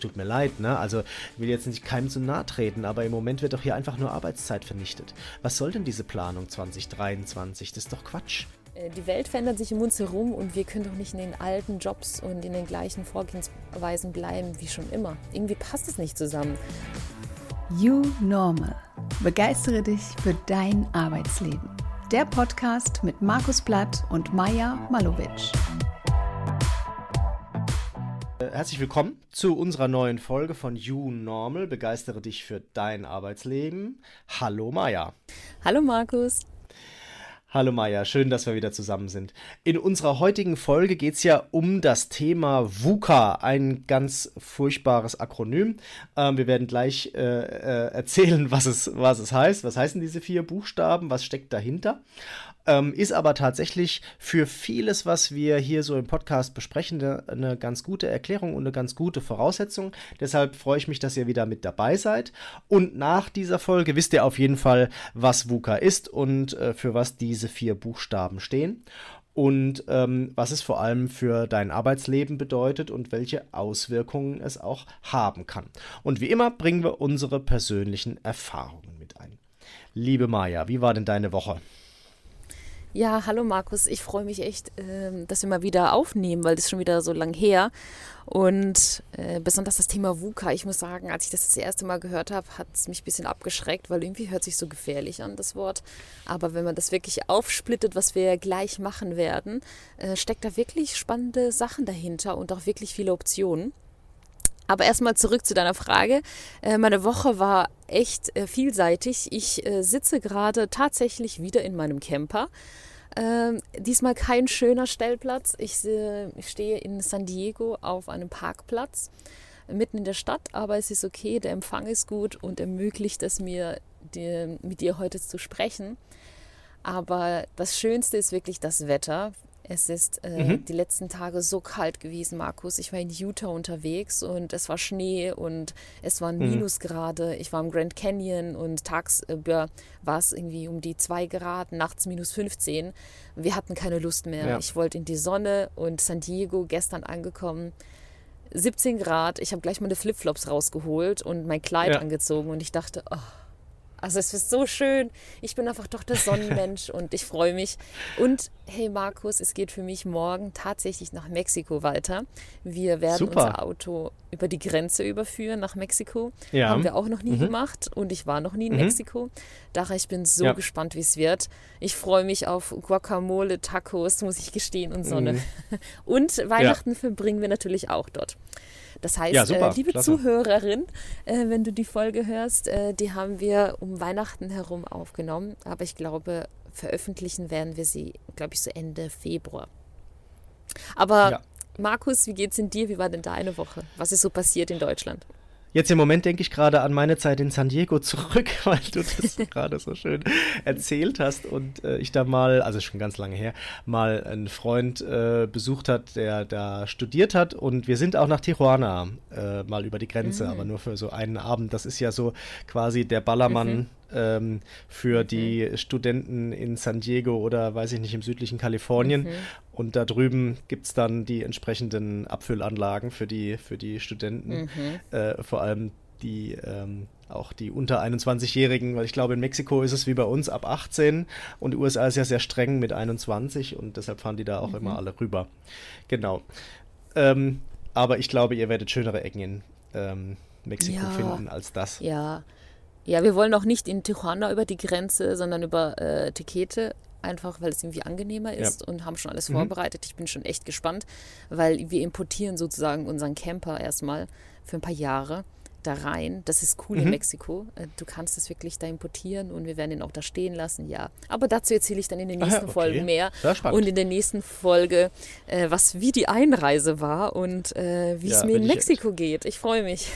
tut 0.00 0.16
mir 0.16 0.24
leid, 0.24 0.60
ne? 0.60 0.78
Also 0.78 1.00
ich 1.00 1.40
will 1.40 1.48
jetzt 1.48 1.66
nicht 1.66 1.84
keinem 1.84 2.08
zu 2.08 2.20
nahe 2.20 2.46
treten, 2.46 2.84
aber 2.84 3.04
im 3.04 3.12
Moment 3.12 3.42
wird 3.42 3.52
doch 3.52 3.62
hier 3.62 3.74
einfach 3.74 3.96
nur 3.98 4.12
Arbeitszeit 4.12 4.64
vernichtet. 4.64 5.14
Was 5.42 5.56
soll 5.56 5.72
denn 5.72 5.84
diese 5.84 6.04
Planung 6.04 6.48
2023? 6.48 7.72
Das 7.72 7.84
ist 7.84 7.92
doch 7.92 8.04
Quatsch. 8.04 8.46
Äh, 8.74 8.90
die 8.90 9.06
Welt 9.06 9.28
verändert 9.28 9.58
sich 9.58 9.72
um 9.72 9.80
uns 9.80 9.98
herum 9.98 10.32
und 10.32 10.54
wir 10.54 10.64
können 10.64 10.84
doch 10.84 10.92
nicht 10.92 11.14
in 11.14 11.20
den 11.20 11.40
alten 11.40 11.78
Jobs 11.78 12.20
und 12.20 12.44
in 12.44 12.52
den 12.52 12.66
gleichen 12.66 13.04
Vorgehensweisen 13.04 14.12
bleiben 14.12 14.52
wie 14.60 14.68
schon 14.68 14.90
immer. 14.90 15.16
Irgendwie 15.32 15.54
passt 15.56 15.88
es 15.88 15.98
nicht 15.98 16.16
zusammen. 16.16 16.56
You 17.78 18.02
Normal. 18.20 18.76
Begeistere 19.20 19.82
dich 19.82 20.02
für 20.22 20.36
dein 20.46 20.86
Arbeitsleben. 20.92 21.68
Der 22.12 22.24
Podcast 22.24 23.02
mit 23.02 23.20
Markus 23.20 23.60
Blatt 23.60 24.04
und 24.10 24.32
Maja 24.32 24.78
Malowitsch. 24.90 25.50
Äh, 28.46 28.50
herzlich 28.52 28.80
willkommen 28.80 29.18
zu 29.30 29.56
unserer 29.56 29.88
neuen 29.88 30.18
Folge 30.18 30.54
von 30.54 30.76
You 30.76 31.10
Normal. 31.10 31.66
Begeistere 31.66 32.20
dich 32.20 32.44
für 32.44 32.62
dein 32.74 33.04
Arbeitsleben. 33.04 34.02
Hallo 34.40 34.70
Maja. 34.70 35.14
Hallo 35.64 35.80
Markus. 35.80 36.40
Hallo 37.48 37.72
Maja, 37.72 38.04
schön, 38.04 38.28
dass 38.28 38.44
wir 38.46 38.54
wieder 38.54 38.72
zusammen 38.72 39.08
sind. 39.08 39.32
In 39.64 39.78
unserer 39.78 40.18
heutigen 40.18 40.56
Folge 40.56 40.96
geht 40.96 41.14
es 41.14 41.22
ja 41.22 41.44
um 41.52 41.80
das 41.80 42.08
Thema 42.08 42.68
VUCA, 42.68 43.36
ein 43.36 43.86
ganz 43.86 44.32
furchtbares 44.36 45.18
Akronym. 45.18 45.76
Ähm, 46.16 46.36
wir 46.36 46.46
werden 46.46 46.66
gleich 46.66 47.12
äh, 47.14 47.20
äh, 47.20 47.92
erzählen, 47.92 48.50
was 48.50 48.66
es, 48.66 48.90
was 48.94 49.20
es 49.20 49.32
heißt. 49.32 49.64
Was 49.64 49.76
heißen 49.76 50.00
diese 50.00 50.20
vier 50.20 50.46
Buchstaben? 50.46 51.08
Was 51.08 51.24
steckt 51.24 51.52
dahinter? 51.52 52.02
Ähm, 52.66 52.92
ist 52.92 53.12
aber 53.12 53.34
tatsächlich 53.34 54.02
für 54.18 54.46
vieles, 54.46 55.06
was 55.06 55.32
wir 55.32 55.58
hier 55.58 55.82
so 55.82 55.96
im 55.96 56.06
Podcast 56.06 56.54
besprechen, 56.54 57.02
eine, 57.02 57.56
ganz 57.56 57.82
gute 57.82 58.08
Erklärung 58.08 58.54
und 58.54 58.64
eine 58.64 58.72
ganz 58.72 58.94
gute 58.94 59.20
Voraussetzung. 59.20 59.92
Deshalb 60.20 60.56
freue 60.56 60.78
ich 60.78 60.88
mich, 60.88 60.98
dass 60.98 61.16
ihr 61.16 61.26
wieder 61.26 61.46
mit 61.46 61.64
dabei 61.64 61.96
seid. 61.96 62.32
Und 62.68 62.96
nach 62.96 63.28
dieser 63.28 63.58
Folge 63.58 63.96
wisst 63.96 64.12
ihr 64.12 64.24
auf 64.24 64.38
jeden 64.38 64.56
Fall, 64.56 64.90
was 65.14 65.48
VUCA 65.48 65.76
ist 65.76 66.08
und 66.08 66.54
äh, 66.54 66.74
für 66.74 66.94
was 66.94 67.16
diese 67.16 67.48
vier 67.48 67.74
Buchstaben 67.74 68.40
stehen 68.40 68.84
und 69.36 69.84
ähm, 69.88 70.32
was 70.34 70.50
es 70.50 70.62
vor 70.62 70.80
allem 70.80 71.08
für 71.08 71.46
dein 71.46 71.70
Arbeitsleben 71.70 72.38
bedeutet 72.38 72.90
und 72.90 73.12
welche 73.12 73.44
Auswirkungen 73.52 74.40
es 74.40 74.58
auch 74.58 74.86
haben 75.02 75.46
kann. 75.46 75.66
Und 76.02 76.22
wie 76.22 76.30
immer 76.30 76.50
bringen 76.50 76.82
wir 76.82 77.02
unsere 77.02 77.38
persönlichen 77.38 78.18
Erfahrungen 78.24 78.98
mit 78.98 79.20
ein. 79.20 79.38
Liebe 79.92 80.26
Maja, 80.26 80.68
wie 80.68 80.80
war 80.80 80.94
denn 80.94 81.04
deine 81.04 81.32
Woche? 81.32 81.60
Ja, 82.96 83.26
hallo 83.26 83.44
Markus. 83.44 83.86
Ich 83.86 84.02
freue 84.02 84.24
mich 84.24 84.40
echt, 84.40 84.70
äh, 84.80 85.26
dass 85.26 85.42
wir 85.42 85.50
mal 85.50 85.60
wieder 85.60 85.92
aufnehmen, 85.92 86.44
weil 86.44 86.54
das 86.56 86.64
ist 86.64 86.70
schon 86.70 86.78
wieder 86.78 87.02
so 87.02 87.12
lang 87.12 87.34
her. 87.34 87.70
Und 88.24 89.02
äh, 89.12 89.38
besonders 89.38 89.76
das 89.76 89.86
Thema 89.86 90.18
VUCA, 90.22 90.52
ich 90.52 90.64
muss 90.64 90.78
sagen, 90.78 91.10
als 91.10 91.26
ich 91.26 91.30
das 91.30 91.44
das 91.44 91.58
erste 91.58 91.84
Mal 91.84 92.00
gehört 92.00 92.30
habe, 92.30 92.48
hat 92.56 92.68
es 92.72 92.88
mich 92.88 93.02
ein 93.02 93.04
bisschen 93.04 93.26
abgeschreckt, 93.26 93.90
weil 93.90 94.02
irgendwie 94.02 94.30
hört 94.30 94.44
sich 94.44 94.56
so 94.56 94.66
gefährlich 94.66 95.22
an, 95.22 95.36
das 95.36 95.54
Wort. 95.54 95.82
Aber 96.24 96.54
wenn 96.54 96.64
man 96.64 96.74
das 96.74 96.90
wirklich 96.90 97.28
aufsplittet, 97.28 97.94
was 97.94 98.14
wir 98.14 98.38
gleich 98.38 98.78
machen 98.78 99.14
werden, 99.14 99.60
äh, 99.98 100.16
steckt 100.16 100.46
da 100.46 100.56
wirklich 100.56 100.96
spannende 100.96 101.52
Sachen 101.52 101.84
dahinter 101.84 102.38
und 102.38 102.50
auch 102.50 102.64
wirklich 102.64 102.94
viele 102.94 103.12
Optionen. 103.12 103.74
Aber 104.66 104.84
erstmal 104.84 105.14
zurück 105.14 105.46
zu 105.46 105.54
deiner 105.54 105.74
Frage. 105.74 106.22
Äh, 106.62 106.78
meine 106.78 107.04
Woche 107.04 107.38
war 107.38 107.68
echt 107.86 108.36
äh, 108.36 108.46
vielseitig. 108.46 109.28
Ich 109.30 109.64
äh, 109.66 109.82
sitze 109.82 110.20
gerade 110.20 110.68
tatsächlich 110.68 111.40
wieder 111.40 111.62
in 111.62 111.76
meinem 111.76 112.00
Camper. 112.00 112.48
Ähm, 113.16 113.60
diesmal 113.78 114.14
kein 114.14 114.48
schöner 114.48 114.86
Stellplatz. 114.86 115.54
Ich, 115.58 115.72
stehe 115.74 116.78
in 116.78 117.00
San 117.00 117.26
Diego 117.26 117.78
auf 117.80 118.08
einem 118.08 118.28
Parkplatz 118.28 119.10
mitten 119.68 119.98
in 119.98 120.04
der 120.04 120.14
Stadt, 120.14 120.42
aber 120.52 120.76
es 120.76 120.90
ist 120.92 121.04
okay, 121.04 121.40
der 121.40 121.50
Empfang 121.50 121.86
ist 121.86 122.06
gut 122.06 122.36
und 122.36 122.60
ermöglicht 122.60 123.22
es 123.24 123.40
mir, 123.40 123.80
mit 124.14 124.80
dir 124.80 124.98
heute 124.98 125.20
zu 125.20 125.38
sprechen. 125.38 125.96
Aber 126.84 127.46
das 127.56 127.78
Schönste 127.78 128.16
ist 128.16 128.30
wirklich 128.30 128.60
das 128.60 128.86
Wetter. 128.86 129.32
Es 129.68 129.88
ist 129.88 130.22
äh, 130.24 130.44
mhm. 130.44 130.64
die 130.64 130.72
letzten 130.72 131.08
Tage 131.08 131.42
so 131.42 131.60
kalt 131.60 132.00
gewesen, 132.00 132.38
Markus. 132.38 132.78
Ich 132.78 132.92
war 132.92 133.00
in 133.00 133.10
Utah 133.10 133.48
unterwegs 133.48 134.22
und 134.22 134.52
es 134.52 134.68
war 134.68 134.78
Schnee 134.78 135.32
und 135.32 135.74
es 136.02 136.20
waren 136.20 136.38
mhm. 136.38 136.50
Minusgrade. 136.50 137.36
Ich 137.36 137.52
war 137.52 137.60
im 137.60 137.70
Grand 137.70 137.96
Canyon 137.96 138.54
und 138.54 138.84
tagsüber 138.84 139.68
war 140.02 140.18
es 140.18 140.32
irgendwie 140.32 140.68
um 140.68 140.80
die 140.80 140.96
2 140.96 141.26
Grad, 141.26 141.72
nachts 141.72 142.06
minus 142.06 142.32
15. 142.32 142.92
Wir 143.34 143.56
hatten 143.56 143.74
keine 143.74 143.98
Lust 143.98 144.26
mehr. 144.26 144.46
Ja. 144.46 144.58
Ich 144.58 144.76
wollte 144.76 144.98
in 144.98 145.04
die 145.04 145.16
Sonne 145.16 145.70
und 145.74 146.00
San 146.00 146.20
Diego 146.20 146.64
gestern 146.66 147.02
angekommen. 147.02 147.72
17 148.52 148.98
Grad. 148.98 149.38
Ich 149.40 149.52
habe 149.52 149.60
gleich 149.60 149.80
meine 149.80 149.96
Flipflops 149.96 150.48
rausgeholt 150.48 151.22
und 151.22 151.46
mein 151.46 151.60
Kleid 151.60 151.94
ja. 151.94 152.00
angezogen 152.00 152.50
und 152.50 152.62
ich 152.62 152.72
dachte, 152.72 153.02
oh, 153.10 153.16
also 153.98 154.18
es 154.18 154.34
ist 154.34 154.50
so 154.50 154.66
schön. 154.66 155.10
Ich 155.40 155.54
bin 155.54 155.68
einfach 155.68 155.86
doch 155.86 156.02
der 156.02 156.16
Sonnenmensch 156.16 156.90
und 156.90 157.14
ich 157.14 157.24
freue 157.24 157.54
mich. 157.54 157.76
Und 158.18 158.50
hey 158.66 158.88
Markus, 158.88 159.40
es 159.40 159.54
geht 159.54 159.70
für 159.70 159.82
mich 159.82 160.04
morgen 160.04 160.52
tatsächlich 160.54 161.12
nach 161.12 161.28
Mexiko 161.28 161.82
weiter. 161.82 162.24
Wir 162.64 163.00
werden 163.00 163.18
Super. 163.18 163.46
unser 163.46 163.62
Auto 163.62 164.10
über 164.30 164.48
die 164.48 164.58
Grenze 164.58 165.02
überführen 165.02 165.60
nach 165.60 165.76
Mexiko. 165.76 166.32
Ja. 166.52 166.68
Haben 166.68 166.84
wir 166.84 166.94
auch 166.94 167.08
noch 167.08 167.22
nie 167.22 167.32
mhm. 167.32 167.40
gemacht 167.40 167.90
und 167.94 168.12
ich 168.12 168.26
war 168.26 168.40
noch 168.40 168.54
nie 168.54 168.66
in 168.66 168.74
mhm. 168.74 168.80
Mexiko. 168.80 169.30
Daher 169.72 169.96
ich 169.96 170.08
bin 170.08 170.24
so 170.24 170.44
ja. 170.44 170.52
gespannt, 170.52 170.94
wie 170.94 171.00
es 171.00 171.16
wird. 171.16 171.48
Ich 171.80 171.94
freue 171.94 172.24
mich 172.24 172.46
auf 172.46 172.74
Guacamole, 172.82 173.60
Tacos, 173.60 174.22
muss 174.22 174.38
ich 174.38 174.52
gestehen, 174.52 174.92
und 174.92 175.04
Sonne. 175.04 175.34
Mhm. 175.34 175.40
Und 176.04 176.38
Weihnachten 176.48 176.90
ja. 176.90 176.96
verbringen 176.96 177.40
wir 177.40 177.48
natürlich 177.48 177.90
auch 177.90 178.08
dort. 178.08 178.36
Das 179.00 179.18
heißt, 179.18 179.34
ja, 179.34 179.46
super, 179.46 179.70
äh, 179.70 179.74
liebe 179.74 179.90
klasse. 179.90 180.16
Zuhörerin, 180.16 180.86
äh, 181.24 181.48
wenn 181.48 181.64
du 181.64 181.72
die 181.72 181.84
Folge 181.84 182.26
hörst, 182.26 182.68
äh, 182.68 182.94
die 182.94 183.12
haben 183.12 183.40
wir 183.40 183.76
um 183.80 184.00
Weihnachten 184.00 184.50
herum 184.50 184.84
aufgenommen, 184.84 185.56
aber 185.64 185.84
ich 185.84 185.94
glaube, 185.94 186.48
veröffentlichen 186.72 187.50
werden 187.50 187.76
wir 187.76 187.84
sie, 187.84 188.14
glaube 188.36 188.54
ich, 188.54 188.62
so 188.62 188.70
Ende 188.70 189.10
Februar. 189.10 189.68
Aber 190.94 191.30
ja. 191.30 191.40
Markus, 191.78 192.26
wie 192.26 192.34
geht's 192.34 192.58
in 192.58 192.70
dir? 192.70 192.88
Wie 192.88 192.98
war 192.98 193.08
denn 193.08 193.22
deine 193.22 193.56
Woche? 193.56 193.82
Was 193.96 194.12
ist 194.12 194.20
so 194.20 194.30
passiert 194.30 194.70
in 194.70 194.78
Deutschland? 194.78 195.26
Jetzt 195.76 195.90
im 195.90 195.98
Moment 195.98 196.24
denke 196.24 196.40
ich 196.40 196.50
gerade 196.50 196.80
an 196.80 196.94
meine 196.94 197.18
Zeit 197.18 197.38
in 197.38 197.50
San 197.50 197.68
Diego 197.68 197.98
zurück, 197.98 198.48
weil 198.64 198.80
du 198.92 199.00
das 199.00 199.36
gerade 199.50 199.78
so 199.78 199.94
schön 199.94 200.24
erzählt 200.64 201.20
hast 201.20 201.44
und 201.44 201.84
äh, 201.84 201.98
ich 201.98 202.12
da 202.12 202.24
mal, 202.24 202.62
also 202.62 202.80
schon 202.80 202.98
ganz 202.98 203.18
lange 203.18 203.36
her, 203.36 203.52
mal 203.84 204.24
einen 204.24 204.48
Freund 204.48 205.02
äh, 205.02 205.46
besucht 205.46 205.90
hat, 205.90 206.16
der 206.16 206.46
da 206.46 206.86
studiert 206.86 207.34
hat 207.34 207.52
und 207.52 207.88
wir 207.88 207.98
sind 207.98 208.16
auch 208.16 208.26
nach 208.26 208.40
Tijuana 208.40 209.08
äh, 209.30 209.64
mal 209.64 209.84
über 209.84 209.98
die 209.98 210.08
Grenze, 210.08 210.44
mhm. 210.44 210.50
aber 210.50 210.64
nur 210.64 210.78
für 210.78 210.96
so 210.96 211.10
einen 211.10 211.36
Abend. 211.36 211.74
Das 211.74 211.84
ist 211.84 212.00
ja 212.00 212.10
so 212.10 212.32
quasi 212.66 213.04
der 213.04 213.20
Ballermann. 213.20 213.76
Mhm 213.76 213.86
ähm, 214.12 214.60
für 214.88 215.22
mhm. 215.24 215.26
die 215.28 215.70
Studenten 215.74 216.52
in 216.52 216.76
San 216.76 217.00
Diego 217.00 217.36
oder 217.36 217.74
weiß 217.74 217.92
ich 217.92 218.00
nicht, 218.00 218.14
im 218.14 218.22
südlichen 218.22 218.58
Kalifornien. 218.58 219.24
Mhm. 219.24 219.28
Und 219.72 219.96
da 219.96 220.04
drüben 220.04 220.56
gibt 220.68 220.86
es 220.86 220.94
dann 220.94 221.24
die 221.24 221.42
entsprechenden 221.42 222.26
Abfüllanlagen 222.26 223.10
für 223.10 223.26
die, 223.26 223.56
für 223.56 223.76
die 223.76 224.00
Studenten, 224.00 224.62
mhm. 224.62 225.16
äh, 225.16 225.42
vor 225.42 225.60
allem 225.60 225.90
die 226.22 226.52
ähm, 226.52 227.08
auch 227.28 227.52
die 227.52 227.70
unter 227.70 228.02
21-Jährigen, 228.02 228.96
weil 228.96 229.04
ich 229.04 229.12
glaube, 229.12 229.34
in 229.34 229.40
Mexiko 229.40 229.82
ist 229.82 229.92
es 229.92 230.06
wie 230.06 230.14
bei 230.14 230.22
uns 230.22 230.48
ab 230.48 230.64
18 230.64 231.26
und 231.58 231.72
die 231.72 231.76
USA 231.76 232.06
ist 232.06 232.16
ja 232.16 232.24
sehr 232.24 232.38
streng 232.38 232.78
mit 232.78 232.92
21 232.92 233.76
und 233.76 233.96
deshalb 233.96 234.20
fahren 234.20 234.36
die 234.36 234.44
da 234.44 234.60
auch 234.60 234.70
mhm. 234.70 234.76
immer 234.76 234.96
alle 234.96 235.18
rüber. 235.20 235.48
Genau. 236.08 236.42
Ähm, 237.14 237.60
aber 237.94 238.18
ich 238.18 238.28
glaube, 238.28 238.54
ihr 238.54 238.68
werdet 238.68 238.90
schönere 238.90 239.24
Ecken 239.24 239.40
in 239.40 239.62
ähm, 239.94 240.36
Mexiko 240.64 241.02
ja. 241.02 241.10
finden 241.10 241.48
als 241.48 241.72
das. 241.72 242.00
Ja, 242.00 242.44
ja, 243.06 243.22
wir 243.22 243.34
wollen 243.34 243.54
auch 243.54 243.64
nicht 243.64 243.88
in 243.88 244.02
Tijuana 244.02 244.52
über 244.52 244.64
die 244.64 244.76
Grenze, 244.76 245.36
sondern 245.36 245.62
über 245.62 245.96
äh, 246.00 246.32
Tequete, 246.32 246.94
einfach 247.22 247.60
weil 247.60 247.70
es 247.70 247.82
irgendwie 247.82 248.02
angenehmer 248.02 248.54
ist 248.54 248.82
ja. 248.82 248.88
und 248.88 249.04
haben 249.04 249.16
schon 249.16 249.30
alles 249.30 249.48
mhm. 249.48 249.54
vorbereitet. 249.54 250.04
Ich 250.04 250.16
bin 250.16 250.26
schon 250.26 250.44
echt 250.44 250.64
gespannt, 250.64 251.06
weil 251.48 251.90
wir 251.90 252.02
importieren 252.02 252.56
sozusagen 252.56 253.06
unseren 253.06 253.34
Camper 253.34 253.80
erstmal 253.80 254.26
für 254.64 254.76
ein 254.76 254.80
paar 254.80 254.92
Jahre 254.92 255.44
da 255.86 255.94
rein. 255.94 256.42
Das 256.44 256.62
ist 256.62 256.78
cool 256.88 256.96
mhm. 256.96 257.04
in 257.04 257.10
Mexiko. 257.10 257.66
Äh, 257.76 257.86
du 257.96 258.04
kannst 258.04 258.36
es 258.38 258.48
wirklich 258.48 258.78
da 258.78 258.86
importieren 258.86 259.52
und 259.52 259.66
wir 259.66 259.76
werden 259.76 259.92
ihn 259.92 260.02
auch 260.02 260.10
da 260.10 260.22
stehen 260.22 260.54
lassen, 260.54 260.88
ja. 260.88 261.10
Aber 261.28 261.48
dazu 261.48 261.74
erzähle 261.74 262.00
ich 262.00 262.08
dann 262.08 262.18
in 262.18 262.28
den 262.28 262.40
nächsten 262.40 262.60
ah, 262.60 262.64
okay. 262.64 262.72
Folgen 262.72 263.04
mehr. 263.04 263.30
Und 263.70 263.86
in 263.86 263.94
der 263.94 264.04
nächsten 264.04 264.42
Folge, 264.42 265.10
äh, 265.46 265.70
was 265.70 266.00
wie 266.00 266.12
die 266.12 266.28
Einreise 266.28 267.00
war 267.00 267.36
und 267.36 267.74
äh, 267.76 268.20
wie 268.20 268.28
ja, 268.28 268.38
es 268.38 268.44
mir 268.44 268.56
in 268.56 268.66
Mexiko 268.66 269.10
echt. 269.10 269.16
geht. 269.16 269.44
Ich 269.44 269.58
freue 269.58 269.82
mich. 269.82 270.08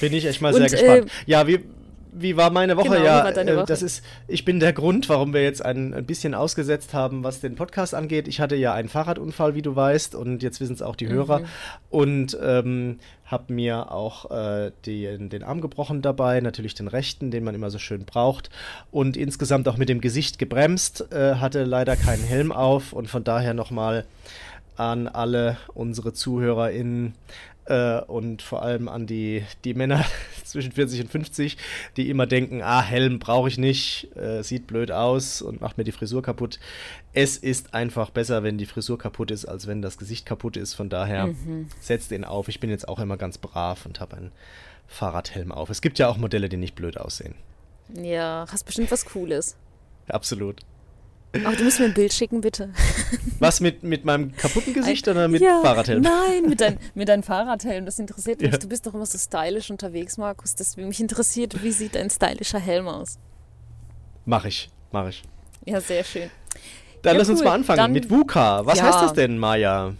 Bin 0.00 0.12
ich 0.12 0.24
echt 0.24 0.40
mal 0.40 0.54
und, 0.54 0.60
sehr 0.60 0.70
gespannt. 0.70 1.10
Äh, 1.26 1.30
ja, 1.30 1.46
wie, 1.46 1.64
wie 2.12 2.36
war 2.36 2.50
meine 2.50 2.76
Woche? 2.76 2.88
Genau, 2.88 3.04
ja, 3.04 3.28
äh, 3.28 3.56
Woche? 3.56 3.64
das 3.66 3.82
ist, 3.82 4.04
ich 4.28 4.44
bin 4.44 4.60
der 4.60 4.72
Grund, 4.72 5.08
warum 5.08 5.32
wir 5.32 5.42
jetzt 5.42 5.64
ein, 5.64 5.94
ein, 5.94 6.04
bisschen 6.04 6.34
ausgesetzt 6.34 6.94
haben, 6.94 7.24
was 7.24 7.40
den 7.40 7.54
Podcast 7.54 7.94
angeht. 7.94 8.28
Ich 8.28 8.40
hatte 8.40 8.56
ja 8.56 8.74
einen 8.74 8.88
Fahrradunfall, 8.88 9.54
wie 9.54 9.62
du 9.62 9.76
weißt, 9.76 10.14
und 10.14 10.42
jetzt 10.42 10.60
wissen 10.60 10.74
es 10.74 10.82
auch 10.82 10.96
die 10.96 11.06
mhm. 11.06 11.12
Hörer. 11.12 11.42
Und 11.90 12.36
ähm, 12.42 12.98
habe 13.24 13.52
mir 13.52 13.92
auch 13.92 14.30
äh, 14.30 14.72
die, 14.84 15.06
den 15.28 15.42
Arm 15.42 15.60
gebrochen 15.60 16.02
dabei, 16.02 16.40
natürlich 16.40 16.74
den 16.74 16.88
rechten, 16.88 17.30
den 17.30 17.44
man 17.44 17.54
immer 17.54 17.70
so 17.70 17.78
schön 17.78 18.04
braucht. 18.04 18.50
Und 18.90 19.16
insgesamt 19.16 19.68
auch 19.68 19.76
mit 19.76 19.88
dem 19.88 20.00
Gesicht 20.00 20.38
gebremst, 20.38 21.12
äh, 21.12 21.36
hatte 21.36 21.64
leider 21.64 21.96
keinen 21.96 22.24
Helm 22.24 22.50
auf 22.50 22.92
und 22.92 23.08
von 23.08 23.22
daher 23.22 23.54
nochmal 23.54 24.04
an 24.76 25.08
alle 25.08 25.58
unsere 25.74 26.12
ZuhörerInnen 26.12 27.14
äh, 27.70 28.00
und 28.00 28.42
vor 28.42 28.62
allem 28.62 28.88
an 28.88 29.06
die, 29.06 29.44
die 29.64 29.74
Männer 29.74 30.04
zwischen 30.44 30.72
40 30.72 31.02
und 31.02 31.10
50, 31.10 31.56
die 31.96 32.10
immer 32.10 32.26
denken, 32.26 32.62
ah, 32.62 32.82
Helm 32.82 33.20
brauche 33.20 33.48
ich 33.48 33.58
nicht, 33.58 34.14
äh, 34.16 34.42
sieht 34.42 34.66
blöd 34.66 34.90
aus 34.90 35.40
und 35.40 35.60
macht 35.60 35.78
mir 35.78 35.84
die 35.84 35.92
Frisur 35.92 36.22
kaputt. 36.22 36.58
Es 37.12 37.36
ist 37.36 37.72
einfach 37.72 38.10
besser, 38.10 38.42
wenn 38.42 38.58
die 38.58 38.66
Frisur 38.66 38.98
kaputt 38.98 39.30
ist, 39.30 39.44
als 39.44 39.66
wenn 39.68 39.82
das 39.82 39.98
Gesicht 39.98 40.26
kaputt 40.26 40.56
ist. 40.56 40.74
Von 40.74 40.88
daher 40.88 41.28
mhm. 41.28 41.68
setzt 41.80 42.10
den 42.10 42.24
auf. 42.24 42.48
Ich 42.48 42.58
bin 42.58 42.70
jetzt 42.70 42.88
auch 42.88 42.98
immer 42.98 43.16
ganz 43.16 43.38
brav 43.38 43.86
und 43.86 44.00
habe 44.00 44.16
einen 44.16 44.32
Fahrradhelm 44.88 45.52
auf. 45.52 45.70
Es 45.70 45.80
gibt 45.80 46.00
ja 46.00 46.08
auch 46.08 46.16
Modelle, 46.16 46.48
die 46.48 46.56
nicht 46.56 46.74
blöd 46.74 46.98
aussehen. 46.98 47.34
Ja, 47.94 48.46
hast 48.50 48.64
bestimmt 48.64 48.90
was 48.90 49.04
Cooles. 49.04 49.56
Absolut. 50.08 50.60
Aber 51.32 51.54
du 51.54 51.64
musst 51.64 51.78
mir 51.78 51.86
ein 51.86 51.94
Bild 51.94 52.12
schicken, 52.12 52.40
bitte. 52.40 52.72
Was, 53.38 53.60
mit, 53.60 53.84
mit 53.84 54.04
meinem 54.04 54.34
kaputten 54.36 54.74
Gesicht 54.74 55.06
oder 55.06 55.28
mit 55.28 55.40
ja, 55.40 55.60
Fahrradhelm? 55.62 56.02
Nein, 56.02 56.48
mit, 56.48 56.60
dein, 56.60 56.78
mit 56.94 57.08
deinem 57.08 57.22
Fahrradhelm. 57.22 57.86
Das 57.86 57.98
interessiert 57.98 58.40
mich. 58.40 58.50
Ja. 58.50 58.58
Du 58.58 58.68
bist 58.68 58.86
doch 58.86 58.94
immer 58.94 59.06
so 59.06 59.16
stylisch 59.16 59.70
unterwegs, 59.70 60.18
Markus. 60.18 60.56
Das, 60.56 60.76
mich 60.76 61.00
interessiert, 61.00 61.62
wie 61.62 61.70
sieht 61.70 61.94
dein 61.94 62.10
stylischer 62.10 62.58
Helm 62.58 62.88
aus? 62.88 63.18
Mach 64.24 64.44
ich, 64.44 64.70
mach 64.90 65.08
ich. 65.08 65.22
Ja, 65.64 65.80
sehr 65.80 66.02
schön. 66.02 66.30
Dann 67.02 67.14
ja, 67.14 67.18
lass 67.18 67.28
cool. 67.28 67.34
uns 67.34 67.44
mal 67.44 67.54
anfangen 67.54 67.78
Dann, 67.78 67.92
mit 67.92 68.10
VUCA. 68.10 68.66
Was 68.66 68.82
heißt 68.82 69.00
das 69.00 69.12
denn, 69.12 69.38
Maja? 69.38 69.94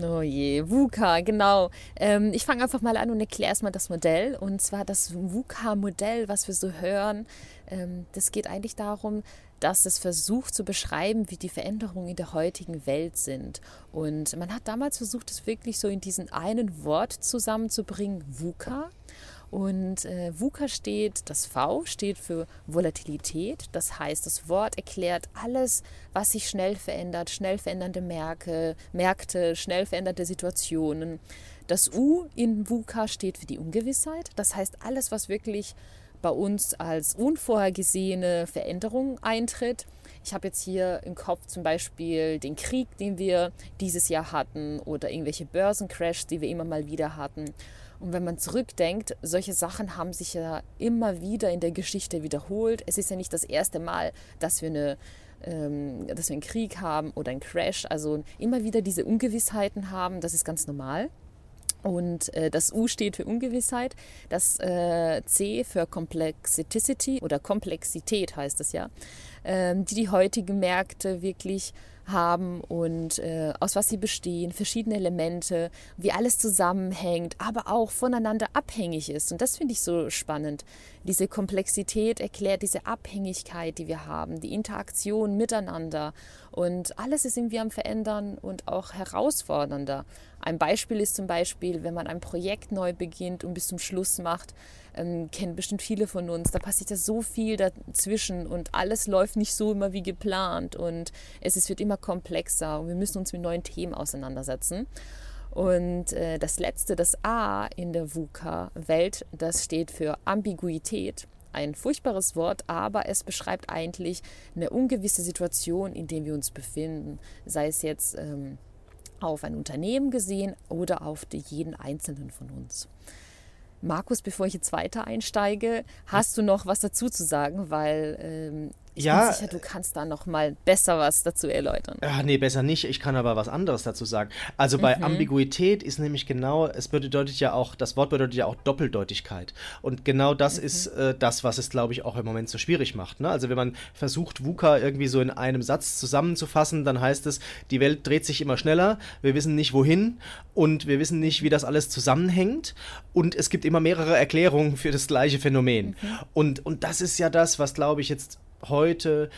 Oh 0.00 0.22
je, 0.22 0.62
VUCA, 0.68 1.20
genau. 1.22 1.70
Ähm, 1.96 2.32
ich 2.32 2.44
fange 2.44 2.62
einfach 2.62 2.82
mal 2.82 2.96
an 2.96 3.10
und 3.10 3.18
erkläre 3.18 3.48
erstmal 3.48 3.72
das 3.72 3.88
Modell. 3.90 4.36
Und 4.36 4.62
zwar 4.62 4.84
das 4.84 5.12
VUCA-Modell, 5.12 6.28
was 6.28 6.46
wir 6.46 6.54
so 6.54 6.70
hören. 6.70 7.26
Ähm, 7.68 8.06
das 8.12 8.30
geht 8.30 8.46
eigentlich 8.46 8.76
darum, 8.76 9.24
dass 9.60 9.86
es 9.86 9.98
versucht 9.98 10.54
zu 10.54 10.64
beschreiben, 10.64 11.30
wie 11.30 11.36
die 11.36 11.48
Veränderungen 11.48 12.08
in 12.08 12.16
der 12.16 12.32
heutigen 12.32 12.86
Welt 12.86 13.16
sind. 13.16 13.60
Und 13.92 14.36
man 14.36 14.54
hat 14.54 14.66
damals 14.66 14.98
versucht, 14.98 15.30
es 15.30 15.46
wirklich 15.46 15.78
so 15.78 15.88
in 15.88 16.00
diesen 16.00 16.30
einen 16.32 16.84
Wort 16.84 17.12
zusammenzubringen, 17.12 18.24
VUCA. 18.28 18.90
Und 19.50 20.04
äh, 20.04 20.30
VUCA 20.38 20.68
steht, 20.68 21.30
das 21.30 21.46
V 21.46 21.84
steht 21.86 22.18
für 22.18 22.46
Volatilität. 22.66 23.64
Das 23.72 23.98
heißt, 23.98 24.26
das 24.26 24.48
Wort 24.48 24.76
erklärt 24.76 25.28
alles, 25.32 25.82
was 26.12 26.32
sich 26.32 26.48
schnell 26.48 26.76
verändert, 26.76 27.30
schnell 27.30 27.56
verändernde 27.56 28.02
Märkte, 28.02 28.76
Märkte, 28.92 29.56
schnell 29.56 29.86
veränderte 29.86 30.26
Situationen. 30.26 31.18
Das 31.66 31.92
U 31.92 32.26
in 32.34 32.68
VUCA 32.68 33.08
steht 33.08 33.38
für 33.38 33.46
die 33.46 33.58
Ungewissheit. 33.58 34.30
Das 34.36 34.54
heißt, 34.54 34.82
alles, 34.84 35.10
was 35.10 35.28
wirklich 35.28 35.74
bei 36.22 36.30
uns 36.30 36.74
als 36.74 37.14
unvorhergesehene 37.14 38.46
Veränderung 38.46 39.18
eintritt. 39.22 39.86
Ich 40.24 40.34
habe 40.34 40.48
jetzt 40.48 40.62
hier 40.62 41.00
im 41.04 41.14
Kopf 41.14 41.46
zum 41.46 41.62
Beispiel 41.62 42.38
den 42.38 42.56
Krieg, 42.56 42.88
den 42.98 43.18
wir 43.18 43.52
dieses 43.80 44.08
Jahr 44.08 44.32
hatten 44.32 44.80
oder 44.80 45.10
irgendwelche 45.10 45.46
Börsencrashs, 45.46 46.26
die 46.26 46.40
wir 46.40 46.48
immer 46.48 46.64
mal 46.64 46.86
wieder 46.86 47.16
hatten. 47.16 47.46
Und 48.00 48.12
wenn 48.12 48.24
man 48.24 48.38
zurückdenkt, 48.38 49.16
solche 49.22 49.52
Sachen 49.52 49.96
haben 49.96 50.12
sich 50.12 50.34
ja 50.34 50.62
immer 50.78 51.20
wieder 51.20 51.50
in 51.50 51.60
der 51.60 51.72
Geschichte 51.72 52.22
wiederholt. 52.22 52.82
Es 52.86 52.98
ist 52.98 53.10
ja 53.10 53.16
nicht 53.16 53.32
das 53.32 53.44
erste 53.44 53.80
Mal, 53.80 54.12
dass 54.38 54.62
wir, 54.62 54.68
eine, 54.68 54.98
ähm, 55.44 56.06
dass 56.06 56.28
wir 56.28 56.34
einen 56.34 56.42
Krieg 56.42 56.80
haben 56.80 57.10
oder 57.14 57.30
einen 57.30 57.40
Crash. 57.40 57.86
Also 57.88 58.22
immer 58.38 58.62
wieder 58.62 58.82
diese 58.82 59.04
Ungewissheiten 59.04 59.90
haben, 59.90 60.20
das 60.20 60.34
ist 60.34 60.44
ganz 60.44 60.66
normal. 60.66 61.10
Und 61.82 62.32
äh, 62.34 62.50
das 62.50 62.72
U 62.72 62.88
steht 62.88 63.16
für 63.16 63.24
Ungewissheit, 63.24 63.94
das 64.28 64.58
äh, 64.60 65.22
C 65.24 65.64
für 65.64 65.86
Complexity 65.86 67.20
oder 67.22 67.38
Komplexität 67.38 68.36
heißt 68.36 68.60
es 68.60 68.72
ja, 68.72 68.90
äh, 69.44 69.74
die 69.76 69.94
die 69.94 70.08
heutigen 70.08 70.58
Märkte 70.58 71.22
wirklich 71.22 71.72
haben 72.08 72.60
und 72.62 73.18
äh, 73.18 73.52
aus 73.60 73.76
was 73.76 73.88
sie 73.88 73.96
bestehen, 73.96 74.52
verschiedene 74.52 74.96
Elemente, 74.96 75.70
wie 75.96 76.10
alles 76.10 76.38
zusammenhängt, 76.38 77.36
aber 77.38 77.70
auch 77.70 77.90
voneinander 77.90 78.46
abhängig 78.54 79.10
ist. 79.10 79.30
Und 79.30 79.40
das 79.40 79.56
finde 79.58 79.72
ich 79.72 79.82
so 79.82 80.10
spannend. 80.10 80.64
Diese 81.08 81.26
Komplexität 81.26 82.20
erklärt 82.20 82.60
diese 82.60 82.84
Abhängigkeit, 82.84 83.78
die 83.78 83.88
wir 83.88 84.04
haben, 84.04 84.40
die 84.40 84.52
Interaktion 84.52 85.38
miteinander. 85.38 86.12
Und 86.50 86.98
alles 86.98 87.24
ist 87.24 87.38
irgendwie 87.38 87.60
am 87.60 87.70
Verändern 87.70 88.36
und 88.36 88.68
auch 88.68 88.92
herausfordernder. 88.92 90.04
Ein 90.38 90.58
Beispiel 90.58 91.00
ist 91.00 91.16
zum 91.16 91.26
Beispiel, 91.26 91.82
wenn 91.82 91.94
man 91.94 92.08
ein 92.08 92.20
Projekt 92.20 92.72
neu 92.72 92.92
beginnt 92.92 93.42
und 93.42 93.54
bis 93.54 93.68
zum 93.68 93.78
Schluss 93.78 94.18
macht, 94.18 94.54
ähm, 94.94 95.30
kennen 95.30 95.56
bestimmt 95.56 95.80
viele 95.80 96.06
von 96.06 96.28
uns, 96.28 96.50
da 96.50 96.58
passiert 96.58 96.90
ja 96.90 96.96
so 96.96 97.22
viel 97.22 97.56
dazwischen 97.56 98.46
und 98.46 98.74
alles 98.74 99.06
läuft 99.06 99.36
nicht 99.36 99.54
so 99.54 99.72
immer 99.72 99.92
wie 99.94 100.02
geplant 100.02 100.76
und 100.76 101.12
es 101.40 101.56
ist, 101.56 101.70
wird 101.70 101.80
immer 101.80 101.96
komplexer 101.96 102.80
und 102.80 102.88
wir 102.88 102.94
müssen 102.94 103.16
uns 103.16 103.32
mit 103.32 103.40
neuen 103.40 103.62
Themen 103.62 103.94
auseinandersetzen. 103.94 104.86
Und 105.50 106.12
äh, 106.12 106.38
das 106.38 106.58
letzte, 106.58 106.96
das 106.96 107.16
A 107.24 107.66
in 107.76 107.92
der 107.92 108.14
VUCA-Welt, 108.14 109.26
das 109.32 109.64
steht 109.64 109.90
für 109.90 110.18
Ambiguität. 110.24 111.26
Ein 111.52 111.74
furchtbares 111.74 112.36
Wort, 112.36 112.62
aber 112.66 113.08
es 113.08 113.24
beschreibt 113.24 113.70
eigentlich 113.70 114.22
eine 114.54 114.70
ungewisse 114.70 115.22
Situation, 115.22 115.92
in 115.94 116.06
der 116.06 116.24
wir 116.24 116.34
uns 116.34 116.50
befinden. 116.50 117.18
Sei 117.46 117.68
es 117.68 117.82
jetzt 117.82 118.16
ähm, 118.18 118.58
auf 119.20 119.44
ein 119.44 119.56
Unternehmen 119.56 120.10
gesehen 120.10 120.54
oder 120.68 121.02
auf 121.02 121.26
jeden 121.32 121.74
einzelnen 121.74 122.30
von 122.30 122.50
uns. 122.50 122.88
Markus, 123.80 124.22
bevor 124.22 124.46
ich 124.46 124.54
jetzt 124.54 124.72
weiter 124.72 125.06
einsteige, 125.06 125.84
hast 126.06 126.36
du 126.36 126.42
noch 126.42 126.66
was 126.66 126.80
dazu 126.80 127.08
zu 127.08 127.24
sagen? 127.24 127.70
Weil 127.70 128.18
ähm, 128.20 128.70
ich 128.98 129.04
ja, 129.04 129.26
bin 129.26 129.34
sicher, 129.34 129.46
du 129.48 129.58
kannst 129.60 129.96
da 129.96 130.04
noch 130.04 130.26
mal 130.26 130.56
besser 130.64 130.98
was 130.98 131.22
dazu 131.22 131.46
erläutern. 131.46 131.98
Ja, 132.02 132.20
nee, 132.24 132.36
besser 132.36 132.64
nicht. 132.64 132.84
Ich 132.84 132.98
kann 132.98 133.14
aber 133.14 133.36
was 133.36 133.48
anderes 133.48 133.84
dazu 133.84 134.04
sagen. 134.04 134.30
Also 134.56 134.78
bei 134.78 134.96
mhm. 134.96 135.04
Ambiguität 135.04 135.84
ist 135.84 136.00
nämlich 136.00 136.26
genau, 136.26 136.66
es 136.66 136.88
bedeutet 136.88 137.38
ja 137.38 137.52
auch, 137.52 137.76
das 137.76 137.96
Wort 137.96 138.10
bedeutet 138.10 138.34
ja 138.34 138.46
auch 138.46 138.56
Doppeldeutigkeit. 138.56 139.54
Und 139.82 140.04
genau 140.04 140.34
das 140.34 140.58
mhm. 140.58 140.66
ist 140.66 140.86
äh, 140.88 141.14
das, 141.16 141.44
was 141.44 141.58
es, 141.58 141.70
glaube 141.70 141.92
ich, 141.92 142.04
auch 142.04 142.16
im 142.16 142.24
Moment 142.24 142.48
so 142.48 142.58
schwierig 142.58 142.96
macht. 142.96 143.20
Ne? 143.20 143.28
Also 143.28 143.48
wenn 143.48 143.56
man 143.56 143.76
versucht, 143.94 144.44
VUCA 144.44 144.78
irgendwie 144.78 145.06
so 145.06 145.20
in 145.20 145.30
einem 145.30 145.62
Satz 145.62 145.96
zusammenzufassen, 145.98 146.84
dann 146.84 147.00
heißt 147.00 147.26
es, 147.26 147.38
die 147.70 147.78
Welt 147.78 148.04
dreht 148.04 148.26
sich 148.26 148.40
immer 148.40 148.56
schneller, 148.56 148.98
wir 149.22 149.36
wissen 149.36 149.54
nicht 149.54 149.72
wohin 149.72 150.18
und 150.54 150.88
wir 150.88 150.98
wissen 150.98 151.20
nicht, 151.20 151.44
wie 151.44 151.50
das 151.50 151.62
alles 151.62 151.88
zusammenhängt. 151.88 152.74
Und 153.12 153.36
es 153.36 153.48
gibt 153.48 153.64
immer 153.64 153.78
mehrere 153.78 154.16
Erklärungen 154.16 154.76
für 154.76 154.90
das 154.90 155.06
gleiche 155.06 155.38
Phänomen. 155.38 155.94
Mhm. 156.02 156.18
Und, 156.34 156.66
und 156.66 156.82
das 156.82 157.00
ist 157.00 157.16
ja 157.18 157.30
das, 157.30 157.60
was, 157.60 157.74
glaube 157.74 158.00
ich, 158.00 158.08
jetzt 158.08 158.40
heute 158.64 159.30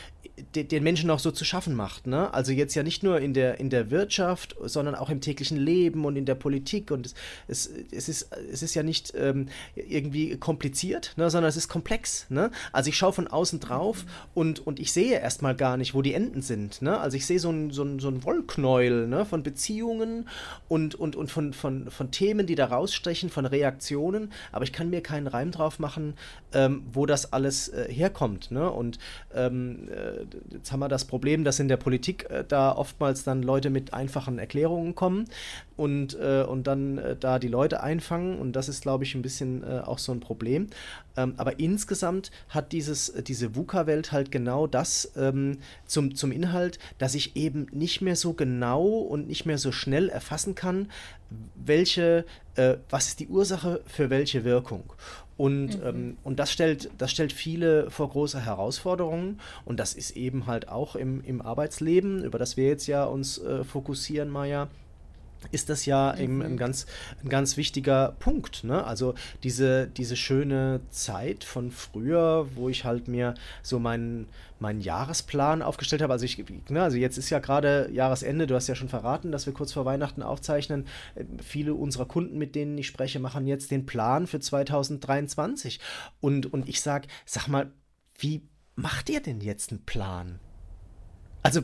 den 0.55 0.83
Menschen 0.83 1.11
auch 1.11 1.19
so 1.19 1.31
zu 1.31 1.45
schaffen 1.45 1.75
macht. 1.75 2.07
Ne? 2.07 2.33
Also 2.33 2.53
jetzt 2.53 2.75
ja 2.75 2.83
nicht 2.83 3.03
nur 3.03 3.21
in 3.21 3.35
der, 3.35 3.61
in 3.61 3.71
der 3.71 3.91
Wirtschaft, 3.91 4.57
sondern 4.63 4.95
auch 4.95 5.11
im 5.11 5.21
täglichen 5.21 5.59
Leben 5.59 6.05
und 6.05 6.17
in 6.17 6.25
der 6.25 6.35
Politik. 6.35 6.91
Und 6.91 7.07
es, 7.07 7.15
es, 7.49 7.71
es, 7.93 8.09
ist, 8.09 8.31
es 8.51 8.63
ist 8.63 8.75
ja 8.75 8.83
nicht 8.83 9.13
ähm, 9.17 9.49
irgendwie 9.75 10.37
kompliziert, 10.39 11.13
ne? 11.17 11.31
sondern 11.31 11.49
es 11.49 11.57
ist 11.57 11.69
komplex. 11.69 12.27
Ne? 12.31 12.51
Also 12.73 12.89
ich 12.89 12.97
schaue 12.97 13.13
von 13.13 13.29
außen 13.29 13.61
drauf 13.61 14.05
und, 14.35 14.67
und 14.67 14.81
ich 14.81 14.93
sehe 14.93 15.21
erstmal 15.21 15.55
gar 15.55 15.77
nicht, 15.77 15.95
wo 15.95 16.03
die 16.03 16.15
Enden 16.15 16.43
sind. 16.43 16.83
Ne? 16.83 16.99
Also 16.99 17.17
ich 17.17 17.27
sehe 17.27 17.39
so 17.39 17.51
ein, 17.51 17.71
so 17.71 17.83
ein, 17.83 17.99
so 17.99 18.09
ein 18.09 18.25
Wollknäuel 18.25 19.07
ne? 19.07 19.25
von 19.25 19.43
Beziehungen 19.43 20.29
und, 20.69 20.95
und, 20.95 21.17
und 21.17 21.31
von, 21.31 21.53
von, 21.53 21.91
von 21.91 22.11
Themen, 22.11 22.47
die 22.47 22.55
da 22.55 22.67
rausstechen, 22.67 23.29
von 23.29 23.47
Reaktionen, 23.47 24.33
aber 24.53 24.65
ich 24.65 24.73
kann 24.73 24.91
mir 24.91 25.03
keinen 25.03 25.27
Reim 25.27 25.51
drauf 25.51 25.79
machen, 25.79 26.15
ähm, 26.53 26.83
wo 26.93 27.07
das 27.07 27.33
alles 27.33 27.69
äh, 27.69 27.93
herkommt. 27.93 28.51
Ne? 28.51 28.71
Und 28.71 28.99
ähm, 29.35 29.89
äh, 29.89 30.25
jetzt 30.55 30.73
haben 30.73 30.81
wir 30.81 30.89
das 30.89 31.05
Problem, 31.05 31.45
dass 31.45 31.61
in 31.61 31.69
der 31.69 31.77
Politik 31.77 32.29
äh, 32.31 32.45
da 32.47 32.73
oftmals 32.73 33.25
dann 33.25 33.43
Leute 33.43 33.71
mit 33.71 33.95
einfachen 33.95 34.39
Erklärungen 34.39 34.95
kommen 34.95 35.27
und, 35.77 36.19
äh, 36.19 36.43
und 36.43 36.67
dann 36.67 36.99
äh, 36.99 37.17
da 37.17 37.39
die 37.39 37.49
Leute 37.49 37.83
einfangen 37.83 38.39
und 38.39 38.53
das 38.53 38.69
ist, 38.69 38.83
glaube 38.83 39.05
ich, 39.05 39.15
ein 39.15 39.23
bisschen 39.23 39.63
äh, 39.63 39.81
auch 39.81 39.99
so 39.99 40.13
ein 40.13 40.21
Problem. 40.21 40.69
Ähm, 41.17 41.35
aber 41.37 41.59
insgesamt 41.59 42.31
hat 42.49 42.73
dieses, 42.73 43.13
diese 43.27 43.55
VUCA-Welt 43.57 44.13
halt 44.13 44.31
genau 44.31 44.67
das 44.67 45.13
ähm, 45.17 45.59
zum, 45.87 46.15
zum 46.15 46.33
Inhalt, 46.33 46.79
dass 46.99 47.15
ich 47.15 47.37
eben 47.37 47.67
nicht 47.73 48.01
mehr 48.01 48.17
so 48.17 48.33
genau 48.33 48.85
und 48.85 49.29
nicht 49.29 49.47
mehr 49.47 49.59
so 49.59 49.73
schnell 49.73 50.09
erfassen 50.09 50.55
kann, 50.55 50.89
welche, 51.55 52.25
äh, 52.57 52.77
was 52.89 53.09
ist 53.09 53.21
die 53.21 53.29
Ursache 53.29 53.83
für 53.87 54.11
welche 54.11 54.45
Wirkung. 54.45 54.93
Und, 55.41 55.81
mhm. 55.81 55.87
ähm, 55.87 56.17
und 56.23 56.39
das, 56.39 56.53
stellt, 56.53 56.91
das 56.99 57.13
stellt 57.13 57.33
viele 57.33 57.91
vor 57.91 58.11
große 58.11 58.45
Herausforderungen. 58.45 59.41
Und 59.65 59.81
das 59.81 59.95
ist 59.95 60.11
eben 60.11 60.47
halt 60.47 60.69
auch 60.69 60.97
im, 60.97 61.25
im 61.25 61.41
Arbeitsleben, 61.41 62.23
über 62.23 62.39
das 62.39 62.59
wir 62.59 62.69
jetzt 62.69 62.87
ja 62.87 63.05
uns 63.05 63.39
äh, 63.39 63.65
fokussieren, 63.65 64.29
Maja 64.29 64.69
ist 65.53 65.69
das 65.69 65.87
ja 65.87 66.15
mhm. 66.17 66.23
eben 66.23 66.43
ein 66.43 66.57
ganz, 66.57 66.87
ein 67.23 67.29
ganz 67.29 67.57
wichtiger 67.57 68.15
Punkt. 68.19 68.65
Ne? 68.65 68.85
Also 68.85 69.15
diese, 69.43 69.87
diese 69.87 70.17
schöne 70.17 70.81
Zeit 70.91 71.45
von 71.45 71.71
früher, 71.71 72.49
wo 72.55 72.69
ich 72.69 72.85
halt 72.85 73.09
mir 73.09 73.35
so 73.63 73.79
meinen, 73.79 74.29
meinen 74.59 74.81
Jahresplan 74.81 75.63
aufgestellt 75.63 76.03
habe. 76.03 76.13
Also 76.13 76.25
ich, 76.25 76.45
ne, 76.69 76.83
also 76.83 76.97
jetzt 76.97 77.17
ist 77.17 77.31
ja 77.31 77.39
gerade 77.39 77.91
Jahresende, 77.93 78.47
du 78.47 78.55
hast 78.55 78.69
ja 78.69 78.75
schon 78.75 78.89
verraten, 78.89 79.33
dass 79.33 79.47
wir 79.47 79.55
kurz 79.55 79.73
vor 79.73 79.85
Weihnachten 79.85 80.23
aufzeichnen. 80.23 80.87
Viele 81.43 81.75
unserer 81.75 82.07
Kunden, 82.07 82.39
mit 82.39 82.55
denen 82.55 82.77
ich 82.79 82.87
spreche, 82.87 83.19
machen 83.19 83.47
jetzt 83.47 83.71
den 83.71 83.87
Plan 83.87 84.27
für 84.27 84.41
2023. 84.41 85.81
Und, 86.21 86.53
und 86.53 86.69
ich 86.69 86.81
sage, 86.81 87.09
sag 87.25 87.49
mal, 87.49 87.73
wie 88.19 88.43
macht 88.77 89.09
ihr 89.09 89.21
denn 89.21 89.41
jetzt 89.41 89.71
einen 89.71 89.85
Plan? 89.85 90.39
Also 91.43 91.63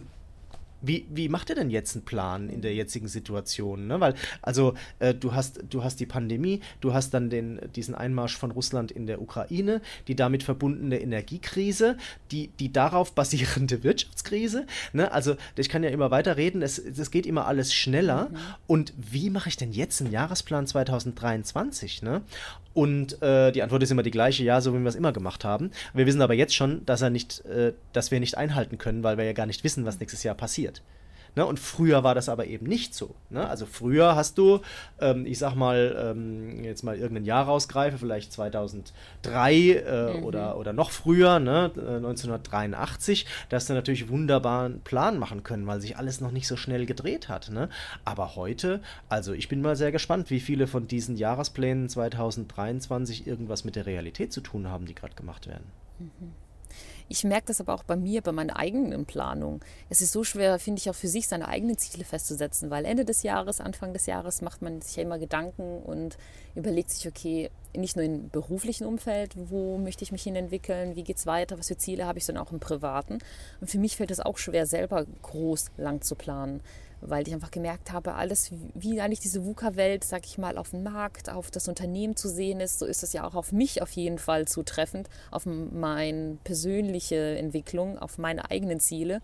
wie, 0.87 1.07
wie 1.11 1.29
macht 1.29 1.51
ihr 1.51 1.57
denn 1.57 1.71
jetzt 1.71 1.97
einen 1.97 2.05
Plan 2.05 2.49
in 2.49 2.63
der 2.63 2.75
jetzigen 2.75 3.09
Situation? 3.09 3.87
Ne? 3.87 4.01
Weil, 4.01 4.15
also, 4.43 4.75
äh, 4.99 5.15
du, 5.15 5.35
hast, 5.35 5.63
du 5.69 5.85
hast 5.85 6.01
die 6.01 6.07
Pandemie, 6.07 6.61
du 6.81 6.95
hast 6.95 7.11
dann 7.15 7.31
den, 7.31 7.61
diesen 7.75 7.95
Einmarsch 7.95 8.37
von 8.37 8.51
Russland 8.51 8.93
in 8.93 9.07
der 9.07 9.21
Ukraine, 9.21 9.81
die 10.09 10.17
damit 10.17 10.43
verbundene 10.43 11.01
Energiekrise, 11.01 11.97
die, 12.31 12.49
die 12.61 12.73
darauf 12.73 13.13
basierende 13.15 13.83
Wirtschaftskrise. 13.83 14.67
Ne? 14.93 15.11
Also, 15.13 15.37
ich 15.57 15.69
kann 15.69 15.83
ja 15.83 15.91
immer 15.91 16.11
weiter 16.11 16.37
reden, 16.37 16.63
es, 16.63 16.79
es 16.79 17.11
geht 17.11 17.27
immer 17.27 17.47
alles 17.47 17.75
schneller. 17.75 18.29
Mhm. 18.31 18.37
Und 18.67 18.95
wie 18.97 19.31
mache 19.31 19.49
ich 19.49 19.57
denn 19.57 19.73
jetzt 19.73 20.01
einen 20.01 20.13
Jahresplan 20.13 20.67
2023? 20.67 22.03
Ne? 22.03 22.23
Und 22.77 23.23
äh, 23.23 23.53
die 23.53 23.63
Antwort 23.63 23.83
ist 23.83 23.91
immer 23.91 24.03
die 24.03 24.11
gleiche, 24.11 24.45
ja, 24.45 24.61
so 24.61 24.75
wie 24.75 24.79
wir 24.79 24.89
es 24.89 24.95
immer 24.97 25.15
gemacht 25.15 25.47
haben. 25.47 25.71
Wir 25.95 26.05
wissen 26.05 26.21
aber 26.21 26.35
jetzt 26.35 26.55
schon, 26.55 26.85
dass 26.85 27.01
er 27.01 27.09
nicht, 27.09 27.43
äh, 27.47 27.73
dass 27.95 28.11
wir 28.11 28.21
nicht 28.21 28.37
einhalten 28.37 28.77
können, 28.77 29.03
weil 29.03 29.17
wir 29.17 29.25
ja 29.25 29.33
gar 29.33 29.47
nicht 29.47 29.65
wissen, 29.65 29.87
was 29.87 29.99
nächstes 29.99 30.25
Jahr 30.25 30.35
passiert. 30.35 30.76
Ne? 31.37 31.45
Und 31.45 31.61
früher 31.61 32.03
war 32.03 32.15
das 32.15 32.29
aber 32.29 32.47
eben 32.47 32.67
nicht 32.67 32.95
so. 32.95 33.15
Ne? 33.29 33.47
Also 33.47 33.67
früher 33.67 34.17
hast 34.17 34.39
du, 34.39 34.61
ähm, 35.01 35.27
ich 35.27 35.39
sag 35.39 35.55
mal, 35.55 35.95
ähm, 35.99 36.65
jetzt 36.65 36.83
mal 36.83 36.97
irgendein 36.97 37.27
Jahr 37.27 37.45
rausgreife, 37.45 37.99
vielleicht 37.99 38.33
2003 38.33 39.55
äh, 39.55 40.17
mhm. 40.17 40.25
oder, 40.25 40.57
oder 40.57 40.73
noch 40.73 40.91
früher, 40.91 41.39
ne? 41.39 41.71
1983, 41.77 43.25
äh, 43.25 43.29
da 43.51 43.57
hast 43.57 43.69
du 43.69 43.75
natürlich 43.75 44.09
wunderbar 44.09 44.65
einen 44.65 44.81
Plan 44.81 45.19
machen 45.19 45.43
können, 45.43 45.67
weil 45.67 45.81
sich 45.81 45.99
alles 45.99 46.23
noch 46.23 46.31
nicht 46.31 46.49
so 46.49 46.57
schnell 46.57 46.87
gedreht 46.87 47.29
hat. 47.29 47.51
Ne? 47.51 47.69
Aber 48.07 48.35
heute, 48.35 48.81
also 49.11 49.35
ich 49.35 49.49
bin 49.49 49.61
mal 49.61 49.77
sehr 49.77 49.93
gespannt, 49.93 50.31
wie 50.31 50.41
viele 50.41 50.67
von 50.67 50.89
diesen 50.89 51.17
Jahresplänen 51.17 51.91
2023 51.91 53.27
irgendwas 53.27 53.65
mit 53.65 53.77
der 53.77 53.85
Realität 53.85 54.33
zu 54.33 54.41
tun 54.41 54.69
haben, 54.69 54.87
die 54.87 54.95
gerade 54.95 55.15
gemacht 55.15 55.47
werden. 55.47 55.67
Mhm. 55.99 56.46
Ich 57.09 57.23
merke 57.23 57.47
das 57.47 57.61
aber 57.61 57.75
auch 57.75 57.85
bei 57.85 57.95
mir, 57.97 58.21
bei 58.21 58.33
meiner 58.33 58.57
eigenen 58.57 59.07
Planung. 59.07 59.65
Es 59.89 60.01
ist 60.01 60.13
so 60.13 60.25
schwer, 60.25 60.59
finde 60.59 60.81
ich, 60.81 60.91
auch 60.91 60.95
für 60.95 61.09
sich 61.09 61.29
seine 61.29 61.47
eigenen 61.47 61.79
Ziele 61.79 62.05
festzusetzen, 62.05 62.71
weil 62.71 62.85
Ende 62.85 63.05
des 63.05 63.23
Jahres, 63.23 63.61
Anfang 63.61 63.93
des 63.93 64.07
Jahres 64.07 64.43
macht 64.43 64.61
man 64.61 64.81
sich 64.83 64.97
ja 64.97 65.03
immer 65.03 65.19
Gedanken 65.19 65.79
und 65.83 66.19
überlegt 66.57 66.91
sich, 66.91 67.07
okay, 67.07 67.51
nicht 67.77 67.97
nur 67.97 68.05
im 68.05 68.29
beruflichen 68.31 68.87
Umfeld, 68.87 69.35
wo 69.37 69.79
möchte 69.79 70.03
ich 70.03 70.11
mich 70.11 70.23
hin 70.23 70.35
entwickeln, 70.35 70.97
wie 70.97 71.05
geht 71.05 71.19
es 71.19 71.27
weiter, 71.27 71.59
was 71.59 71.69
für 71.69 71.77
Ziele 71.77 72.07
habe 72.07 72.19
ich, 72.19 72.25
sondern 72.25 72.45
auch 72.45 72.53
im 72.53 72.61
privaten. 72.61 73.19
Und 73.61 73.71
für 73.71 73.79
mich 73.79 73.97
fällt 73.97 74.11
es 74.11 74.21
auch 74.21 74.39
schwer, 74.39 74.67
selber 74.67 75.05
groß 75.23 75.71
lang 75.77 76.03
zu 76.03 76.15
planen 76.17 76.61
weil 77.01 77.27
ich 77.27 77.35
einfach 77.35 77.51
gemerkt 77.51 77.93
habe, 77.93 78.15
alles, 78.15 78.51
wie 78.75 79.01
eigentlich 79.01 79.21
diese 79.21 79.45
VUCA-Welt, 79.45 80.05
sag 80.05 80.27
ich 80.27 80.39
mal, 80.39 80.59
auf 80.59 80.71
dem 80.71 80.83
Markt, 80.83 81.31
auf 81.31 81.51
das 81.51 81.69
Unternehmen 81.69 82.17
zu 82.17 82.29
sehen 82.29 82.61
ist, 82.61 82.79
so 82.79 82.87
ist 82.87 83.03
es 83.03 83.13
ja 83.13 83.27
auch 83.27 83.35
auf 83.35 83.53
mich 83.53 83.83
auf 83.83 83.91
jeden 83.93 84.19
Fall 84.19 84.47
zutreffend, 84.47 85.09
auf 85.31 85.47
meine 85.47 86.39
persönliche 86.45 87.37
Entwicklung, 87.39 87.99
auf 87.99 88.19
meine 88.19 88.51
eigenen 88.51 88.81
Ziele. 88.81 89.21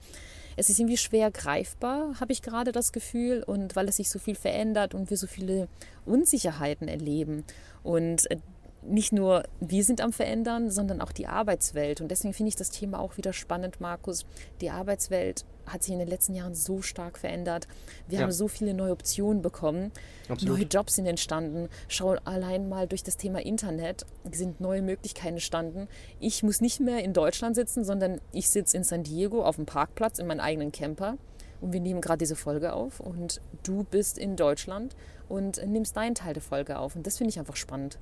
Es 0.56 0.68
ist 0.68 0.78
irgendwie 0.78 0.98
schwer 0.98 1.30
greifbar, 1.30 2.20
habe 2.20 2.32
ich 2.32 2.42
gerade 2.42 2.72
das 2.72 2.92
Gefühl, 2.92 3.42
und 3.42 3.74
weil 3.74 3.88
es 3.88 3.96
sich 3.96 4.10
so 4.10 4.18
viel 4.18 4.34
verändert 4.34 4.94
und 4.94 5.10
wir 5.10 5.16
so 5.16 5.26
viele 5.26 5.68
Unsicherheiten 6.04 6.88
erleben. 6.88 7.44
Und 7.82 8.30
äh, 8.30 8.36
nicht 8.82 9.12
nur 9.12 9.44
wir 9.60 9.84
sind 9.84 10.00
am 10.00 10.12
Verändern, 10.12 10.70
sondern 10.70 11.00
auch 11.00 11.12
die 11.12 11.26
Arbeitswelt. 11.26 12.00
Und 12.00 12.10
deswegen 12.10 12.34
finde 12.34 12.48
ich 12.48 12.56
das 12.56 12.70
Thema 12.70 12.98
auch 12.98 13.16
wieder 13.16 13.32
spannend, 13.32 13.80
Markus. 13.80 14.26
Die 14.60 14.70
Arbeitswelt 14.70 15.44
hat 15.66 15.84
sich 15.84 15.92
in 15.92 16.00
den 16.00 16.08
letzten 16.08 16.34
Jahren 16.34 16.54
so 16.54 16.82
stark 16.82 17.18
verändert. 17.18 17.68
Wir 18.08 18.18
ja. 18.18 18.24
haben 18.24 18.32
so 18.32 18.48
viele 18.48 18.74
neue 18.74 18.92
Optionen 18.92 19.40
bekommen. 19.40 19.92
Absolut. 20.28 20.58
Neue 20.58 20.66
Jobs 20.66 20.96
sind 20.96 21.06
entstanden. 21.06 21.68
Schau 21.86 22.16
allein 22.24 22.68
mal 22.68 22.88
durch 22.88 23.04
das 23.04 23.16
Thema 23.16 23.40
Internet 23.40 24.04
sind 24.32 24.60
neue 24.60 24.82
Möglichkeiten 24.82 25.34
entstanden. 25.34 25.88
Ich 26.18 26.42
muss 26.42 26.60
nicht 26.60 26.80
mehr 26.80 27.04
in 27.04 27.12
Deutschland 27.12 27.54
sitzen, 27.54 27.84
sondern 27.84 28.20
ich 28.32 28.50
sitze 28.50 28.76
in 28.76 28.84
San 28.84 29.04
Diego 29.04 29.44
auf 29.44 29.56
dem 29.56 29.66
Parkplatz 29.66 30.18
in 30.18 30.26
meinem 30.26 30.40
eigenen 30.40 30.72
Camper. 30.72 31.16
Und 31.60 31.72
wir 31.72 31.80
nehmen 31.80 32.00
gerade 32.00 32.18
diese 32.18 32.34
Folge 32.34 32.72
auf 32.72 32.98
und 32.98 33.40
du 33.62 33.84
bist 33.84 34.18
in 34.18 34.34
Deutschland 34.34 34.96
und 35.28 35.64
nimmst 35.64 35.96
deinen 35.96 36.16
Teil 36.16 36.34
der 36.34 36.42
Folge 36.42 36.76
auf. 36.76 36.96
Und 36.96 37.06
das 37.06 37.18
finde 37.18 37.30
ich 37.30 37.38
einfach 37.38 37.54
spannend 37.54 37.98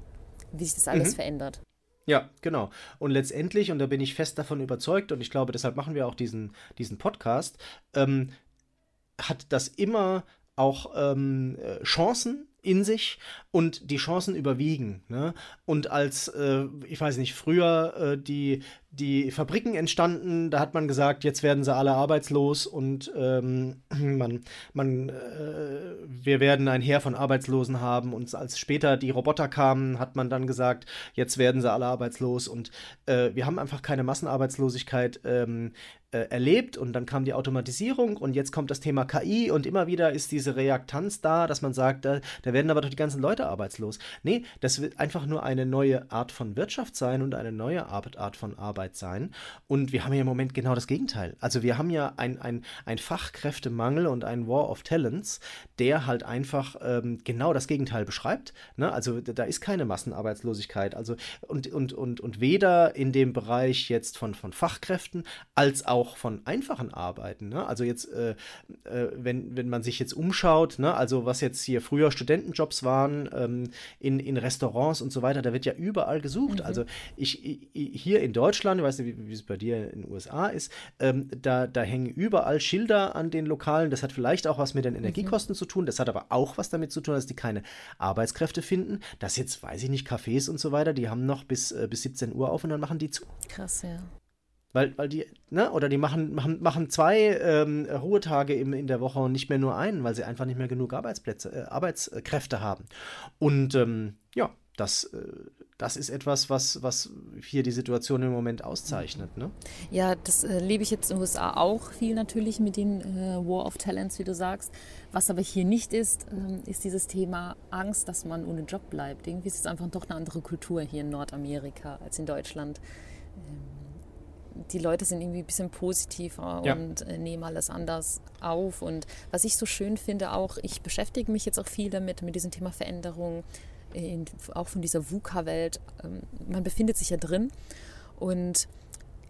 wie 0.52 0.64
sich 0.64 0.74
das 0.74 0.88
alles 0.88 1.12
mhm. 1.12 1.16
verändert. 1.16 1.60
Ja, 2.06 2.28
genau. 2.40 2.70
Und 2.98 3.10
letztendlich, 3.12 3.70
und 3.70 3.78
da 3.78 3.86
bin 3.86 4.00
ich 4.00 4.14
fest 4.14 4.38
davon 4.38 4.60
überzeugt, 4.60 5.12
und 5.12 5.20
ich 5.20 5.30
glaube, 5.30 5.52
deshalb 5.52 5.76
machen 5.76 5.94
wir 5.94 6.06
auch 6.06 6.14
diesen, 6.14 6.52
diesen 6.78 6.98
Podcast, 6.98 7.58
ähm, 7.94 8.30
hat 9.20 9.46
das 9.50 9.68
immer 9.68 10.24
auch 10.56 10.92
ähm, 10.94 11.56
äh, 11.60 11.82
Chancen 11.84 12.48
in 12.62 12.84
sich 12.84 13.18
und 13.50 13.90
die 13.90 13.96
Chancen 13.96 14.34
überwiegen. 14.34 15.02
Ne? 15.08 15.34
Und 15.64 15.90
als, 15.90 16.28
äh, 16.28 16.66
ich 16.86 17.00
weiß 17.00 17.16
nicht, 17.16 17.34
früher 17.34 17.94
äh, 17.96 18.18
die, 18.18 18.62
die 18.92 19.30
Fabriken 19.30 19.74
entstanden, 19.74 20.50
da 20.50 20.58
hat 20.58 20.74
man 20.74 20.88
gesagt, 20.88 21.22
jetzt 21.22 21.42
werden 21.44 21.62
sie 21.62 21.74
alle 21.74 21.92
arbeitslos 21.92 22.66
und 22.66 23.12
ähm, 23.16 23.82
man, 23.90 24.40
man, 24.72 25.08
äh, 25.10 25.94
wir 26.06 26.40
werden 26.40 26.66
ein 26.66 26.82
Heer 26.82 27.00
von 27.00 27.14
Arbeitslosen 27.14 27.80
haben. 27.80 28.12
Und 28.12 28.34
als 28.34 28.58
später 28.58 28.96
die 28.96 29.10
Roboter 29.10 29.48
kamen, 29.48 30.00
hat 30.00 30.16
man 30.16 30.28
dann 30.28 30.46
gesagt, 30.46 30.86
jetzt 31.14 31.38
werden 31.38 31.62
sie 31.62 31.70
alle 31.70 31.86
arbeitslos. 31.86 32.48
Und 32.48 32.72
äh, 33.06 33.30
wir 33.34 33.46
haben 33.46 33.60
einfach 33.60 33.82
keine 33.82 34.02
Massenarbeitslosigkeit 34.02 35.20
ähm, 35.24 35.72
äh, 36.12 36.26
erlebt 36.30 36.76
und 36.76 36.92
dann 36.92 37.06
kam 37.06 37.24
die 37.24 37.34
Automatisierung 37.34 38.16
und 38.16 38.34
jetzt 38.34 38.50
kommt 38.50 38.70
das 38.72 38.80
Thema 38.80 39.04
KI 39.04 39.50
und 39.52 39.64
immer 39.64 39.86
wieder 39.86 40.10
ist 40.10 40.32
diese 40.32 40.56
Reaktanz 40.56 41.20
da, 41.20 41.46
dass 41.46 41.62
man 41.62 41.72
sagt, 41.72 42.04
da, 42.04 42.20
da 42.42 42.52
werden 42.52 42.68
aber 42.70 42.80
doch 42.80 42.88
die 42.88 42.96
ganzen 42.96 43.20
Leute 43.20 43.46
arbeitslos. 43.46 44.00
Nee, 44.24 44.44
das 44.60 44.82
wird 44.82 44.98
einfach 44.98 45.26
nur 45.26 45.44
eine 45.44 45.66
neue 45.66 46.10
Art 46.10 46.32
von 46.32 46.56
Wirtschaft 46.56 46.96
sein 46.96 47.22
und 47.22 47.36
eine 47.36 47.52
neue 47.52 47.86
Art, 47.86 48.18
Art 48.18 48.36
von 48.36 48.58
Arbeit 48.58 48.79
sein. 48.96 49.32
Und 49.68 49.92
wir 49.92 50.04
haben 50.04 50.12
ja 50.12 50.20
im 50.20 50.26
Moment 50.26 50.52
genau 50.52 50.74
das 50.74 50.86
Gegenteil. 50.86 51.36
Also 51.40 51.62
wir 51.62 51.78
haben 51.78 51.90
ja 51.90 52.12
ein, 52.16 52.40
ein, 52.40 52.98
Fachkräftemangel 52.98 54.06
und 54.06 54.24
ein 54.24 54.46
War 54.46 54.68
of 54.68 54.82
Talents, 54.82 55.40
der 55.78 56.06
halt 56.06 56.22
einfach 56.22 56.76
ähm, 56.82 57.18
genau 57.24 57.52
das 57.52 57.66
Gegenteil 57.66 58.04
beschreibt. 58.04 58.52
Ne? 58.76 58.92
Also 58.92 59.20
da 59.20 59.44
ist 59.44 59.60
keine 59.60 59.84
Massenarbeitslosigkeit. 59.84 60.94
Also 60.94 61.16
und, 61.40 61.68
und, 61.68 61.92
und, 61.92 62.20
und 62.20 62.40
weder 62.40 62.96
in 62.96 63.12
dem 63.12 63.32
Bereich 63.32 63.88
jetzt 63.88 64.18
von, 64.18 64.34
von 64.34 64.52
Fachkräften 64.52 65.24
als 65.54 65.86
auch 65.86 66.00
auch 66.00 66.16
von 66.16 66.40
einfachen 66.46 66.94
Arbeiten. 66.94 67.50
Ne? 67.50 67.66
Also 67.66 67.84
jetzt, 67.84 68.10
äh, 68.12 68.30
äh, 68.84 69.08
wenn, 69.14 69.56
wenn 69.56 69.68
man 69.68 69.82
sich 69.82 69.98
jetzt 69.98 70.14
umschaut, 70.14 70.78
ne? 70.78 70.94
also 70.94 71.26
was 71.26 71.40
jetzt 71.40 71.62
hier 71.62 71.82
früher 71.82 72.10
Studentenjobs 72.10 72.82
waren, 72.82 73.28
ähm, 73.34 73.64
in, 73.98 74.18
in 74.18 74.38
Restaurants 74.38 75.02
und 75.02 75.12
so 75.12 75.20
weiter, 75.20 75.42
da 75.42 75.52
wird 75.52 75.66
ja 75.66 75.74
überall 75.74 76.20
gesucht. 76.20 76.60
Mhm. 76.60 76.64
Also 76.64 76.84
ich, 77.16 77.44
ich, 77.44 78.02
hier 78.02 78.20
in 78.20 78.32
Deutschland, 78.32 78.69
ich 78.78 78.84
weiß 78.84 78.98
nicht, 78.98 79.18
wie, 79.18 79.28
wie 79.28 79.32
es 79.32 79.42
bei 79.42 79.56
dir 79.56 79.92
in 79.92 80.02
den 80.02 80.10
USA 80.10 80.46
ist, 80.46 80.72
ähm, 80.98 81.28
da, 81.40 81.66
da 81.66 81.82
hängen 81.82 82.06
überall 82.06 82.60
Schilder 82.60 83.14
an 83.16 83.30
den 83.30 83.46
Lokalen. 83.46 83.90
Das 83.90 84.02
hat 84.02 84.12
vielleicht 84.12 84.46
auch 84.46 84.58
was 84.58 84.74
mit 84.74 84.84
den 84.84 84.94
mhm. 84.94 85.00
Energiekosten 85.00 85.54
mhm. 85.54 85.58
zu 85.58 85.64
tun. 85.66 85.86
Das 85.86 85.98
hat 85.98 86.08
aber 86.08 86.26
auch 86.30 86.58
was 86.58 86.70
damit 86.70 86.92
zu 86.92 87.00
tun, 87.00 87.14
dass 87.14 87.26
die 87.26 87.36
keine 87.36 87.62
Arbeitskräfte 87.98 88.62
finden. 88.62 89.00
Das 89.18 89.36
jetzt, 89.36 89.62
weiß 89.62 89.82
ich 89.82 89.90
nicht, 89.90 90.06
Cafés 90.06 90.48
und 90.48 90.60
so 90.60 90.72
weiter, 90.72 90.92
die 90.92 91.08
haben 91.08 91.26
noch 91.26 91.44
bis, 91.44 91.72
äh, 91.72 91.86
bis 91.88 92.02
17 92.02 92.34
Uhr 92.34 92.50
auf 92.50 92.64
und 92.64 92.70
dann 92.70 92.80
machen 92.80 92.98
die 92.98 93.10
zu. 93.10 93.24
Krass, 93.48 93.82
ja. 93.82 94.02
Weil, 94.72 94.96
weil 94.96 95.08
die, 95.08 95.26
ne, 95.50 95.72
oder 95.72 95.88
die 95.88 95.98
machen, 95.98 96.32
machen, 96.32 96.62
machen 96.62 96.90
zwei 96.90 97.38
ähm, 97.42 97.86
Ruhetage 97.86 98.54
im, 98.54 98.72
in 98.72 98.86
der 98.86 99.00
Woche 99.00 99.18
und 99.18 99.32
nicht 99.32 99.48
mehr 99.48 99.58
nur 99.58 99.76
einen, 99.76 100.04
weil 100.04 100.14
sie 100.14 100.22
einfach 100.22 100.44
nicht 100.44 100.58
mehr 100.58 100.68
genug 100.68 100.92
Arbeitsplätze, 100.92 101.52
äh, 101.52 101.62
Arbeitskräfte 101.62 102.60
haben. 102.60 102.84
Und 103.38 103.74
ähm, 103.74 104.14
ja, 104.34 104.50
das, 104.76 105.04
äh, 105.04 105.26
das 105.80 105.96
ist 105.96 106.10
etwas, 106.10 106.50
was, 106.50 106.82
was 106.82 107.08
hier 107.42 107.62
die 107.62 107.70
Situation 107.70 108.22
im 108.22 108.32
Moment 108.32 108.62
auszeichnet. 108.62 109.38
Ne? 109.38 109.50
Ja, 109.90 110.14
das 110.14 110.44
äh, 110.44 110.58
lebe 110.58 110.82
ich 110.82 110.90
jetzt 110.90 111.10
in 111.10 111.16
den 111.16 111.22
USA 111.22 111.56
auch 111.56 111.90
viel 111.92 112.14
natürlich 112.14 112.60
mit 112.60 112.76
den 112.76 113.00
äh, 113.00 113.36
War 113.36 113.64
of 113.64 113.78
Talents, 113.78 114.18
wie 114.18 114.24
du 114.24 114.34
sagst. 114.34 114.72
Was 115.10 115.30
aber 115.30 115.40
hier 115.40 115.64
nicht 115.64 115.94
ist, 115.94 116.26
ähm, 116.30 116.62
ist 116.66 116.84
dieses 116.84 117.06
Thema 117.06 117.56
Angst, 117.70 118.08
dass 118.08 118.26
man 118.26 118.44
ohne 118.44 118.60
Job 118.62 118.90
bleibt. 118.90 119.26
Irgendwie 119.26 119.48
ist 119.48 119.58
es 119.58 119.64
einfach 119.64 119.88
doch 119.88 120.04
eine 120.06 120.16
andere 120.16 120.42
Kultur 120.42 120.82
hier 120.82 121.00
in 121.00 121.08
Nordamerika 121.08 121.98
als 122.04 122.18
in 122.18 122.26
Deutschland. 122.26 122.78
Ähm, 123.36 124.64
die 124.72 124.78
Leute 124.78 125.06
sind 125.06 125.22
irgendwie 125.22 125.38
ein 125.38 125.46
bisschen 125.46 125.70
positiver 125.70 126.60
ja. 126.62 126.74
und 126.74 127.00
äh, 127.02 127.16
nehmen 127.16 127.42
alles 127.42 127.70
anders 127.70 128.20
auf. 128.42 128.82
Und 128.82 129.06
was 129.30 129.44
ich 129.44 129.56
so 129.56 129.64
schön 129.64 129.96
finde, 129.96 130.32
auch, 130.32 130.58
ich 130.62 130.82
beschäftige 130.82 131.32
mich 131.32 131.46
jetzt 131.46 131.58
auch 131.58 131.66
viel 131.66 131.88
damit, 131.88 132.20
mit 132.20 132.34
diesem 132.34 132.50
Thema 132.50 132.70
Veränderung, 132.70 133.44
in, 133.92 134.24
auch 134.54 134.68
von 134.68 134.82
dieser 134.82 135.10
VUCA-Welt. 135.10 135.80
Ähm, 136.04 136.20
man 136.48 136.62
befindet 136.62 136.96
sich 136.96 137.10
ja 137.10 137.16
drin. 137.16 137.50
Und 138.18 138.68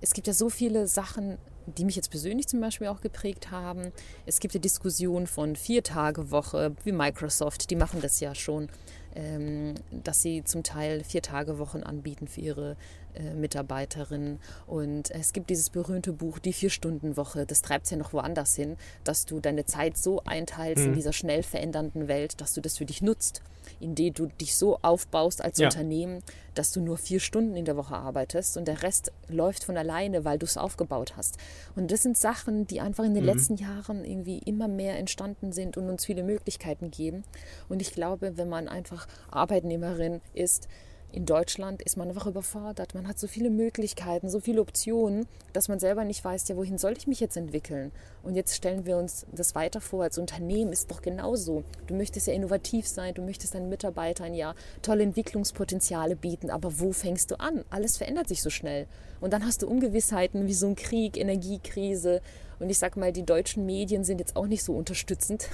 es 0.00 0.14
gibt 0.14 0.26
ja 0.26 0.32
so 0.32 0.50
viele 0.50 0.86
Sachen, 0.86 1.38
die 1.66 1.84
mich 1.84 1.96
jetzt 1.96 2.10
persönlich 2.10 2.48
zum 2.48 2.60
Beispiel 2.60 2.88
auch 2.88 3.00
geprägt 3.00 3.50
haben. 3.50 3.92
Es 4.26 4.40
gibt 4.40 4.54
ja 4.54 4.60
Diskussionen 4.60 5.26
von 5.26 5.56
Vier-Tage-Woche, 5.56 6.74
wie 6.84 6.92
Microsoft, 6.92 7.70
die 7.70 7.76
machen 7.76 8.00
das 8.00 8.20
ja 8.20 8.34
schon, 8.34 8.68
ähm, 9.14 9.74
dass 9.90 10.22
sie 10.22 10.44
zum 10.44 10.62
Teil 10.62 11.04
Vier-Tage-Wochen 11.04 11.82
anbieten 11.82 12.28
für 12.28 12.40
ihre 12.40 12.76
äh, 13.14 13.34
Mitarbeiterinnen. 13.34 14.40
Und 14.66 15.10
es 15.10 15.32
gibt 15.32 15.50
dieses 15.50 15.70
berühmte 15.70 16.12
Buch 16.12 16.38
Die 16.38 16.52
Vier-Stunden-Woche. 16.52 17.46
Das 17.46 17.62
treibt 17.62 17.86
es 17.86 17.90
ja 17.90 17.96
noch 17.96 18.12
woanders 18.12 18.54
hin, 18.54 18.76
dass 19.04 19.26
du 19.26 19.40
deine 19.40 19.64
Zeit 19.64 19.96
so 19.96 20.22
einteilst 20.24 20.82
mhm. 20.82 20.90
in 20.90 20.94
dieser 20.94 21.12
schnell 21.12 21.42
verändernden 21.42 22.08
Welt, 22.08 22.40
dass 22.40 22.54
du 22.54 22.60
das 22.60 22.78
für 22.78 22.84
dich 22.84 23.02
nutzt, 23.02 23.42
indem 23.80 24.14
du 24.14 24.26
dich 24.26 24.56
so 24.56 24.78
aufbaust 24.82 25.42
als 25.42 25.58
ja. 25.58 25.66
Unternehmen, 25.66 26.22
dass 26.54 26.72
du 26.72 26.80
nur 26.80 26.98
vier 26.98 27.20
Stunden 27.20 27.56
in 27.56 27.64
der 27.64 27.76
Woche 27.76 27.94
arbeitest 27.94 28.56
und 28.56 28.66
der 28.66 28.82
Rest 28.82 29.12
läuft 29.28 29.64
von 29.64 29.76
alleine, 29.76 30.24
weil 30.24 30.38
du 30.38 30.46
es 30.46 30.56
aufgebaut 30.56 31.16
hast. 31.16 31.36
Und 31.76 31.90
das 31.90 32.02
sind 32.02 32.16
Sachen, 32.16 32.66
die 32.66 32.80
einfach 32.80 33.04
in 33.04 33.14
den 33.14 33.24
mhm. 33.24 33.30
letzten 33.30 33.56
Jahren 33.56 34.04
irgendwie 34.04 34.38
immer 34.38 34.68
mehr 34.68 34.98
entstanden 34.98 35.52
sind 35.52 35.76
und 35.76 35.88
uns 35.88 36.04
viele 36.04 36.22
Möglichkeiten 36.22 36.90
geben. 36.90 37.24
Und 37.68 37.80
ich 37.82 37.92
glaube, 37.92 38.36
wenn 38.36 38.48
man 38.48 38.68
einfach 38.68 39.06
Arbeitnehmerin 39.30 40.20
ist, 40.34 40.68
in 41.12 41.26
Deutschland 41.26 41.82
ist 41.82 41.96
man 41.96 42.08
einfach 42.08 42.26
überfordert. 42.26 42.94
Man 42.94 43.08
hat 43.08 43.18
so 43.18 43.26
viele 43.26 43.50
Möglichkeiten, 43.50 44.28
so 44.28 44.40
viele 44.40 44.60
Optionen, 44.60 45.26
dass 45.52 45.68
man 45.68 45.80
selber 45.80 46.04
nicht 46.04 46.24
weiß, 46.24 46.48
ja, 46.48 46.56
wohin 46.56 46.78
soll 46.78 46.94
ich 46.96 47.06
mich 47.06 47.20
jetzt 47.20 47.36
entwickeln? 47.36 47.90
Und 48.22 48.36
jetzt 48.36 48.54
stellen 48.54 48.86
wir 48.86 48.96
uns 48.96 49.26
das 49.32 49.54
weiter 49.54 49.80
vor, 49.80 50.04
als 50.04 50.18
Unternehmen 50.18 50.72
ist 50.72 50.90
doch 50.90 51.02
genauso. 51.02 51.64
Du 51.86 51.94
möchtest 51.94 52.26
ja 52.26 52.32
innovativ 52.32 52.86
sein, 52.86 53.14
du 53.14 53.22
möchtest 53.22 53.54
deinen 53.54 53.68
Mitarbeitern 53.68 54.34
ja 54.34 54.54
tolle 54.82 55.02
Entwicklungspotenziale 55.02 56.16
bieten, 56.16 56.50
aber 56.50 56.78
wo 56.78 56.92
fängst 56.92 57.30
du 57.30 57.40
an? 57.40 57.64
Alles 57.70 57.96
verändert 57.96 58.28
sich 58.28 58.42
so 58.42 58.50
schnell. 58.50 58.86
Und 59.20 59.32
dann 59.32 59.44
hast 59.44 59.62
du 59.62 59.68
Ungewissheiten 59.68 60.46
wie 60.46 60.54
so 60.54 60.66
ein 60.66 60.76
Krieg, 60.76 61.16
Energiekrise. 61.16 62.22
Und 62.58 62.70
ich 62.70 62.78
sag 62.78 62.96
mal, 62.96 63.12
die 63.12 63.24
deutschen 63.24 63.66
Medien 63.66 64.04
sind 64.04 64.18
jetzt 64.18 64.36
auch 64.36 64.46
nicht 64.46 64.62
so 64.62 64.74
unterstützend, 64.74 65.48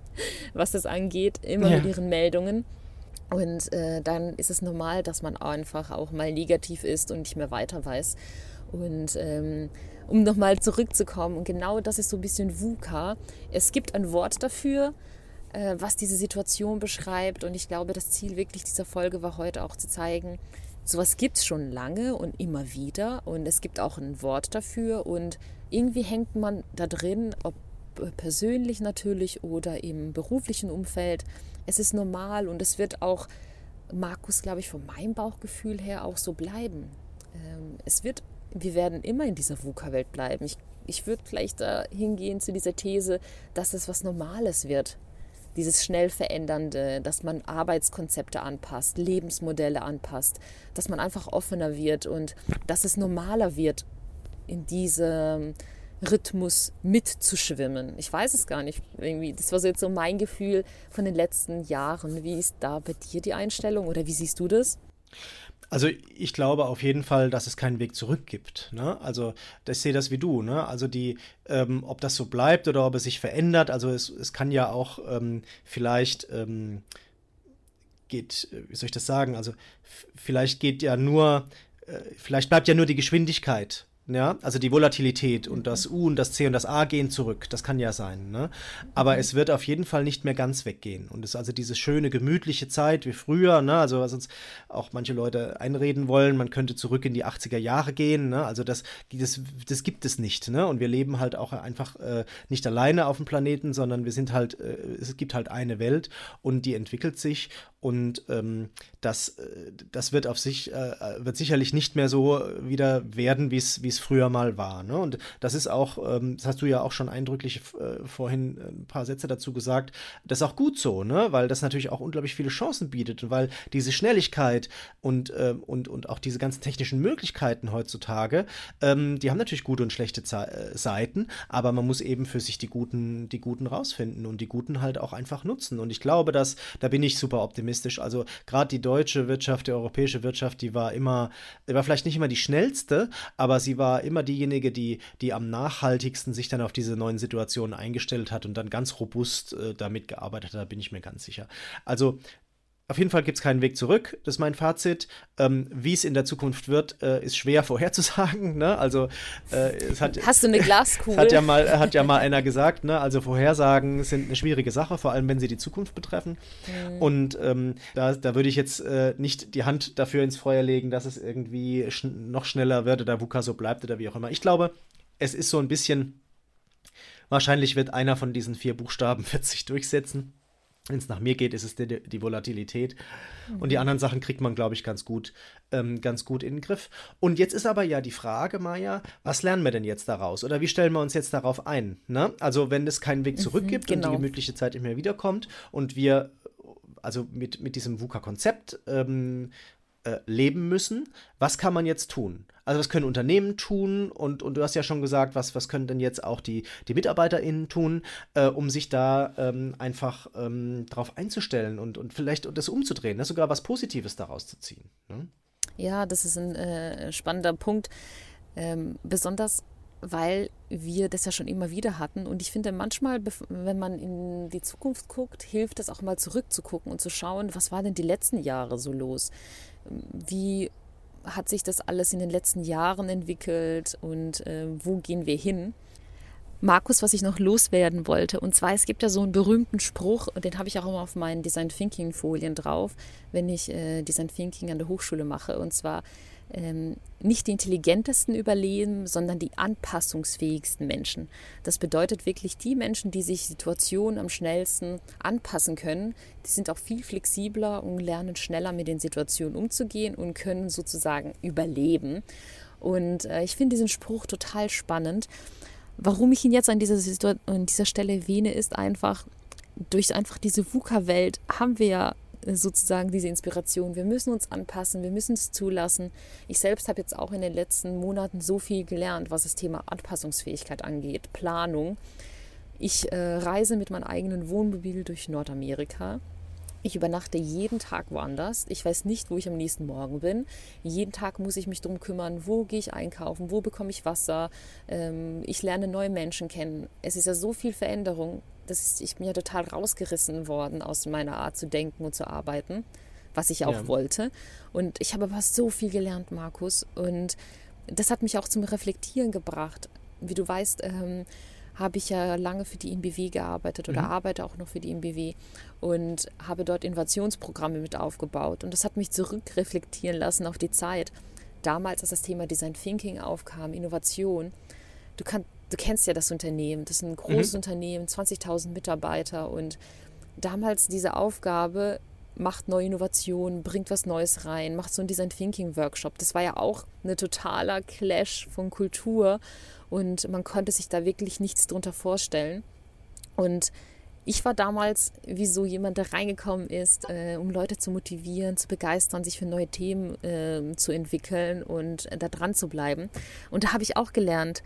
was 0.54 0.72
das 0.72 0.86
angeht, 0.86 1.38
immer 1.42 1.70
ja. 1.70 1.76
mit 1.76 1.86
ihren 1.86 2.08
Meldungen. 2.08 2.64
Und 3.30 3.72
äh, 3.72 4.02
dann 4.02 4.34
ist 4.34 4.50
es 4.50 4.62
normal, 4.62 5.02
dass 5.02 5.22
man 5.22 5.36
einfach 5.36 5.90
auch 5.90 6.12
mal 6.12 6.32
negativ 6.32 6.84
ist 6.84 7.10
und 7.10 7.20
nicht 7.20 7.36
mehr 7.36 7.50
weiter 7.50 7.84
weiß. 7.84 8.16
Und 8.72 9.16
ähm, 9.16 9.70
um 10.08 10.22
nochmal 10.22 10.58
zurückzukommen, 10.60 11.36
und 11.36 11.44
genau 11.44 11.80
das 11.80 11.98
ist 11.98 12.10
so 12.10 12.16
ein 12.16 12.20
bisschen 12.20 12.60
VUCA. 12.60 13.16
Es 13.50 13.72
gibt 13.72 13.94
ein 13.94 14.12
Wort 14.12 14.42
dafür, 14.42 14.94
äh, 15.52 15.76
was 15.78 15.96
diese 15.96 16.16
Situation 16.16 16.78
beschreibt. 16.78 17.42
Und 17.42 17.54
ich 17.54 17.68
glaube, 17.68 17.92
das 17.92 18.10
Ziel 18.10 18.36
wirklich 18.36 18.64
dieser 18.64 18.84
Folge 18.84 19.22
war 19.22 19.36
heute 19.36 19.64
auch 19.64 19.74
zu 19.74 19.88
zeigen, 19.88 20.38
sowas 20.84 21.16
gibt 21.16 21.38
es 21.38 21.44
schon 21.44 21.72
lange 21.72 22.14
und 22.14 22.38
immer 22.40 22.72
wieder. 22.72 23.22
Und 23.24 23.46
es 23.46 23.60
gibt 23.60 23.80
auch 23.80 23.98
ein 23.98 24.22
Wort 24.22 24.54
dafür. 24.54 25.06
Und 25.06 25.38
irgendwie 25.70 26.02
hängt 26.02 26.36
man 26.36 26.62
da 26.76 26.86
drin, 26.86 27.34
ob 27.42 27.54
persönlich 28.16 28.80
natürlich 28.80 29.42
oder 29.42 29.82
im 29.82 30.12
beruflichen 30.12 30.70
Umfeld. 30.70 31.24
Es 31.66 31.78
ist 31.78 31.94
normal 31.94 32.48
und 32.48 32.62
es 32.62 32.78
wird 32.78 33.02
auch, 33.02 33.28
Markus, 33.92 34.42
glaube 34.42 34.60
ich, 34.60 34.68
von 34.68 34.84
meinem 34.86 35.14
Bauchgefühl 35.14 35.80
her 35.80 36.04
auch 36.04 36.16
so 36.16 36.32
bleiben. 36.32 36.90
Ähm, 37.34 37.78
es 37.84 38.04
wird, 38.04 38.22
wir 38.52 38.74
werden 38.74 39.02
immer 39.02 39.24
in 39.24 39.34
dieser 39.34 39.62
VUCA-Welt 39.62 40.12
bleiben. 40.12 40.44
Ich, 40.44 40.56
ich 40.86 41.06
würde 41.06 41.22
vielleicht 41.24 41.60
da 41.60 41.84
hingehen 41.90 42.40
zu 42.40 42.52
dieser 42.52 42.74
These, 42.74 43.20
dass 43.54 43.74
es 43.74 43.88
was 43.88 44.04
Normales 44.04 44.68
wird. 44.68 44.96
Dieses 45.56 45.84
schnell 45.84 46.10
verändernde, 46.10 47.00
dass 47.00 47.22
man 47.22 47.42
Arbeitskonzepte 47.42 48.42
anpasst, 48.42 48.98
Lebensmodelle 48.98 49.82
anpasst, 49.82 50.38
dass 50.74 50.88
man 50.88 51.00
einfach 51.00 51.28
offener 51.28 51.76
wird 51.76 52.06
und 52.06 52.36
dass 52.66 52.84
es 52.84 52.96
normaler 52.96 53.56
wird, 53.56 53.86
in 54.46 54.66
diese 54.66 55.54
Rhythmus 56.02 56.72
mitzuschwimmen. 56.82 57.98
Ich 57.98 58.12
weiß 58.12 58.34
es 58.34 58.46
gar 58.46 58.62
nicht. 58.62 58.82
Irgendwie, 58.98 59.32
das 59.32 59.52
war 59.52 59.60
so 59.60 59.68
jetzt 59.68 59.80
so 59.80 59.88
mein 59.88 60.18
Gefühl 60.18 60.64
von 60.90 61.04
den 61.04 61.14
letzten 61.14 61.64
Jahren. 61.64 62.22
Wie 62.22 62.38
ist 62.38 62.56
da 62.60 62.78
bei 62.80 62.92
dir 62.92 63.20
die 63.20 63.34
Einstellung 63.34 63.86
oder 63.86 64.06
wie 64.06 64.12
siehst 64.12 64.40
du 64.40 64.48
das? 64.48 64.78
Also 65.68 65.88
ich 65.88 66.32
glaube 66.32 66.66
auf 66.66 66.82
jeden 66.82 67.02
Fall, 67.02 67.28
dass 67.28 67.46
es 67.46 67.56
keinen 67.56 67.80
Weg 67.80 67.94
zurück 67.96 68.26
gibt. 68.26 68.70
Ne? 68.72 69.00
Also 69.00 69.34
ich 69.66 69.80
sehe 69.80 69.92
das 69.92 70.10
wie 70.10 70.18
du. 70.18 70.42
Ne? 70.42 70.66
Also 70.66 70.86
die, 70.86 71.18
ähm, 71.46 71.82
ob 71.84 72.00
das 72.00 72.14
so 72.14 72.26
bleibt 72.26 72.68
oder 72.68 72.86
ob 72.86 72.94
es 72.94 73.04
sich 73.04 73.18
verändert. 73.18 73.70
Also 73.70 73.90
es, 73.90 74.08
es 74.08 74.32
kann 74.32 74.52
ja 74.52 74.70
auch 74.70 75.00
ähm, 75.08 75.42
vielleicht 75.64 76.28
ähm, 76.30 76.82
geht, 78.08 78.48
wie 78.68 78.76
soll 78.76 78.86
ich 78.86 78.92
das 78.92 79.06
sagen? 79.06 79.34
Also 79.34 79.54
vielleicht 80.14 80.60
geht 80.60 80.82
ja 80.82 80.96
nur, 80.96 81.48
äh, 81.86 82.00
vielleicht 82.16 82.48
bleibt 82.48 82.68
ja 82.68 82.74
nur 82.74 82.86
die 82.86 82.94
Geschwindigkeit 82.94 83.86
ja, 84.08 84.38
also 84.42 84.60
die 84.60 84.70
Volatilität 84.70 85.48
und 85.48 85.66
das 85.66 85.88
U 85.88 86.06
und 86.06 86.14
das 86.14 86.30
C 86.30 86.46
und 86.46 86.52
das 86.52 86.64
A 86.64 86.84
gehen 86.84 87.10
zurück. 87.10 87.50
Das 87.50 87.64
kann 87.64 87.80
ja 87.80 87.92
sein. 87.92 88.30
Ne? 88.30 88.50
Aber 88.94 89.14
mhm. 89.14 89.18
es 89.18 89.34
wird 89.34 89.50
auf 89.50 89.64
jeden 89.66 89.84
Fall 89.84 90.04
nicht 90.04 90.24
mehr 90.24 90.34
ganz 90.34 90.64
weggehen. 90.64 91.08
Und 91.08 91.24
es 91.24 91.30
ist 91.30 91.36
also 91.36 91.50
diese 91.50 91.74
schöne, 91.74 92.08
gemütliche 92.08 92.68
Zeit 92.68 93.04
wie 93.04 93.12
früher, 93.12 93.62
ne? 93.62 93.74
also 93.74 93.98
was 93.98 94.12
uns 94.12 94.28
auch 94.68 94.92
manche 94.92 95.12
Leute 95.12 95.60
einreden 95.60 96.06
wollen, 96.06 96.36
man 96.36 96.50
könnte 96.50 96.76
zurück 96.76 97.04
in 97.04 97.14
die 97.14 97.24
80er 97.24 97.58
Jahre 97.58 97.92
gehen. 97.92 98.28
Ne? 98.28 98.44
Also 98.44 98.62
das, 98.62 98.84
das, 99.12 99.40
das 99.68 99.82
gibt 99.82 100.04
es 100.04 100.20
nicht. 100.20 100.48
Ne? 100.50 100.68
Und 100.68 100.78
wir 100.78 100.88
leben 100.88 101.18
halt 101.18 101.34
auch 101.34 101.52
einfach 101.52 101.96
äh, 101.96 102.24
nicht 102.48 102.64
alleine 102.64 103.06
auf 103.06 103.16
dem 103.16 103.26
Planeten, 103.26 103.72
sondern 103.72 104.04
wir 104.04 104.12
sind 104.12 104.32
halt, 104.32 104.60
äh, 104.60 104.76
es 105.00 105.16
gibt 105.16 105.34
halt 105.34 105.50
eine 105.50 105.80
Welt 105.80 106.10
und 106.42 106.64
die 106.64 106.74
entwickelt 106.74 107.18
sich 107.18 107.50
und 107.86 108.24
ähm, 108.28 108.70
das, 109.00 109.28
äh, 109.38 109.70
das 109.92 110.12
wird 110.12 110.26
auf 110.26 110.40
sich, 110.40 110.72
äh, 110.72 110.94
wird 111.18 111.36
sicherlich 111.36 111.72
nicht 111.72 111.94
mehr 111.94 112.08
so 112.08 112.42
wieder 112.60 113.04
werden, 113.14 113.52
wie 113.52 113.58
es 113.58 113.98
früher 114.00 114.28
mal 114.28 114.58
war. 114.58 114.82
Ne? 114.82 114.98
Und 114.98 115.18
das 115.38 115.54
ist 115.54 115.68
auch, 115.68 115.96
ähm, 116.16 116.36
das 116.36 116.46
hast 116.46 116.62
du 116.62 116.66
ja 116.66 116.80
auch 116.80 116.90
schon 116.90 117.08
eindrücklich 117.08 117.60
äh, 117.78 118.04
vorhin 118.04 118.58
ein 118.58 118.86
paar 118.88 119.06
Sätze 119.06 119.28
dazu 119.28 119.52
gesagt, 119.52 119.94
das 120.24 120.38
ist 120.38 120.42
auch 120.42 120.56
gut 120.56 120.80
so, 120.80 121.04
ne? 121.04 121.28
weil 121.30 121.46
das 121.46 121.62
natürlich 121.62 121.92
auch 121.92 122.00
unglaublich 122.00 122.34
viele 122.34 122.48
Chancen 122.48 122.90
bietet 122.90 123.22
und 123.22 123.30
weil 123.30 123.50
diese 123.72 123.92
Schnelligkeit 123.92 124.68
und, 125.00 125.30
äh, 125.30 125.54
und, 125.64 125.86
und 125.86 126.08
auch 126.08 126.18
diese 126.18 126.40
ganzen 126.40 126.62
technischen 126.62 126.98
Möglichkeiten 126.98 127.70
heutzutage, 127.70 128.46
ähm, 128.80 129.20
die 129.20 129.30
haben 129.30 129.38
natürlich 129.38 129.62
gute 129.62 129.84
und 129.84 129.92
schlechte 129.92 130.24
Ze 130.24 130.38
äh, 130.48 130.76
Seiten, 130.76 131.28
aber 131.48 131.70
man 131.70 131.86
muss 131.86 132.00
eben 132.00 132.26
für 132.26 132.40
sich 132.40 132.58
die 132.58 132.66
guten, 132.66 133.28
die 133.28 133.40
guten 133.40 133.68
rausfinden 133.68 134.26
und 134.26 134.40
die 134.40 134.48
guten 134.48 134.80
halt 134.80 134.98
auch 134.98 135.12
einfach 135.12 135.44
nutzen. 135.44 135.78
Und 135.78 135.90
ich 135.90 136.00
glaube, 136.00 136.32
dass, 136.32 136.56
da 136.80 136.88
bin 136.88 137.04
ich 137.04 137.16
super 137.16 137.44
optimistisch 137.44 137.75
optimistisch. 137.76 137.98
Also 137.98 138.24
gerade 138.46 138.68
die 138.68 138.80
deutsche 138.80 139.28
Wirtschaft, 139.28 139.66
die 139.66 139.72
europäische 139.72 140.22
Wirtschaft, 140.22 140.60
die 140.62 140.74
war 140.74 140.92
immer, 140.92 141.30
war 141.66 141.82
vielleicht 141.82 142.06
nicht 142.06 142.16
immer 142.16 142.28
die 142.28 142.36
schnellste, 142.36 143.10
aber 143.36 143.60
sie 143.60 143.78
war 143.78 144.02
immer 144.02 144.22
diejenige, 144.22 144.72
die, 144.72 144.98
die 145.20 145.32
am 145.32 145.50
nachhaltigsten 145.50 146.34
sich 146.34 146.48
dann 146.48 146.60
auf 146.60 146.72
diese 146.72 146.96
neuen 146.96 147.18
Situationen 147.18 147.74
eingestellt 147.74 148.32
hat 148.32 148.46
und 148.46 148.54
dann 148.54 148.70
ganz 148.70 149.00
robust 149.00 149.52
äh, 149.52 149.74
damit 149.74 150.08
gearbeitet 150.08 150.52
hat, 150.52 150.60
da 150.60 150.64
bin 150.64 150.80
ich 150.80 150.92
mir 150.92 151.00
ganz 151.00 151.24
sicher. 151.24 151.48
Also 151.84 152.18
auf 152.88 152.98
jeden 152.98 153.10
Fall 153.10 153.24
gibt 153.24 153.38
es 153.38 153.42
keinen 153.42 153.62
Weg 153.62 153.76
zurück, 153.76 154.16
das 154.22 154.36
ist 154.36 154.38
mein 154.38 154.54
Fazit. 154.54 155.08
Ähm, 155.38 155.68
Wie 155.72 155.92
es 155.92 156.04
in 156.04 156.14
der 156.14 156.24
Zukunft 156.24 156.68
wird, 156.68 157.02
äh, 157.02 157.24
ist 157.24 157.36
schwer 157.36 157.62
vorherzusagen. 157.64 158.56
Ne? 158.58 158.78
Also, 158.78 159.08
äh, 159.50 159.76
es 159.76 160.00
hat, 160.00 160.18
Hast 160.26 160.44
du 160.44 160.46
eine 160.46 160.60
Glaskugel? 160.60 161.18
hat, 161.18 161.32
ja 161.32 161.40
mal, 161.40 161.80
hat 161.80 161.94
ja 161.94 162.04
mal 162.04 162.18
einer 162.18 162.42
gesagt, 162.42 162.84
ne? 162.84 163.00
also 163.00 163.20
Vorhersagen 163.20 164.04
sind 164.04 164.26
eine 164.26 164.36
schwierige 164.36 164.70
Sache, 164.70 164.98
vor 164.98 165.10
allem 165.10 165.28
wenn 165.28 165.40
sie 165.40 165.48
die 165.48 165.56
Zukunft 165.56 165.96
betreffen. 165.96 166.38
Mhm. 166.66 167.02
Und 167.02 167.38
ähm, 167.42 167.74
da, 167.94 168.14
da 168.14 168.36
würde 168.36 168.48
ich 168.48 168.56
jetzt 168.56 168.78
äh, 168.80 169.14
nicht 169.18 169.56
die 169.56 169.64
Hand 169.64 169.98
dafür 169.98 170.22
ins 170.22 170.36
Feuer 170.36 170.62
legen, 170.62 170.90
dass 170.90 171.06
es 171.06 171.16
irgendwie 171.16 171.90
schn 171.90 172.30
noch 172.30 172.44
schneller 172.44 172.84
wird 172.84 173.00
oder 173.00 173.20
VUCA 173.20 173.42
so 173.42 173.54
bleibt 173.54 173.82
oder 173.82 173.98
wie 173.98 174.08
auch 174.08 174.14
immer. 174.14 174.30
Ich 174.30 174.40
glaube, 174.40 174.72
es 175.18 175.34
ist 175.34 175.50
so 175.50 175.58
ein 175.58 175.68
bisschen, 175.68 176.20
wahrscheinlich 177.30 177.74
wird 177.74 177.92
einer 177.92 178.16
von 178.16 178.32
diesen 178.32 178.54
vier 178.54 178.76
Buchstaben 178.76 179.24
wird 179.32 179.44
sich 179.44 179.64
durchsetzen. 179.64 180.34
Wenn 180.88 180.98
es 180.98 181.08
nach 181.08 181.20
mir 181.20 181.34
geht, 181.34 181.52
ist 181.52 181.64
es 181.64 181.74
die, 181.74 181.86
die 181.86 182.22
Volatilität. 182.22 182.94
Mhm. 183.48 183.60
Und 183.60 183.70
die 183.70 183.78
anderen 183.78 183.98
Sachen 183.98 184.20
kriegt 184.20 184.40
man, 184.40 184.54
glaube 184.54 184.74
ich, 184.74 184.84
ganz 184.84 185.04
gut, 185.04 185.32
ähm, 185.72 186.00
ganz 186.00 186.24
gut 186.24 186.42
in 186.42 186.56
den 186.56 186.60
Griff. 186.60 186.90
Und 187.18 187.38
jetzt 187.38 187.54
ist 187.54 187.66
aber 187.66 187.82
ja 187.82 188.00
die 188.00 188.12
Frage, 188.12 188.58
Maja, 188.58 189.02
was 189.24 189.42
lernen 189.42 189.64
wir 189.64 189.72
denn 189.72 189.84
jetzt 189.84 190.08
daraus? 190.08 190.44
Oder 190.44 190.60
wie 190.60 190.68
stellen 190.68 190.92
wir 190.92 191.00
uns 191.00 191.14
jetzt 191.14 191.32
darauf 191.34 191.66
ein? 191.66 191.98
Ne? 192.06 192.32
Also, 192.40 192.70
wenn 192.70 192.86
es 192.86 193.00
keinen 193.00 193.24
Weg 193.24 193.40
zurück 193.40 193.64
mhm, 193.64 193.68
gibt 193.68 193.86
genau. 193.86 193.96
und 193.96 194.02
die 194.02 194.06
genau. 194.06 194.16
gemütliche 194.18 194.54
Zeit 194.54 194.74
nicht 194.74 194.82
mehr 194.82 194.96
wiederkommt 194.96 195.48
und 195.72 195.96
wir 195.96 196.30
also 197.06 197.26
mit, 197.30 197.60
mit 197.60 197.76
diesem 197.76 198.00
VUCA-Konzept 198.00 198.80
ähm, 198.88 199.52
äh, 200.06 200.20
leben 200.26 200.68
müssen. 200.68 201.08
Was 201.38 201.58
kann 201.58 201.74
man 201.74 201.84
jetzt 201.84 202.10
tun? 202.10 202.46
Also 202.64 202.78
was 202.78 202.88
können 202.88 203.04
Unternehmen 203.04 203.56
tun? 203.56 204.10
Und, 204.10 204.42
und 204.42 204.56
du 204.56 204.62
hast 204.62 204.74
ja 204.74 204.82
schon 204.82 205.02
gesagt, 205.02 205.34
was, 205.34 205.54
was 205.54 205.68
können 205.68 205.86
denn 205.86 206.00
jetzt 206.00 206.22
auch 206.22 206.40
die, 206.40 206.64
die 206.88 206.94
MitarbeiterInnen 206.94 207.68
tun, 207.68 208.02
äh, 208.34 208.46
um 208.46 208.70
sich 208.70 208.88
da 208.88 209.34
ähm, 209.36 209.74
einfach 209.78 210.28
ähm, 210.36 210.86
drauf 210.86 211.16
einzustellen 211.16 211.78
und, 211.78 211.98
und 211.98 212.14
vielleicht 212.14 212.48
das 212.56 212.68
umzudrehen, 212.68 213.16
ne? 213.16 213.24
sogar 213.24 213.48
was 213.48 213.62
Positives 213.62 214.16
daraus 214.16 214.46
zu 214.46 214.58
ziehen. 214.60 214.90
Ne? 215.08 215.26
Ja, 215.76 216.06
das 216.06 216.24
ist 216.24 216.38
ein 216.38 216.54
äh, 216.54 217.12
spannender 217.12 217.52
Punkt. 217.52 217.90
Ähm, 218.54 218.98
besonders 219.02 219.64
weil 220.00 220.50
wir 220.68 221.08
das 221.08 221.24
ja 221.24 221.32
schon 221.32 221.48
immer 221.48 221.70
wieder 221.70 221.98
hatten. 221.98 222.26
Und 222.26 222.42
ich 222.42 222.52
finde, 222.52 222.70
manchmal, 222.72 223.20
wenn 223.48 223.78
man 223.78 223.98
in 223.98 224.50
die 224.50 224.60
Zukunft 224.60 225.08
guckt, 225.08 225.42
hilft 225.42 225.80
es 225.80 225.88
auch 225.88 226.02
mal 226.02 226.18
zurückzugucken 226.18 226.92
und 226.92 227.00
zu 227.00 227.10
schauen, 227.10 227.54
was 227.54 227.72
war 227.72 227.82
denn 227.82 227.94
die 227.94 228.02
letzten 228.02 228.38
Jahre 228.38 228.78
so 228.78 228.92
los? 228.92 229.30
Wie 230.12 230.70
hat 231.24 231.48
sich 231.48 231.62
das 231.62 231.80
alles 231.80 232.12
in 232.12 232.20
den 232.20 232.30
letzten 232.30 232.62
Jahren 232.62 233.08
entwickelt 233.08 233.98
und 234.00 234.46
äh, 234.46 234.66
wo 234.84 234.98
gehen 234.98 235.26
wir 235.26 235.36
hin? 235.36 235.74
Markus, 236.60 237.02
was 237.02 237.12
ich 237.12 237.20
noch 237.20 237.38
loswerden 237.38 238.06
wollte, 238.06 238.40
und 238.40 238.54
zwar, 238.54 238.72
es 238.72 238.86
gibt 238.86 239.02
ja 239.02 239.10
so 239.10 239.22
einen 239.22 239.32
berühmten 239.32 239.78
Spruch, 239.78 240.28
und 240.34 240.44
den 240.44 240.56
habe 240.56 240.68
ich 240.68 240.78
auch 240.78 240.86
immer 240.86 241.02
auf 241.02 241.14
meinen 241.14 241.42
Design 241.42 241.68
Thinking 241.68 242.12
Folien 242.12 242.54
drauf, 242.54 242.96
wenn 243.30 243.48
ich 243.48 243.70
äh, 243.70 244.02
Design 244.02 244.28
Thinking 244.28 244.70
an 244.70 244.78
der 244.78 244.88
Hochschule 244.88 245.24
mache, 245.24 245.58
und 245.58 245.74
zwar, 245.74 246.02
ähm, 246.52 246.96
nicht 247.20 247.46
die 247.46 247.52
intelligentesten 247.52 248.34
überleben, 248.34 249.06
sondern 249.06 249.38
die 249.38 249.50
anpassungsfähigsten 249.56 250.86
Menschen. 250.86 251.28
Das 251.62 251.78
bedeutet 251.78 252.26
wirklich 252.26 252.56
die 252.56 252.76
Menschen, 252.76 253.10
die 253.10 253.22
sich 253.22 253.46
Situationen 253.46 254.18
am 254.18 254.28
schnellsten 254.28 255.00
anpassen 255.18 255.76
können, 255.76 256.14
die 256.44 256.50
sind 256.50 256.70
auch 256.70 256.78
viel 256.78 257.02
flexibler 257.02 257.82
und 257.82 257.98
lernen 257.98 258.36
schneller 258.36 258.72
mit 258.72 258.88
den 258.88 259.00
Situationen 259.00 259.56
umzugehen 259.56 260.14
und 260.14 260.34
können 260.34 260.68
sozusagen 260.68 261.32
überleben. 261.42 262.22
Und 262.80 263.24
äh, 263.24 263.42
ich 263.42 263.56
finde 263.56 263.74
diesen 263.74 263.88
Spruch 263.88 264.26
total 264.26 264.70
spannend. 264.70 265.28
Warum 265.98 266.30
ich 266.32 266.44
ihn 266.44 266.52
jetzt 266.52 266.68
an 266.68 266.78
dieser, 266.78 267.36
an 267.46 267.66
dieser 267.66 267.86
Stelle 267.86 268.14
erwähne, 268.14 268.52
ist 268.52 268.76
einfach, 268.76 269.26
durch 269.90 270.14
einfach 270.14 270.38
diese 270.38 270.72
VUCA-Welt 270.72 271.40
haben 271.50 271.78
wir 271.78 271.86
ja 271.86 272.14
sozusagen 272.54 273.10
diese 273.10 273.28
Inspiration. 273.28 273.96
Wir 273.96 274.04
müssen 274.04 274.32
uns 274.32 274.52
anpassen, 274.52 275.02
wir 275.02 275.10
müssen 275.10 275.32
es 275.32 275.50
zulassen. 275.50 276.12
Ich 276.46 276.58
selbst 276.58 276.88
habe 276.88 277.00
jetzt 277.00 277.18
auch 277.18 277.32
in 277.32 277.40
den 277.40 277.52
letzten 277.52 277.96
Monaten 277.96 278.40
so 278.40 278.58
viel 278.58 278.84
gelernt, 278.84 279.30
was 279.30 279.42
das 279.42 279.56
Thema 279.56 279.82
Anpassungsfähigkeit 279.86 280.84
angeht, 280.84 281.32
Planung. 281.32 281.96
Ich 282.78 283.10
äh, 283.10 283.36
reise 283.36 283.76
mit 283.76 283.90
meinem 283.90 284.04
eigenen 284.04 284.48
Wohnmobil 284.48 285.02
durch 285.02 285.28
Nordamerika. 285.28 286.20
Ich 286.82 286.94
übernachte 286.94 287.36
jeden 287.36 287.80
Tag 287.80 288.06
woanders. 288.10 288.64
Ich 288.68 288.84
weiß 288.84 289.06
nicht, 289.06 289.28
wo 289.30 289.38
ich 289.38 289.48
am 289.48 289.56
nächsten 289.56 289.86
Morgen 289.86 290.20
bin. 290.20 290.46
Jeden 290.84 291.10
Tag 291.10 291.40
muss 291.40 291.56
ich 291.56 291.66
mich 291.66 291.80
darum 291.80 291.98
kümmern, 291.98 292.46
wo 292.46 292.62
gehe 292.62 292.78
ich 292.78 292.94
einkaufen, 292.94 293.50
wo 293.50 293.60
bekomme 293.60 293.90
ich 293.90 294.04
Wasser. 294.04 294.50
Ähm, 294.86 295.42
ich 295.46 295.64
lerne 295.64 295.88
neue 295.88 296.10
Menschen 296.10 296.46
kennen. 296.46 296.88
Es 297.02 297.16
ist 297.16 297.26
ja 297.26 297.34
so 297.34 297.52
viel 297.52 297.72
Veränderung 297.72 298.40
das 298.66 298.80
ist, 298.80 299.00
ich 299.00 299.16
ja 299.18 299.32
total 299.32 299.64
rausgerissen 299.64 300.48
worden 300.48 300.82
aus 300.82 301.06
meiner 301.06 301.36
Art 301.36 301.56
zu 301.56 301.66
denken 301.66 302.04
und 302.04 302.14
zu 302.14 302.26
arbeiten, 302.26 302.84
was 303.34 303.50
ich 303.50 303.66
auch 303.66 303.72
ja. 303.72 303.88
wollte. 303.88 304.30
Und 304.72 305.00
ich 305.00 305.14
habe 305.14 305.24
aber 305.24 305.40
so 305.42 305.70
viel 305.70 305.90
gelernt, 305.90 306.32
Markus. 306.32 306.86
Und 306.94 307.36
das 307.86 308.10
hat 308.10 308.22
mich 308.22 308.38
auch 308.38 308.48
zum 308.48 308.64
Reflektieren 308.64 309.32
gebracht. 309.32 309.88
Wie 310.20 310.34
du 310.34 310.46
weißt, 310.46 310.82
ähm, 310.84 311.24
habe 311.76 311.98
ich 311.98 312.08
ja 312.08 312.36
lange 312.36 312.64
für 312.64 312.78
die 312.78 312.90
INBW 312.92 313.28
gearbeitet 313.28 313.88
oder 313.88 314.02
mhm. 314.02 314.08
arbeite 314.08 314.44
auch 314.44 314.56
noch 314.56 314.68
für 314.68 314.80
die 314.80 314.90
INBW 314.90 315.34
und 315.80 316.26
habe 316.46 316.64
dort 316.64 316.84
Innovationsprogramme 316.84 317.78
mit 317.78 317.96
aufgebaut. 317.96 318.64
Und 318.64 318.72
das 318.72 318.84
hat 318.84 318.96
mich 318.96 319.10
zurückreflektieren 319.10 320.18
lassen 320.18 320.46
auf 320.46 320.58
die 320.58 320.70
Zeit. 320.70 321.12
Damals, 321.62 322.00
als 322.00 322.10
das 322.10 322.22
Thema 322.22 322.46
Design 322.46 322.74
Thinking 322.74 323.18
aufkam, 323.18 323.74
Innovation, 323.74 324.52
du, 325.16 325.24
kann, 325.24 325.44
du 325.70 325.76
kennst 325.76 326.06
ja 326.06 326.12
das 326.12 326.30
Unternehmen, 326.30 326.84
das 326.84 326.98
ist 326.98 327.02
ein 327.02 327.16
großes 327.16 327.52
mhm. 327.52 327.56
Unternehmen, 327.58 328.06
20.000 328.06 328.68
Mitarbeiter 328.68 329.50
und 329.50 329.78
damals 330.36 330.88
diese 330.88 331.16
Aufgabe, 331.16 332.00
macht 332.38 332.68
neue 332.68 332.86
Innovationen, 332.86 333.62
bringt 333.62 333.90
was 333.90 334.06
Neues 334.06 334.44
rein, 334.44 334.76
macht 334.76 334.92
so 334.92 335.00
einen 335.00 335.08
Design 335.08 335.30
Thinking 335.30 335.76
Workshop. 335.76 336.18
Das 336.18 336.34
war 336.34 336.42
ja 336.42 336.56
auch 336.56 336.84
ein 337.02 337.16
totaler 337.16 337.80
Clash 337.80 338.46
von 338.50 338.70
Kultur 338.70 339.40
und 339.88 340.28
man 340.28 340.44
konnte 340.44 340.72
sich 340.72 340.88
da 340.88 341.04
wirklich 341.04 341.40
nichts 341.40 341.66
drunter 341.66 341.92
vorstellen. 341.92 342.62
Und 343.36 343.72
ich 344.24 344.44
war 344.44 344.54
damals 344.54 345.12
wie 345.24 345.46
so 345.46 345.64
jemand, 345.64 345.98
der 345.98 346.12
reingekommen 346.12 346.68
ist, 346.68 347.08
äh, 347.08 347.36
um 347.36 347.50
Leute 347.50 347.76
zu 347.76 347.90
motivieren, 347.90 348.56
zu 348.56 348.66
begeistern, 348.66 349.22
sich 349.22 349.38
für 349.38 349.46
neue 349.46 349.68
Themen 349.68 350.22
äh, 350.24 350.74
zu 350.76 350.92
entwickeln 350.92 351.62
und 351.62 352.10
äh, 352.10 352.18
da 352.18 352.28
dran 352.28 352.52
zu 352.52 352.68
bleiben. 352.68 353.08
Und 353.50 353.64
da 353.64 353.72
habe 353.72 353.84
ich 353.84 353.96
auch 353.96 354.12
gelernt, 354.12 354.62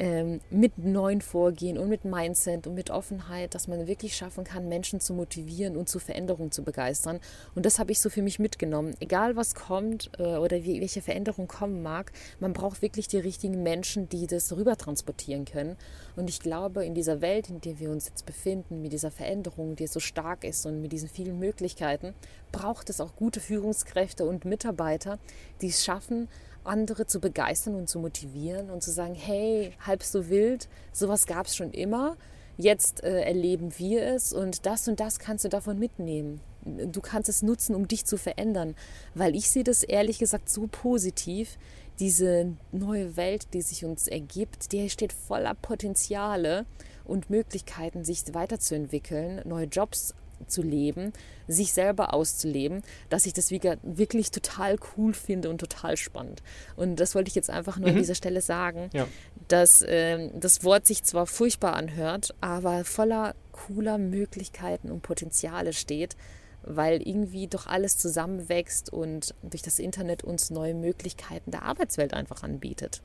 ähm, 0.00 0.40
mit 0.50 0.78
neuen 0.78 1.20
Vorgehen 1.20 1.76
und 1.76 1.90
mit 1.90 2.06
Mindset 2.06 2.66
und 2.66 2.74
mit 2.74 2.88
Offenheit, 2.88 3.54
dass 3.54 3.68
man 3.68 3.86
wirklich 3.86 4.16
schaffen 4.16 4.44
kann, 4.44 4.66
Menschen 4.66 4.98
zu 4.98 5.12
motivieren 5.12 5.76
und 5.76 5.90
zu 5.90 5.98
Veränderungen 5.98 6.50
zu 6.50 6.64
begeistern. 6.64 7.20
Und 7.54 7.66
das 7.66 7.78
habe 7.78 7.92
ich 7.92 8.00
so 8.00 8.08
für 8.08 8.22
mich 8.22 8.38
mitgenommen. 8.38 8.94
Egal 9.00 9.36
was 9.36 9.54
kommt 9.54 10.10
äh, 10.18 10.22
oder 10.22 10.64
wie, 10.64 10.80
welche 10.80 11.02
Veränderung 11.02 11.48
kommen 11.48 11.82
mag, 11.82 12.12
man 12.40 12.54
braucht 12.54 12.80
wirklich 12.80 13.08
die 13.08 13.18
richtigen 13.18 13.62
Menschen, 13.62 14.08
die 14.08 14.26
das 14.26 14.56
rüber 14.56 14.78
transportieren 14.78 15.44
können. 15.44 15.76
Und 16.16 16.30
ich 16.30 16.40
glaube, 16.40 16.86
in 16.86 16.94
dieser 16.94 17.20
Welt, 17.20 17.50
in 17.50 17.60
der 17.60 17.78
wir 17.78 17.90
uns 17.90 18.08
jetzt 18.08 18.24
befinden, 18.24 18.80
mit 18.80 18.94
dieser 18.94 19.10
Veränderung, 19.10 19.76
die 19.76 19.86
so 19.86 20.00
stark 20.00 20.44
ist 20.44 20.64
und 20.64 20.80
mit 20.80 20.92
diesen 20.92 21.10
vielen 21.10 21.38
Möglichkeiten, 21.38 22.14
braucht 22.52 22.88
es 22.88 23.02
auch 23.02 23.16
gute 23.16 23.40
Führungskräfte 23.40 24.24
und 24.24 24.46
Mitarbeiter, 24.46 25.18
die 25.60 25.68
es 25.68 25.84
schaffen, 25.84 26.28
andere 26.64 27.06
zu 27.06 27.20
begeistern 27.20 27.74
und 27.74 27.88
zu 27.88 27.98
motivieren 27.98 28.70
und 28.70 28.82
zu 28.82 28.90
sagen, 28.90 29.14
hey, 29.14 29.72
halb 29.86 30.02
so 30.02 30.28
wild, 30.28 30.68
sowas 30.92 31.26
gab 31.26 31.46
es 31.46 31.56
schon 31.56 31.72
immer, 31.72 32.16
jetzt 32.56 33.02
äh, 33.02 33.22
erleben 33.22 33.78
wir 33.78 34.06
es 34.06 34.32
und 34.32 34.66
das 34.66 34.88
und 34.88 35.00
das 35.00 35.18
kannst 35.18 35.44
du 35.44 35.48
davon 35.48 35.78
mitnehmen. 35.78 36.40
Du 36.64 37.00
kannst 37.00 37.30
es 37.30 37.42
nutzen, 37.42 37.74
um 37.74 37.88
dich 37.88 38.04
zu 38.04 38.18
verändern, 38.18 38.74
weil 39.14 39.34
ich 39.34 39.50
sehe 39.50 39.64
das 39.64 39.82
ehrlich 39.82 40.18
gesagt 40.18 40.50
so 40.50 40.68
positiv. 40.70 41.56
Diese 41.98 42.52
neue 42.70 43.16
Welt, 43.16 43.48
die 43.54 43.62
sich 43.62 43.84
uns 43.84 44.08
ergibt, 44.08 44.72
die 44.72 44.90
steht 44.90 45.12
voller 45.12 45.54
Potenziale 45.54 46.66
und 47.04 47.30
Möglichkeiten, 47.30 48.04
sich 48.04 48.22
weiterzuentwickeln, 48.34 49.42
neue 49.46 49.66
Jobs 49.66 50.14
zu 50.46 50.62
leben, 50.62 51.12
sich 51.48 51.72
selber 51.72 52.14
auszuleben, 52.14 52.82
dass 53.08 53.26
ich 53.26 53.32
das 53.32 53.50
wirklich 53.50 54.30
total 54.30 54.76
cool 54.96 55.14
finde 55.14 55.50
und 55.50 55.58
total 55.58 55.96
spannend. 55.96 56.42
Und 56.76 56.96
das 56.96 57.14
wollte 57.14 57.28
ich 57.28 57.34
jetzt 57.34 57.50
einfach 57.50 57.76
nur 57.78 57.88
mhm. 57.88 57.96
an 57.96 58.00
dieser 58.00 58.14
Stelle 58.14 58.40
sagen, 58.40 58.90
ja. 58.92 59.06
dass 59.48 59.82
äh, 59.82 60.30
das 60.34 60.64
Wort 60.64 60.86
sich 60.86 61.04
zwar 61.04 61.26
furchtbar 61.26 61.74
anhört, 61.74 62.34
aber 62.40 62.84
voller 62.84 63.34
cooler 63.52 63.98
Möglichkeiten 63.98 64.90
und 64.90 65.02
Potenziale 65.02 65.72
steht, 65.72 66.16
weil 66.62 67.06
irgendwie 67.06 67.46
doch 67.46 67.66
alles 67.66 67.98
zusammenwächst 67.98 68.92
und 68.92 69.34
durch 69.42 69.62
das 69.62 69.78
Internet 69.78 70.24
uns 70.24 70.50
neue 70.50 70.74
Möglichkeiten 70.74 71.50
der 71.50 71.62
Arbeitswelt 71.62 72.14
einfach 72.14 72.42
anbietet. 72.42 73.02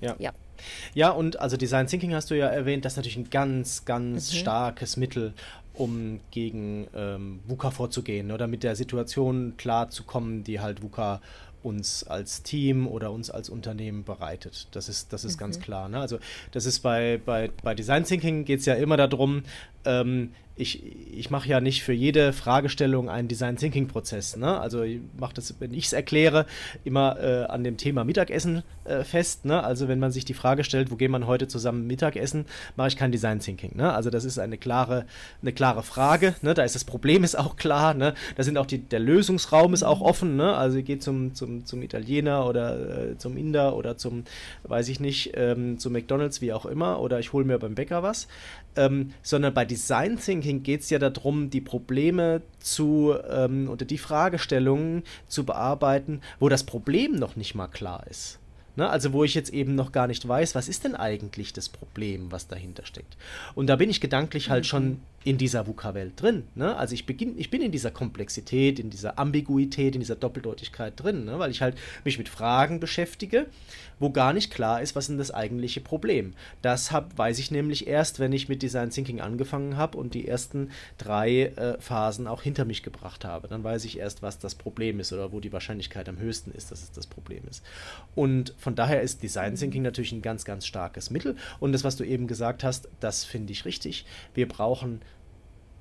Ja. 0.00 0.14
ja. 0.18 0.32
Ja, 0.94 1.10
und 1.10 1.38
also 1.38 1.56
Design 1.56 1.86
Thinking 1.86 2.14
hast 2.14 2.30
du 2.30 2.34
ja 2.34 2.46
erwähnt, 2.46 2.84
das 2.84 2.94
ist 2.94 2.96
natürlich 2.96 3.18
ein 3.18 3.30
ganz, 3.30 3.84
ganz 3.84 4.32
mhm. 4.32 4.36
starkes 4.36 4.96
Mittel, 4.96 5.34
um 5.76 6.20
gegen 6.30 6.86
ähm, 6.94 7.40
VUCA 7.46 7.70
vorzugehen 7.70 8.32
oder 8.32 8.46
mit 8.46 8.62
der 8.62 8.76
Situation 8.76 9.54
klarzukommen, 9.56 10.42
die 10.42 10.60
halt 10.60 10.82
VUCA 10.82 11.20
uns 11.62 12.04
als 12.04 12.42
Team 12.42 12.86
oder 12.86 13.10
uns 13.10 13.28
als 13.28 13.48
Unternehmen 13.48 14.04
bereitet. 14.04 14.68
Das 14.70 14.88
ist, 14.88 15.12
das 15.12 15.24
ist 15.24 15.36
mhm. 15.36 15.40
ganz 15.40 15.60
klar. 15.60 15.88
Ne? 15.88 15.98
Also 15.98 16.18
das 16.52 16.64
ist 16.64 16.80
bei, 16.80 17.20
bei, 17.24 17.50
bei 17.62 17.74
Design 17.74 18.04
Thinking 18.04 18.44
geht 18.44 18.60
es 18.60 18.66
ja 18.66 18.74
immer 18.74 18.96
darum, 18.96 19.42
ähm, 19.84 20.30
ich, 20.56 20.82
ich 21.12 21.30
mache 21.30 21.48
ja 21.48 21.60
nicht 21.60 21.82
für 21.82 21.92
jede 21.92 22.32
Fragestellung 22.32 23.10
einen 23.10 23.28
Design 23.28 23.56
Thinking 23.56 23.88
Prozess. 23.88 24.36
Ne? 24.36 24.58
Also 24.58 24.82
ich 24.82 25.00
mache 25.18 25.34
das, 25.34 25.54
wenn 25.60 25.74
ich 25.74 25.86
es 25.86 25.92
erkläre, 25.92 26.46
immer 26.82 27.20
äh, 27.20 27.44
an 27.44 27.62
dem 27.62 27.76
Thema 27.76 28.04
Mittagessen 28.04 28.62
äh, 28.84 29.04
fest. 29.04 29.44
Ne? 29.44 29.62
Also 29.62 29.86
wenn 29.88 29.98
man 29.98 30.12
sich 30.12 30.24
die 30.24 30.34
Frage 30.34 30.64
stellt, 30.64 30.90
wo 30.90 30.96
gehen 30.96 31.10
man 31.10 31.26
heute 31.26 31.46
zusammen 31.46 31.86
Mittagessen, 31.86 32.46
mache 32.74 32.88
ich 32.88 32.96
kein 32.96 33.12
Design 33.12 33.40
Thinking. 33.40 33.76
Ne? 33.76 33.92
Also 33.92 34.08
das 34.08 34.24
ist 34.24 34.38
eine 34.38 34.56
klare, 34.56 35.04
eine 35.42 35.52
klare 35.52 35.82
Frage. 35.82 36.34
Ne? 36.40 36.54
Da 36.54 36.62
ist 36.62 36.74
das 36.74 36.84
Problem 36.84 37.22
ist 37.22 37.38
auch 37.38 37.56
klar. 37.56 37.92
Ne? 37.92 38.14
Da 38.36 38.42
sind 38.42 38.56
auch 38.56 38.66
die, 38.66 38.78
der 38.78 39.00
Lösungsraum 39.00 39.74
ist 39.74 39.82
auch 39.82 40.00
offen. 40.00 40.36
Ne? 40.36 40.54
Also 40.56 40.78
ich 40.78 40.86
gehe 40.86 40.98
zum, 40.98 41.34
zum, 41.34 41.66
zum 41.66 41.82
Italiener 41.82 42.46
oder 42.46 43.10
äh, 43.10 43.18
zum 43.18 43.36
Inder 43.36 43.76
oder 43.76 43.98
zum, 43.98 44.24
weiß 44.64 44.88
ich 44.88 45.00
nicht, 45.00 45.32
ähm, 45.34 45.78
zum 45.78 45.92
McDonalds, 45.92 46.40
wie 46.40 46.54
auch 46.54 46.64
immer, 46.64 47.00
oder 47.00 47.18
ich 47.20 47.34
hole 47.34 47.44
mir 47.44 47.58
beim 47.58 47.74
Bäcker 47.74 48.02
was. 48.02 48.26
Ähm, 48.76 49.12
sondern 49.22 49.54
bei 49.54 49.64
Design 49.64 50.18
Thinking 50.18 50.62
geht 50.62 50.82
es 50.82 50.90
ja 50.90 50.98
darum, 50.98 51.50
die 51.50 51.60
Probleme 51.60 52.42
zu 52.58 53.14
ähm, 53.28 53.68
oder 53.68 53.84
die 53.84 53.98
Fragestellungen 53.98 55.02
zu 55.26 55.44
bearbeiten, 55.44 56.20
wo 56.38 56.48
das 56.48 56.64
Problem 56.64 57.12
noch 57.12 57.36
nicht 57.36 57.54
mal 57.54 57.68
klar 57.68 58.06
ist. 58.08 58.38
Ne? 58.76 58.88
Also 58.88 59.12
wo 59.12 59.24
ich 59.24 59.34
jetzt 59.34 59.50
eben 59.50 59.74
noch 59.74 59.90
gar 59.90 60.06
nicht 60.06 60.26
weiß, 60.26 60.54
was 60.54 60.68
ist 60.68 60.84
denn 60.84 60.94
eigentlich 60.94 61.52
das 61.52 61.68
Problem, 61.68 62.30
was 62.30 62.46
dahinter 62.46 62.84
steckt. 62.84 63.16
Und 63.54 63.66
da 63.68 63.76
bin 63.76 63.90
ich 63.90 64.00
gedanklich 64.00 64.50
halt 64.50 64.64
mhm. 64.64 64.68
schon 64.68 65.00
in 65.26 65.38
dieser 65.38 65.66
VUCA-Welt 65.66 66.22
drin. 66.22 66.44
Ne? 66.54 66.76
Also 66.76 66.94
ich, 66.94 67.04
beginn, 67.04 67.36
ich 67.36 67.50
bin 67.50 67.60
in 67.60 67.72
dieser 67.72 67.90
Komplexität, 67.90 68.78
in 68.78 68.90
dieser 68.90 69.18
Ambiguität, 69.18 69.96
in 69.96 70.00
dieser 70.00 70.14
Doppeldeutigkeit 70.14 70.92
drin, 70.94 71.24
ne? 71.24 71.40
weil 71.40 71.50
ich 71.50 71.62
halt 71.62 71.76
mich 72.04 72.16
mit 72.16 72.28
Fragen 72.28 72.78
beschäftige, 72.78 73.46
wo 73.98 74.10
gar 74.10 74.32
nicht 74.32 74.52
klar 74.52 74.80
ist, 74.80 74.94
was 74.94 75.08
denn 75.08 75.18
das 75.18 75.32
eigentliche 75.32 75.80
Problem. 75.80 76.34
Das 76.62 76.92
hab, 76.92 77.18
weiß 77.18 77.40
ich 77.40 77.50
nämlich 77.50 77.88
erst, 77.88 78.20
wenn 78.20 78.32
ich 78.32 78.48
mit 78.48 78.62
Design 78.62 78.90
Thinking 78.90 79.20
angefangen 79.20 79.76
habe 79.76 79.98
und 79.98 80.14
die 80.14 80.28
ersten 80.28 80.70
drei 80.96 81.46
äh, 81.56 81.80
Phasen 81.80 82.28
auch 82.28 82.42
hinter 82.42 82.64
mich 82.64 82.84
gebracht 82.84 83.24
habe. 83.24 83.48
Dann 83.48 83.64
weiß 83.64 83.84
ich 83.84 83.98
erst, 83.98 84.22
was 84.22 84.38
das 84.38 84.54
Problem 84.54 85.00
ist 85.00 85.12
oder 85.12 85.32
wo 85.32 85.40
die 85.40 85.52
Wahrscheinlichkeit 85.52 86.08
am 86.08 86.18
höchsten 86.18 86.52
ist, 86.52 86.70
dass 86.70 86.84
es 86.84 86.92
das 86.92 87.08
Problem 87.08 87.42
ist. 87.50 87.64
Und 88.14 88.54
von 88.58 88.76
daher 88.76 89.02
ist 89.02 89.24
Design. 89.24 89.56
Thinking 89.56 89.82
natürlich 89.82 90.12
ein 90.12 90.22
ganz, 90.22 90.44
ganz 90.44 90.66
starkes 90.66 91.10
Mittel. 91.10 91.34
Und 91.58 91.72
das, 91.72 91.82
was 91.82 91.96
du 91.96 92.04
eben 92.04 92.28
gesagt 92.28 92.62
hast, 92.62 92.88
das 93.00 93.24
finde 93.24 93.52
ich 93.52 93.64
richtig. 93.64 94.06
Wir 94.32 94.46
brauchen 94.46 95.00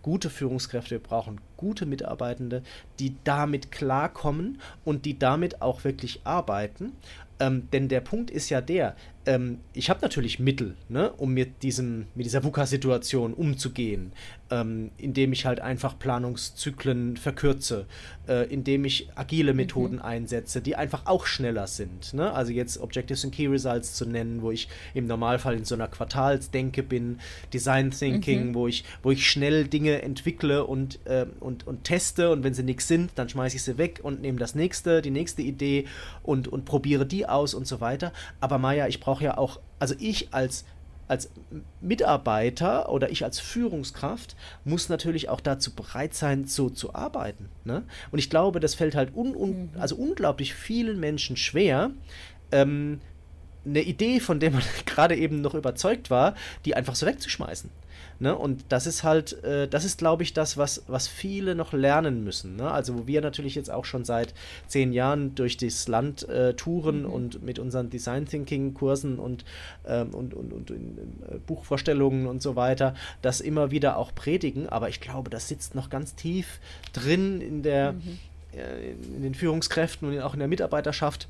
gute 0.06 0.30
Führungskräfte, 0.30 0.92
wir 0.92 1.00
brauchen 1.00 1.42
gute 1.58 1.88
Mitarbeitende, 1.88 2.62
die 3.00 3.16
damit 3.24 3.72
klarkommen 3.72 4.62
und 4.84 5.06
die 5.06 5.18
damit 5.18 5.64
auch 5.64 5.84
wirklich 5.84 6.22
arbeiten. 6.26 6.92
Ähm, 7.40 7.68
denn 7.74 7.90
der 7.90 8.02
Punkt 8.02 8.30
ist 8.30 8.52
ja 8.52 8.62
der, 8.62 8.96
ähm, 9.26 9.60
ich 9.74 9.90
habe 9.90 10.02
natürlich 10.02 10.40
Mittel, 10.40 10.76
ne, 10.90 11.12
um 11.12 11.34
mit, 11.34 11.64
diesem, 11.64 12.08
mit 12.16 12.26
dieser 12.26 12.44
VUCA-Situation 12.44 13.34
umzugehen, 13.34 14.12
ähm, 14.52 14.92
indem 14.98 15.34
ich 15.34 15.46
halt 15.46 15.60
einfach 15.60 15.98
Planungszyklen 15.98 17.18
verkürze, 17.18 17.88
äh, 18.28 18.48
indem 18.52 18.86
ich 18.86 19.10
agile 19.16 19.54
mhm. 19.54 19.58
Methoden 19.58 19.96
mhm. 19.96 20.02
einsetze, 20.02 20.62
die 20.62 20.76
einfach 20.76 21.06
auch 21.06 21.26
schneller 21.26 21.68
sind. 21.68 22.14
Ne? 22.14 22.32
Also 22.32 22.52
jetzt 22.52 22.78
Objectives 22.80 23.24
and 23.26 23.34
Key 23.34 23.48
Results 23.48 23.94
zu 23.94 24.06
nennen, 24.06 24.42
wo 24.42 24.52
ich 24.52 24.68
im 24.94 25.08
Normalfall 25.08 25.56
in 25.56 25.66
so 25.66 25.76
einer 25.76 25.88
Quartalsdenke 25.88 26.84
bin, 26.84 27.20
Design 27.54 27.92
Thinking, 27.92 28.50
mhm. 28.50 28.56
wo, 28.56 28.68
ich, 28.68 28.84
wo 29.02 29.12
ich 29.12 29.28
schnell 29.28 29.68
Dinge 29.68 30.02
entwickle 30.02 30.66
und, 30.66 31.00
äh, 31.06 31.26
und, 31.40 31.66
und 31.66 31.84
teste 31.84 32.30
und 32.30 32.44
wenn 32.44 32.54
sie 32.54 32.64
nichts 32.64 32.88
sind, 32.88 33.12
dann 33.16 33.30
schmeiße 33.30 33.56
ich 33.56 33.64
sie 33.64 33.78
weg 33.78 34.00
und 34.04 34.22
nehme 34.22 34.38
das 34.38 34.56
nächste, 34.56 35.02
die 35.02 35.12
nächste 35.12 35.42
Idee 35.42 35.86
und, 36.22 36.48
und 36.48 36.66
probiere 36.66 37.06
die 37.06 37.26
aus 37.28 37.54
und 37.54 37.66
so 37.66 37.82
weiter. 37.82 38.14
Aber 38.40 38.58
Maya, 38.58 38.88
ich 38.88 39.00
brauche 39.00 39.15
ja 39.22 39.38
auch, 39.38 39.60
also 39.80 39.96
ich 40.00 40.34
als 40.34 40.66
als 41.08 41.30
Mitarbeiter 41.82 42.90
oder 42.90 43.12
ich 43.12 43.24
als 43.24 43.40
Führungskraft 43.40 44.36
muss 44.64 44.90
natürlich 44.90 45.30
auch 45.30 45.40
dazu 45.40 45.76
bereit 45.76 46.16
sein, 46.16 46.46
so 46.46 46.70
zu 46.70 46.96
arbeiten. 46.96 47.50
Ne? 47.64 47.84
Und 48.12 48.20
ich 48.20 48.30
glaube, 48.30 48.60
das 48.60 48.74
fällt 48.74 48.96
halt 48.96 49.16
un, 49.16 49.36
un, 49.36 49.50
mhm. 49.50 49.70
also 49.80 49.96
unglaublich 49.96 50.56
vielen 50.56 51.00
Menschen 51.00 51.38
schwer, 51.38 51.92
ähm, 52.52 53.02
eine 53.66 53.82
Idee, 53.82 54.20
von 54.20 54.40
der 54.40 54.52
man 54.52 54.64
gerade 54.86 55.16
eben 55.16 55.42
noch 55.42 55.54
überzeugt 55.54 56.10
war, 56.10 56.36
die 56.66 56.76
einfach 56.76 56.96
so 56.96 57.06
wegzuschmeißen. 57.06 57.70
Ne? 58.20 58.36
Und 58.36 58.66
das 58.70 58.88
ist 58.88 59.04
halt, 59.04 59.44
äh, 59.44 59.68
das 59.68 59.84
ist, 59.84 59.98
glaube 59.98 60.24
ich, 60.24 60.34
das, 60.34 60.58
was, 60.58 60.84
was 60.88 61.08
viele 61.08 61.56
noch 61.56 61.74
lernen 61.74 62.24
müssen. 62.24 62.56
Ne? 62.56 62.70
Also, 62.72 62.98
wo 62.98 63.08
wir 63.08 63.22
natürlich 63.22 63.56
jetzt 63.56 63.70
auch 63.70 63.86
schon 63.86 64.06
seit 64.06 64.34
zehn 64.68 64.94
Jahren 64.94 65.36
durch 65.36 65.58
das 65.58 65.88
Land 65.88 66.28
äh, 66.30 66.54
touren 66.54 67.02
mhm. 67.02 67.10
und 67.10 67.44
mit 67.44 67.60
unseren 67.60 67.90
Design 67.90 68.26
Thinking 68.26 68.74
Kursen 68.74 69.20
und, 69.20 69.44
ähm, 69.86 70.14
und, 70.14 70.34
und, 70.34 70.54
und 70.54 70.70
in, 70.70 70.98
in, 70.98 71.36
äh, 71.36 71.40
Buchvorstellungen 71.46 72.28
und 72.28 72.42
so 72.42 72.56
weiter, 72.56 72.96
das 73.22 73.42
immer 73.42 73.72
wieder 73.72 73.98
auch 73.98 74.16
predigen. 74.16 74.70
Aber 74.70 74.88
ich 74.88 75.02
glaube, 75.02 75.30
das 75.30 75.48
sitzt 75.48 75.76
noch 75.76 75.90
ganz 75.90 76.16
tief 76.16 76.60
drin 76.94 77.42
in 77.42 77.64
der, 77.64 77.94
mhm. 77.94 78.20
äh, 78.54 78.92
in 78.92 79.24
den 79.24 79.36
Führungskräften 79.36 80.08
und 80.08 80.20
auch 80.22 80.34
in 80.34 80.40
der 80.40 80.48
Mitarbeiterschaft 80.48 81.28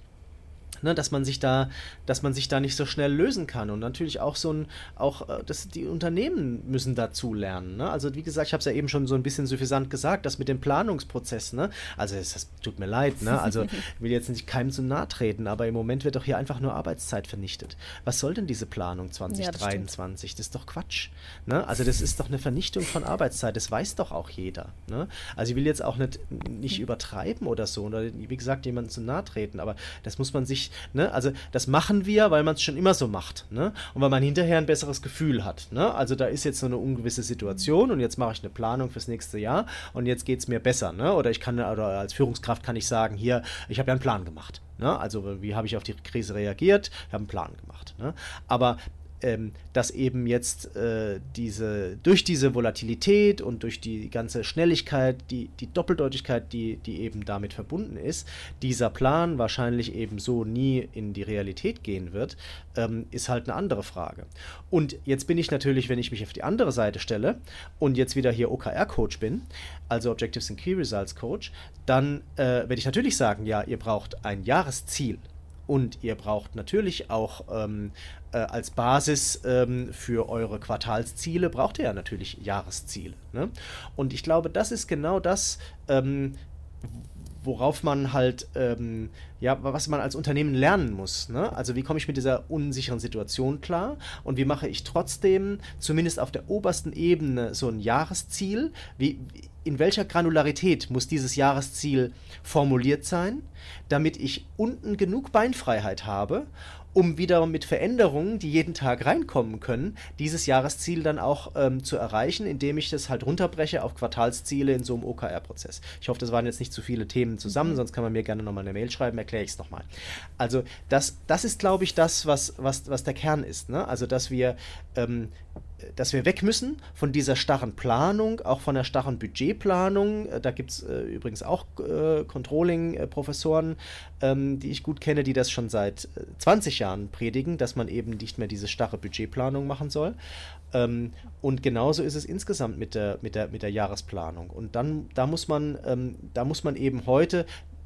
ne, 0.83 0.95
dass 0.95 1.11
man 1.11 1.25
sich 1.25 1.39
da, 1.39 1.69
dass 2.05 2.21
man 2.21 2.33
sich 2.33 2.47
da 2.47 2.59
nicht 2.59 2.75
so 2.75 2.85
schnell 2.85 3.13
lösen 3.13 3.47
kann. 3.47 3.69
Und 3.69 3.79
natürlich 3.79 4.19
auch 4.19 4.35
so 4.35 4.53
ein, 4.53 4.67
auch 4.95 5.29
äh, 5.29 5.43
das, 5.45 5.67
die 5.67 5.85
Unternehmen 5.85 6.63
müssen 6.69 6.95
dazu 6.95 7.33
lernen. 7.33 7.77
Ne? 7.77 7.89
Also 7.89 8.15
wie 8.15 8.23
gesagt, 8.23 8.47
ich 8.47 8.53
habe 8.53 8.59
es 8.59 8.65
ja 8.65 8.71
eben 8.71 8.89
schon 8.89 9.07
so 9.07 9.15
ein 9.15 9.23
bisschen 9.23 9.45
suffisant 9.47 9.89
gesagt, 9.89 10.25
das 10.25 10.39
mit 10.39 10.47
dem 10.47 10.59
Planungsprozess, 10.59 11.53
ne? 11.53 11.69
Also 11.97 12.15
es, 12.15 12.33
das 12.33 12.49
tut 12.61 12.79
mir 12.79 12.85
leid, 12.85 13.21
ne? 13.21 13.39
Also 13.41 13.63
ich 13.63 14.01
will 14.01 14.11
jetzt 14.11 14.29
nicht 14.29 14.47
keinem 14.47 14.71
zu 14.71 14.81
nahe 14.81 15.07
treten, 15.07 15.47
aber 15.47 15.67
im 15.67 15.73
Moment 15.73 16.05
wird 16.05 16.15
doch 16.15 16.23
hier 16.23 16.37
einfach 16.37 16.59
nur 16.59 16.73
Arbeitszeit 16.73 17.27
vernichtet. 17.27 17.77
Was 18.03 18.19
soll 18.19 18.33
denn 18.33 18.47
diese 18.47 18.65
Planung 18.65 19.11
2023? 19.11 20.31
Ja, 20.31 20.35
das, 20.35 20.37
das, 20.37 20.45
ist 20.47 20.55
doch 20.55 20.65
Quatsch. 20.65 21.09
Ne? 21.45 21.67
Also 21.67 21.83
das 21.83 22.01
ist 22.01 22.19
doch 22.19 22.27
eine 22.27 22.39
Vernichtung 22.39 22.83
von 22.83 23.03
Arbeitszeit, 23.03 23.55
das 23.55 23.69
weiß 23.71 23.95
doch 23.95 24.11
auch 24.11 24.29
jeder. 24.29 24.69
Ne? 24.87 25.07
Also 25.35 25.51
ich 25.51 25.55
will 25.55 25.65
jetzt 25.65 25.83
auch 25.83 25.97
nicht, 25.97 26.19
nicht 26.49 26.79
übertreiben 26.79 27.47
oder 27.47 27.67
so, 27.67 27.85
oder 27.85 28.03
wie 28.03 28.37
gesagt, 28.37 28.65
jemandem 28.65 28.91
zu 28.91 29.01
nahe 29.01 29.23
treten, 29.23 29.59
aber 29.59 29.75
das 30.03 30.17
muss 30.17 30.33
man 30.33 30.45
sich 30.45 30.64
ne? 30.93 31.11
Also 31.11 31.31
das 31.51 31.67
machen 31.67 32.05
wir, 32.05 32.31
weil 32.31 32.43
man 32.43 32.55
es 32.55 32.61
schon 32.61 32.77
immer 32.77 32.93
so 32.93 33.07
macht, 33.07 33.45
ne? 33.49 33.73
Und 33.93 34.01
weil 34.01 34.09
man 34.09 34.23
hinterher 34.23 34.57
ein 34.57 34.65
besseres 34.65 35.01
Gefühl 35.01 35.43
hat, 35.43 35.67
ne? 35.71 35.93
Also 35.93 36.15
da 36.15 36.25
ist 36.25 36.43
jetzt 36.43 36.59
so 36.59 36.65
eine 36.65 36.77
ungewisse 36.77 37.23
Situation 37.23 37.91
und 37.91 37.99
jetzt 37.99 38.17
mache 38.17 38.33
ich 38.33 38.41
eine 38.41 38.49
Planung 38.49 38.89
fürs 38.89 39.07
nächste 39.07 39.37
Jahr 39.37 39.65
und 39.93 40.05
jetzt 40.05 40.25
geht 40.25 40.39
es 40.39 40.47
mir 40.47 40.59
besser, 40.59 40.93
ne? 40.93 41.13
Oder 41.13 41.31
ich 41.31 41.39
kann, 41.39 41.59
oder 41.59 41.99
als 41.99 42.13
Führungskraft 42.13 42.63
kann 42.63 42.75
ich 42.75 42.87
sagen, 42.87 43.15
hier, 43.15 43.43
ich 43.69 43.79
habe 43.79 43.87
ja 43.87 43.93
einen 43.93 44.01
Plan 44.01 44.25
gemacht. 44.25 44.61
Ne? 44.77 44.97
Also 44.97 45.41
wie 45.41 45.55
habe 45.55 45.67
ich 45.67 45.77
auf 45.77 45.83
die 45.83 45.93
Krise 45.93 46.35
reagiert? 46.35 46.91
Ich 47.07 47.13
habe 47.13 47.21
einen 47.21 47.27
Plan 47.27 47.51
gemacht. 47.61 47.95
Ne? 47.97 48.13
Aber 48.47 48.77
ähm, 49.25 49.53
dass 49.73 49.89
eben 49.89 50.27
jetzt 50.27 50.75
äh, 50.75 51.19
diese, 51.35 51.97
durch 52.03 52.23
diese 52.23 52.53
Volatilität 52.53 53.41
und 53.41 53.63
durch 53.63 53.81
die 53.81 54.11
ganze 54.11 54.43
Schnelligkeit, 54.43 55.17
die, 55.31 55.49
die 55.59 55.67
Doppeldeutigkeit, 55.73 56.53
die, 56.53 56.77
die 56.77 57.01
eben 57.01 57.25
damit 57.25 57.51
verbunden 57.53 57.97
ist, 57.97 58.27
dieser 58.61 58.91
Plan 58.91 59.39
wahrscheinlich 59.39 59.95
eben 59.95 60.19
so 60.19 60.45
nie 60.45 60.87
in 60.93 61.13
die 61.13 61.23
Realität 61.23 61.83
gehen 61.83 62.13
wird, 62.13 62.37
ähm, 62.75 63.07
ist 63.09 63.27
halt 63.27 63.49
eine 63.49 63.57
andere 63.57 63.81
Frage. 63.81 64.27
Und 64.69 64.95
jetzt 65.05 65.25
bin 65.25 65.39
ich 65.39 65.49
natürlich, 65.49 65.89
wenn 65.89 65.99
ich 65.99 66.11
mich 66.11 66.21
auf 66.21 66.33
die 66.33 66.43
andere 66.43 66.71
Seite 66.71 66.99
stelle 66.99 67.39
und 67.79 67.97
jetzt 67.97 68.15
wieder 68.15 68.31
hier 68.31 68.51
OKR-Coach 68.51 69.19
bin, 69.19 69.41
also 69.89 70.11
Objectives 70.11 70.51
and 70.51 70.59
Key 70.59 70.75
Results 70.75 71.15
Coach, 71.15 71.51
dann 71.87 72.21
äh, 72.35 72.43
werde 72.43 72.75
ich 72.75 72.85
natürlich 72.85 73.17
sagen, 73.17 73.47
ja, 73.47 73.63
ihr 73.63 73.79
braucht 73.79 74.23
ein 74.23 74.43
Jahresziel. 74.43 75.17
Und 75.67 75.99
ihr 76.03 76.15
braucht 76.15 76.55
natürlich 76.55 77.09
auch 77.09 77.45
ähm, 77.51 77.91
äh, 78.31 78.37
als 78.37 78.71
Basis 78.71 79.41
ähm, 79.45 79.91
für 79.93 80.29
eure 80.29 80.59
Quartalsziele, 80.59 81.49
braucht 81.49 81.79
ihr 81.79 81.85
ja 81.85 81.93
natürlich 81.93 82.37
Jahresziele. 82.43 83.13
Ne? 83.33 83.49
Und 83.95 84.13
ich 84.13 84.23
glaube, 84.23 84.49
das 84.49 84.71
ist 84.71 84.87
genau 84.87 85.19
das, 85.19 85.57
ähm, 85.87 86.35
worauf 87.43 87.83
man 87.83 88.11
halt, 88.11 88.47
ähm, 88.55 89.09
ja, 89.39 89.57
was 89.61 89.87
man 89.87 90.01
als 90.01 90.15
Unternehmen 90.15 90.53
lernen 90.53 90.93
muss. 90.93 91.29
Ne? 91.29 91.55
Also 91.55 91.75
wie 91.75 91.83
komme 91.83 91.97
ich 91.99 92.07
mit 92.07 92.17
dieser 92.17 92.49
unsicheren 92.49 92.99
Situation 92.99 93.61
klar 93.61 93.97
und 94.23 94.37
wie 94.37 94.45
mache 94.45 94.67
ich 94.67 94.83
trotzdem 94.83 95.59
zumindest 95.79 96.19
auf 96.19 96.31
der 96.31 96.49
obersten 96.49 96.91
Ebene 96.93 97.53
so 97.53 97.69
ein 97.69 97.79
Jahresziel? 97.79 98.73
Wie, 98.97 99.19
in 99.65 99.79
welcher 99.79 100.05
Granularität 100.05 100.89
muss 100.89 101.07
dieses 101.07 101.35
Jahresziel 101.35 102.13
formuliert 102.43 103.03
sein, 103.03 103.41
damit 103.89 104.15
ich 104.17 104.45
unten 104.55 104.95
genug 104.95 105.31
Beinfreiheit 105.31 106.05
habe, 106.05 106.45
um 106.95 107.17
wieder 107.17 107.45
mit 107.45 107.65
Veränderungen, 107.65 108.39
die 108.39 108.49
jeden 108.49 108.73
Tag 108.73 109.05
reinkommen 109.05 109.59
können, 109.59 109.97
dieses 110.17 110.45
Jahresziel 110.45 111.03
dann 111.03 111.19
auch 111.19 111.51
ähm, 111.55 111.83
zu 111.83 111.97
erreichen, 111.97 112.47
indem 112.47 112.77
ich 112.77 112.89
das 112.89 113.09
halt 113.09 113.25
runterbreche 113.25 113.83
auf 113.83 113.95
Quartalsziele 113.95 114.71
in 114.71 114.85
so 114.85 114.93
einem 114.95 115.03
OKR-Prozess. 115.03 115.81
Ich 115.99 116.07
hoffe, 116.07 116.21
das 116.21 116.31
waren 116.31 116.45
jetzt 116.45 116.61
nicht 116.61 116.71
zu 116.71 116.81
viele 116.81 117.05
Themen 117.05 117.37
zusammen, 117.37 117.71
mhm. 117.71 117.75
sonst 117.75 117.91
kann 117.91 118.05
man 118.05 118.13
mir 118.13 118.23
gerne 118.23 118.43
nochmal 118.43 118.63
eine 118.63 118.71
Mail 118.71 118.89
schreiben, 118.89 119.17
erkläre 119.17 119.43
ich 119.43 119.51
es 119.51 119.57
nochmal. 119.57 119.83
Also 120.37 120.63
das, 120.87 121.17
das 121.27 121.43
ist, 121.43 121.59
glaube 121.59 121.83
ich, 121.83 121.95
das, 121.95 122.27
was, 122.27 122.53
was, 122.57 122.89
was 122.89 123.03
der 123.03 123.13
Kern 123.13 123.43
ist. 123.43 123.67
Ne? 123.69 123.85
Also 123.85 124.05
dass 124.05 124.31
wir 124.31 124.55
ähm, 124.95 125.27
dass 125.95 126.13
wir 126.13 126.25
weg 126.25 126.41
müssen 126.41 126.77
von 126.93 127.11
dieser 127.11 127.35
starren 127.35 127.73
Planung, 127.75 128.41
auch 128.41 128.61
von 128.61 128.75
der 128.75 128.83
starren 128.83 129.19
Budgetplanung. 129.19 130.27
Äh, 130.27 130.41
da 130.41 130.51
gibt 130.51 130.71
es 130.71 130.83
äh, 130.83 131.01
übrigens 131.01 131.43
auch 131.43 131.65
äh, 131.79 132.23
Controlling-Professoren, 132.23 133.75
ähm, 134.21 134.59
die 134.59 134.71
ich 134.71 134.83
gut 134.83 135.01
kenne, 135.01 135.23
die 135.23 135.33
das 135.33 135.51
schon 135.51 135.69
seit 135.69 136.07
20 136.39 136.79
äh, 136.79 136.83
Jahren 136.83 137.09
predigen, 137.09 137.57
dass 137.57 137.75
man 137.75 137.87
eben 137.87 138.11
nicht 138.11 138.37
mehr 138.37 138.47
diese 138.47 138.67
starre 138.67 138.97
Budgetplanung 138.97 139.67
machen 139.67 139.89
soll. 139.89 140.15
Ähm, 140.73 141.13
und 141.41 141.61
genauso 141.61 142.03
ist 142.03 142.15
es 142.15 142.25
insgesamt 142.25 142.77
mit 142.77 142.95
der, 142.95 143.19
mit 143.21 143.35
der, 143.35 143.49
mit 143.49 143.61
der 143.61 143.71
Jahresplanung. 143.71 144.49
Und 144.49 144.75
dann, 144.75 145.09
da 145.13 145.27
muss 145.27 145.47
man, 145.47 145.77
ähm, 145.85 146.15
da 146.33 146.45
muss 146.45 146.63
man 146.63 146.75
eben 146.75 147.05
heute 147.05 147.45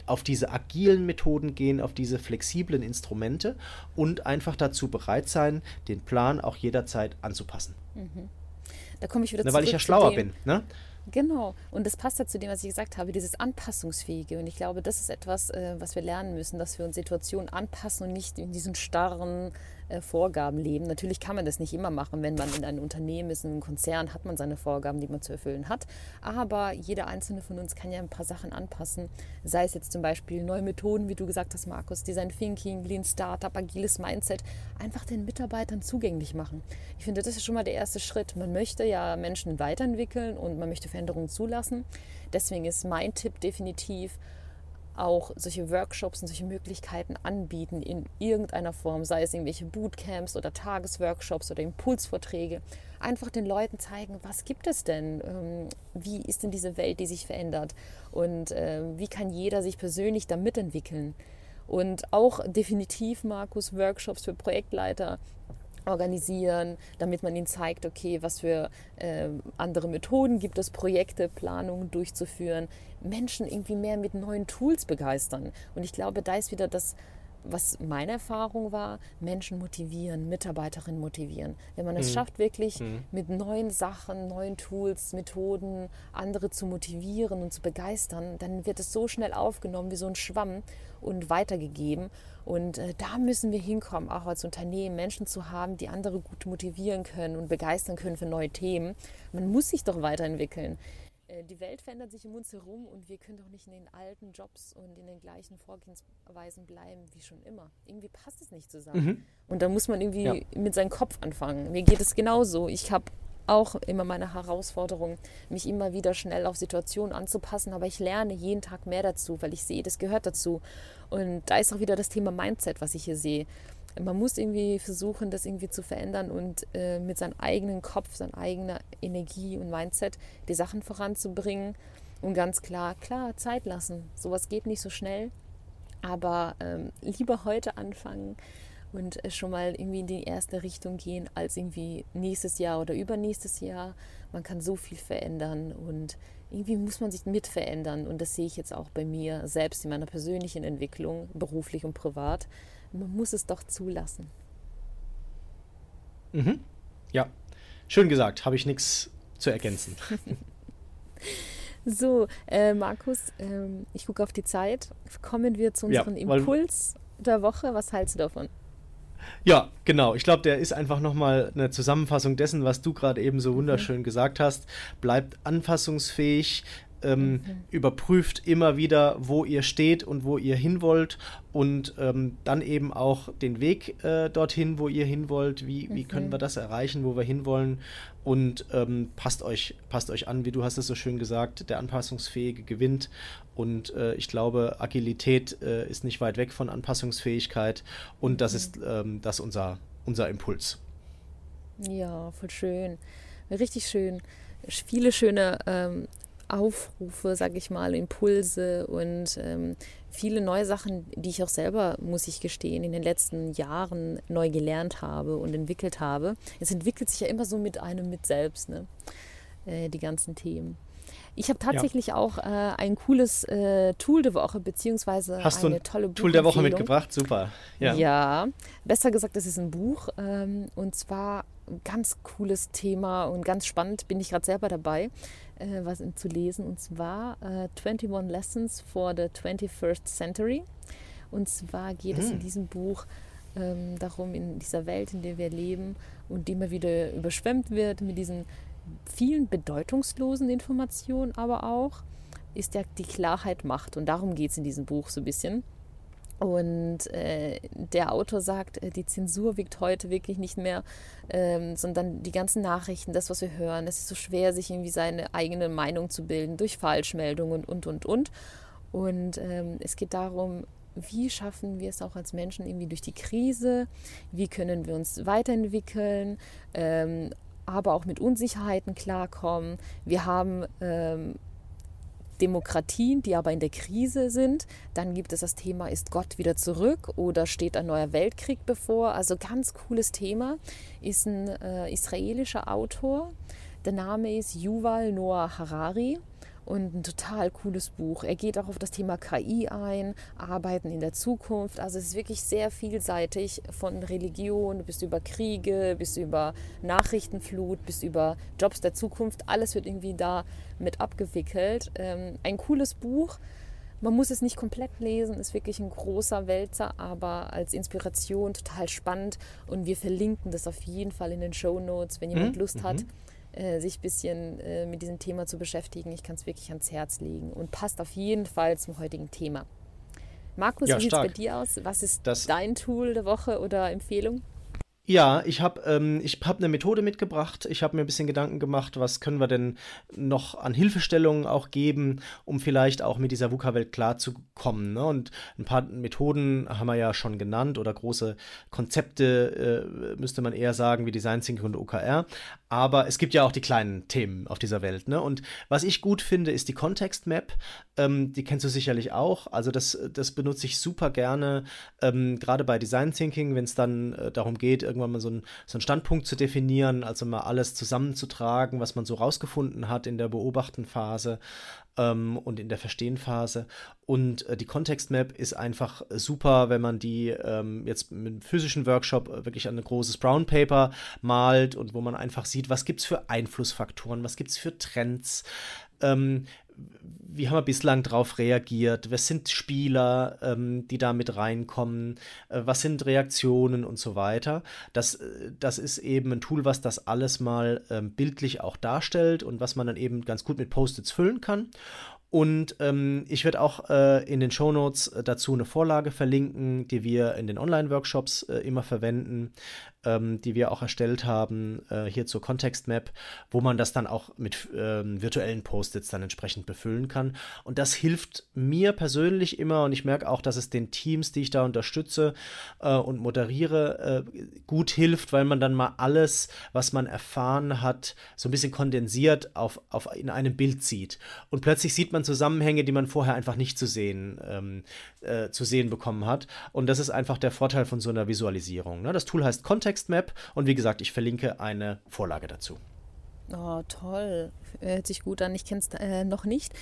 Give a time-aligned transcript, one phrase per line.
[0.10, 3.56] auf diese agilen Methoden gehen, auf diese flexiblen Instrumente
[3.95, 7.76] und einfach dazu bereit sein, den Plan auch jederzeit anzupassen.
[7.95, 8.30] Mhm.
[9.00, 10.34] Da komme ich wieder Na, Weil ich ja schlauer bin.
[10.45, 10.63] Ne?
[11.12, 11.56] Genau.
[11.72, 14.38] Und das passt ja zu dem, was ich gesagt habe, dieses Anpassungsfähige.
[14.38, 17.50] Und ich glaube, das ist etwas, äh, was wir lernen müssen, dass wir uns Situationen
[17.50, 19.52] anpassen und nicht in diesen starren
[20.02, 20.86] Vorgaben leben.
[20.86, 22.21] Natürlich kann man das nicht immer machen.
[22.21, 25.21] Wenn man in einem Unternehmen ist, in einem Konzern, hat man seine Vorgaben, die man
[25.21, 25.88] zu erfüllen hat.
[26.21, 29.10] Aber jeder einzelne von uns kann ja ein paar Sachen anpassen.
[29.43, 33.04] Sei es jetzt zum Beispiel neue Methoden, wie du gesagt hast, Markus, Design Thinking, Lean
[33.04, 34.43] Startup, agiles Mindset,
[34.80, 36.63] einfach den Mitarbeitern zugänglich machen.
[36.97, 38.36] Ich finde, das ist schon mal der erste Schritt.
[38.36, 41.86] Man möchte ja Menschen weiterentwickeln und man möchte Veränderungen zulassen.
[42.34, 44.17] Deswegen ist mein Tipp definitiv,
[45.00, 50.54] auch solche Workshops und solche Möglichkeiten anbieten in irgendeiner Form, sei es irgendwelche Bootcamps oder
[50.54, 52.62] Tagesworkshops oder Impulsvorträge.
[53.00, 55.22] Einfach den Leuten zeigen, was gibt es denn?
[55.26, 57.74] Ähm, wie ist denn diese Welt, die sich verändert?
[58.12, 61.16] Und äh, wie kann jeder sich persönlich da mitentwickeln?
[61.68, 65.20] Und auch definitiv, Markus, Workshops für Projektleiter,
[65.89, 71.91] organisieren, damit man ihnen zeigt, okay, was für äh, andere Methoden gibt es, Projekte, Planungen
[71.91, 72.67] durchzuführen,
[73.02, 75.52] Menschen irgendwie mehr mit neuen Tools begeistern.
[75.75, 76.95] Und ich glaube, da ist wieder das,
[77.43, 81.56] was meine Erfahrung war, Menschen motivieren, Mitarbeiterinnen motivieren.
[81.75, 82.13] Wenn man es mhm.
[82.13, 83.04] schafft, wirklich mhm.
[83.12, 88.91] mit neuen Sachen, neuen Tools, Methoden andere zu motivieren und zu begeistern, dann wird es
[88.91, 90.63] so schnell aufgenommen wie so ein Schwamm
[91.02, 92.10] und weitergegeben.
[92.45, 96.45] Und äh, da müssen wir hinkommen, auch als Unternehmen Menschen zu haben, die andere gut
[96.45, 98.95] motivieren können und begeistern können für neue Themen.
[99.32, 100.78] Man muss sich doch weiterentwickeln.
[101.30, 103.88] Äh, die Welt verändert sich um uns herum und wir können doch nicht in den
[103.94, 107.72] alten Jobs und in den gleichen Vorgehensweisen bleiben wie schon immer.
[107.86, 109.06] Irgendwie passt es nicht zusammen.
[109.06, 109.24] Mhm.
[109.48, 110.36] Und da muss man irgendwie ja.
[110.56, 111.72] mit seinem Kopf anfangen.
[111.72, 112.68] Mir geht es genauso.
[112.68, 113.06] Ich habe
[113.48, 115.18] auch immer meine Herausforderung,
[115.50, 119.54] mich immer wieder schnell auf Situationen anzupassen, aber ich lerne jeden Tag mehr dazu, weil
[119.54, 120.62] ich sehe, das gehört dazu.
[121.10, 123.48] Und da ist auch wieder das Thema Mindset, was ich hier sehe
[124.00, 128.38] man muss irgendwie versuchen, das irgendwie zu verändern und äh, mit seinem eigenen Kopf, seiner
[128.38, 131.76] eigenen Energie und Mindset die Sachen voranzubringen
[132.22, 134.10] und ganz klar, klar, Zeit lassen.
[134.16, 135.32] Sowas geht nicht so schnell,
[136.02, 138.36] aber ähm, lieber heute anfangen
[138.92, 142.94] und äh, schon mal irgendwie in die erste Richtung gehen, als irgendwie nächstes Jahr oder
[142.94, 143.96] übernächstes Jahr.
[144.32, 146.18] Man kann so viel verändern und
[146.52, 149.84] irgendwie muss man sich mit verändern und das sehe ich jetzt auch bei mir selbst
[149.84, 152.48] in meiner persönlichen Entwicklung, beruflich und privat
[152.91, 154.30] man muss es doch zulassen.
[156.32, 156.60] Mhm.
[157.12, 157.28] Ja,
[157.88, 159.95] schön gesagt, habe ich nichts zu ergänzen.
[161.86, 164.89] so, äh, Markus, äh, ich gucke auf die Zeit.
[165.21, 167.73] Kommen wir zu unserem ja, Impuls der Woche.
[167.73, 168.49] Was hältst du davon?
[169.43, 170.15] Ja, genau.
[170.15, 173.58] Ich glaube, der ist einfach nochmal eine Zusammenfassung dessen, was du gerade eben so mhm.
[173.58, 174.04] wunderschön mhm.
[174.04, 174.67] gesagt hast.
[175.02, 176.63] Bleibt anpassungsfähig,
[177.04, 177.42] ähm, mhm.
[177.72, 181.18] überprüft immer wieder, wo ihr steht und wo ihr hin wollt
[181.52, 185.66] und ähm, dann eben auch den Weg äh, dorthin, wo ihr hin wollt.
[185.66, 185.96] Wie, mhm.
[185.96, 187.80] wie können wir das erreichen, wo wir hinwollen
[188.24, 191.80] und ähm, passt, euch, passt euch an, wie du hast es so schön gesagt, der
[191.80, 193.10] Anpassungsfähige gewinnt
[193.56, 197.84] und äh, ich glaube, Agilität äh, ist nicht weit weg von Anpassungsfähigkeit
[198.20, 198.58] und das mhm.
[198.58, 200.80] ist ähm, das unser, unser Impuls.
[201.88, 202.98] Ja, voll schön.
[203.50, 204.22] Richtig schön.
[204.68, 206.08] Viele schöne ähm,
[206.50, 209.76] Aufrufe, sage ich mal, Impulse und ähm,
[210.10, 214.50] viele neue Sachen, die ich auch selber, muss ich gestehen, in den letzten Jahren neu
[214.50, 216.36] gelernt habe und entwickelt habe.
[216.60, 218.86] Es entwickelt sich ja immer so mit einem mit selbst, ne?
[219.66, 220.78] Äh, die ganzen Themen.
[221.36, 222.16] Ich habe tatsächlich ja.
[222.16, 226.62] auch äh, ein cooles äh, Tool der Woche, beziehungsweise Hast eine tolle Tool der Woche
[226.62, 227.12] mitgebracht?
[227.14, 227.50] Super.
[227.80, 228.48] Ja, ja
[228.84, 233.66] besser gesagt, es ist ein Buch ähm, und zwar ein ganz cooles Thema und ganz
[233.66, 235.10] spannend, bin ich gerade selber dabei
[235.60, 240.63] äh, was zu lesen, und zwar äh, 21 Lessons for the 21st Century.
[241.32, 242.24] Und zwar geht hm.
[242.24, 242.39] es in hm.
[242.39, 243.06] diesem Buch
[243.56, 245.95] ähm, darum, in dieser Welt, in der wir leben
[246.28, 248.45] und die immer wieder überschwemmt wird mit diesen
[249.06, 252.02] vielen bedeutungslosen Informationen, aber auch
[252.56, 253.98] ist ja die Klarheit Macht.
[253.98, 255.63] Und darum geht es in diesem Buch so ein bisschen.
[256.39, 260.84] Und äh, der Autor sagt, äh, die Zensur wiegt heute wirklich nicht mehr,
[261.30, 263.88] ähm, sondern die ganzen Nachrichten, das, was wir hören.
[263.88, 268.06] Es ist so schwer, sich irgendwie seine eigene Meinung zu bilden durch Falschmeldungen und, und,
[268.06, 268.32] und.
[268.91, 270.63] Und ähm, es geht darum,
[270.95, 273.88] wie schaffen wir es auch als Menschen irgendwie durch die Krise?
[274.32, 276.38] Wie können wir uns weiterentwickeln?
[276.73, 277.32] Ähm,
[277.65, 279.78] aber auch mit Unsicherheiten klarkommen.
[280.06, 281.36] Wir haben ähm,
[282.41, 284.67] Demokratien, die aber in der Krise sind.
[284.93, 289.13] Dann gibt es das Thema, ist Gott wieder zurück oder steht ein neuer Weltkrieg bevor?
[289.13, 290.58] Also ganz cooles Thema.
[291.02, 293.32] Ist ein äh, israelischer Autor.
[293.86, 296.19] Der Name ist Yuval Noah Harari
[296.69, 298.23] und ein total cooles Buch.
[298.23, 301.79] Er geht auch auf das Thema KI ein, Arbeiten in der Zukunft.
[301.79, 306.53] Also es ist wirklich sehr vielseitig von Religion bis über Kriege, bis über
[306.84, 309.49] Nachrichtenflut, bis über Jobs der Zukunft.
[309.49, 310.45] Alles wird irgendwie da
[310.77, 311.91] mit abgewickelt.
[311.95, 313.39] Ähm, ein cooles Buch.
[314.01, 318.88] Man muss es nicht komplett lesen, ist wirklich ein großer Wälzer, aber als Inspiration total
[318.88, 319.39] spannend.
[319.65, 322.62] Und wir verlinken das auf jeden Fall in den Show Notes, wenn jemand mhm.
[322.62, 323.01] Lust hat.
[323.01, 323.08] Mhm
[323.54, 326.12] äh, sich ein bisschen äh, mit diesem Thema zu beschäftigen.
[326.12, 329.66] Ich kann es wirklich ans Herz legen und passt auf jeden Fall zum heutigen Thema.
[330.56, 331.80] Markus, ja, wie sieht es bei dir aus?
[331.84, 334.42] Was ist das dein Tool der Woche oder Empfehlung?
[335.10, 337.65] Ja, ich habe ähm, hab eine Methode mitgebracht.
[337.67, 339.80] Ich habe mir ein bisschen Gedanken gemacht, was können wir denn
[340.15, 344.93] noch an Hilfestellungen auch geben, um vielleicht auch mit dieser VUCA-Welt klarzukommen.
[344.93, 345.04] Ne?
[345.04, 348.38] Und ein paar Methoden haben wir ja schon genannt oder große
[348.69, 352.28] Konzepte, äh, müsste man eher sagen, wie Design Thinking und OKR.
[352.69, 355.08] Aber es gibt ja auch die kleinen Themen auf dieser Welt.
[355.08, 355.19] Ne?
[355.19, 357.54] Und was ich gut finde, ist die Context Map.
[357.98, 359.48] Ähm, die kennst du sicherlich auch.
[359.48, 361.63] Also das, das benutze ich super gerne,
[362.00, 365.30] ähm, gerade bei Design Thinking, wenn es dann äh, darum geht, irgendwie irgendwann mal so,
[365.30, 370.08] ein, so einen Standpunkt zu definieren, also mal alles zusammenzutragen, was man so rausgefunden hat
[370.08, 371.39] in der Beobachtenphase
[371.97, 373.66] ähm, und in der Verstehenphase.
[374.06, 378.86] Und äh, die Kontextmap ist einfach super, wenn man die ähm, jetzt mit einem physischen
[378.86, 380.91] Workshop wirklich an ein großes Brown Paper
[381.22, 384.78] malt und wo man einfach sieht, was gibt es für Einflussfaktoren, was gibt es für
[384.78, 385.43] Trends,
[386.02, 386.45] ähm,
[387.32, 389.09] wie haben wir bislang darauf reagiert?
[389.09, 392.19] Wer sind Spieler, ähm, die da mit reinkommen?
[392.49, 394.63] Äh, was sind Reaktionen und so weiter?
[394.93, 399.43] Das, äh, das ist eben ein Tool, was das alles mal ähm, bildlich auch darstellt
[399.43, 401.69] und was man dann eben ganz gut mit Post-its füllen kann.
[402.32, 406.88] Und ähm, ich werde auch äh, in den Show Notes äh, dazu eine Vorlage verlinken,
[406.88, 409.51] die wir in den Online-Workshops äh, immer verwenden,
[410.06, 413.12] ähm, die wir auch erstellt haben, äh, hier zur Context Map,
[413.52, 417.36] wo man das dann auch mit ähm, virtuellen Post-its dann entsprechend befüllen kann.
[417.64, 421.41] Und das hilft mir persönlich immer und ich merke auch, dass es den Teams, die
[421.41, 422.34] ich da unterstütze
[422.80, 428.16] äh, und moderiere, äh, gut hilft, weil man dann mal alles, was man erfahren hat,
[428.36, 431.20] so ein bisschen kondensiert auf, auf in einem Bild sieht.
[431.50, 434.84] Und plötzlich sieht man Zusammenhänge, die man vorher einfach nicht zu sehen, ähm,
[435.22, 436.47] äh, zu sehen bekommen hat.
[436.72, 439.02] Und das ist einfach der Vorteil von so einer Visualisierung.
[439.02, 439.12] Ne?
[439.12, 442.78] Das Tool heißt Context Map und wie gesagt, ich verlinke eine Vorlage dazu.
[443.52, 444.52] Oh, toll.
[444.80, 445.56] Hört sich gut an.
[445.56, 446.74] Ich kenne es äh, noch nicht.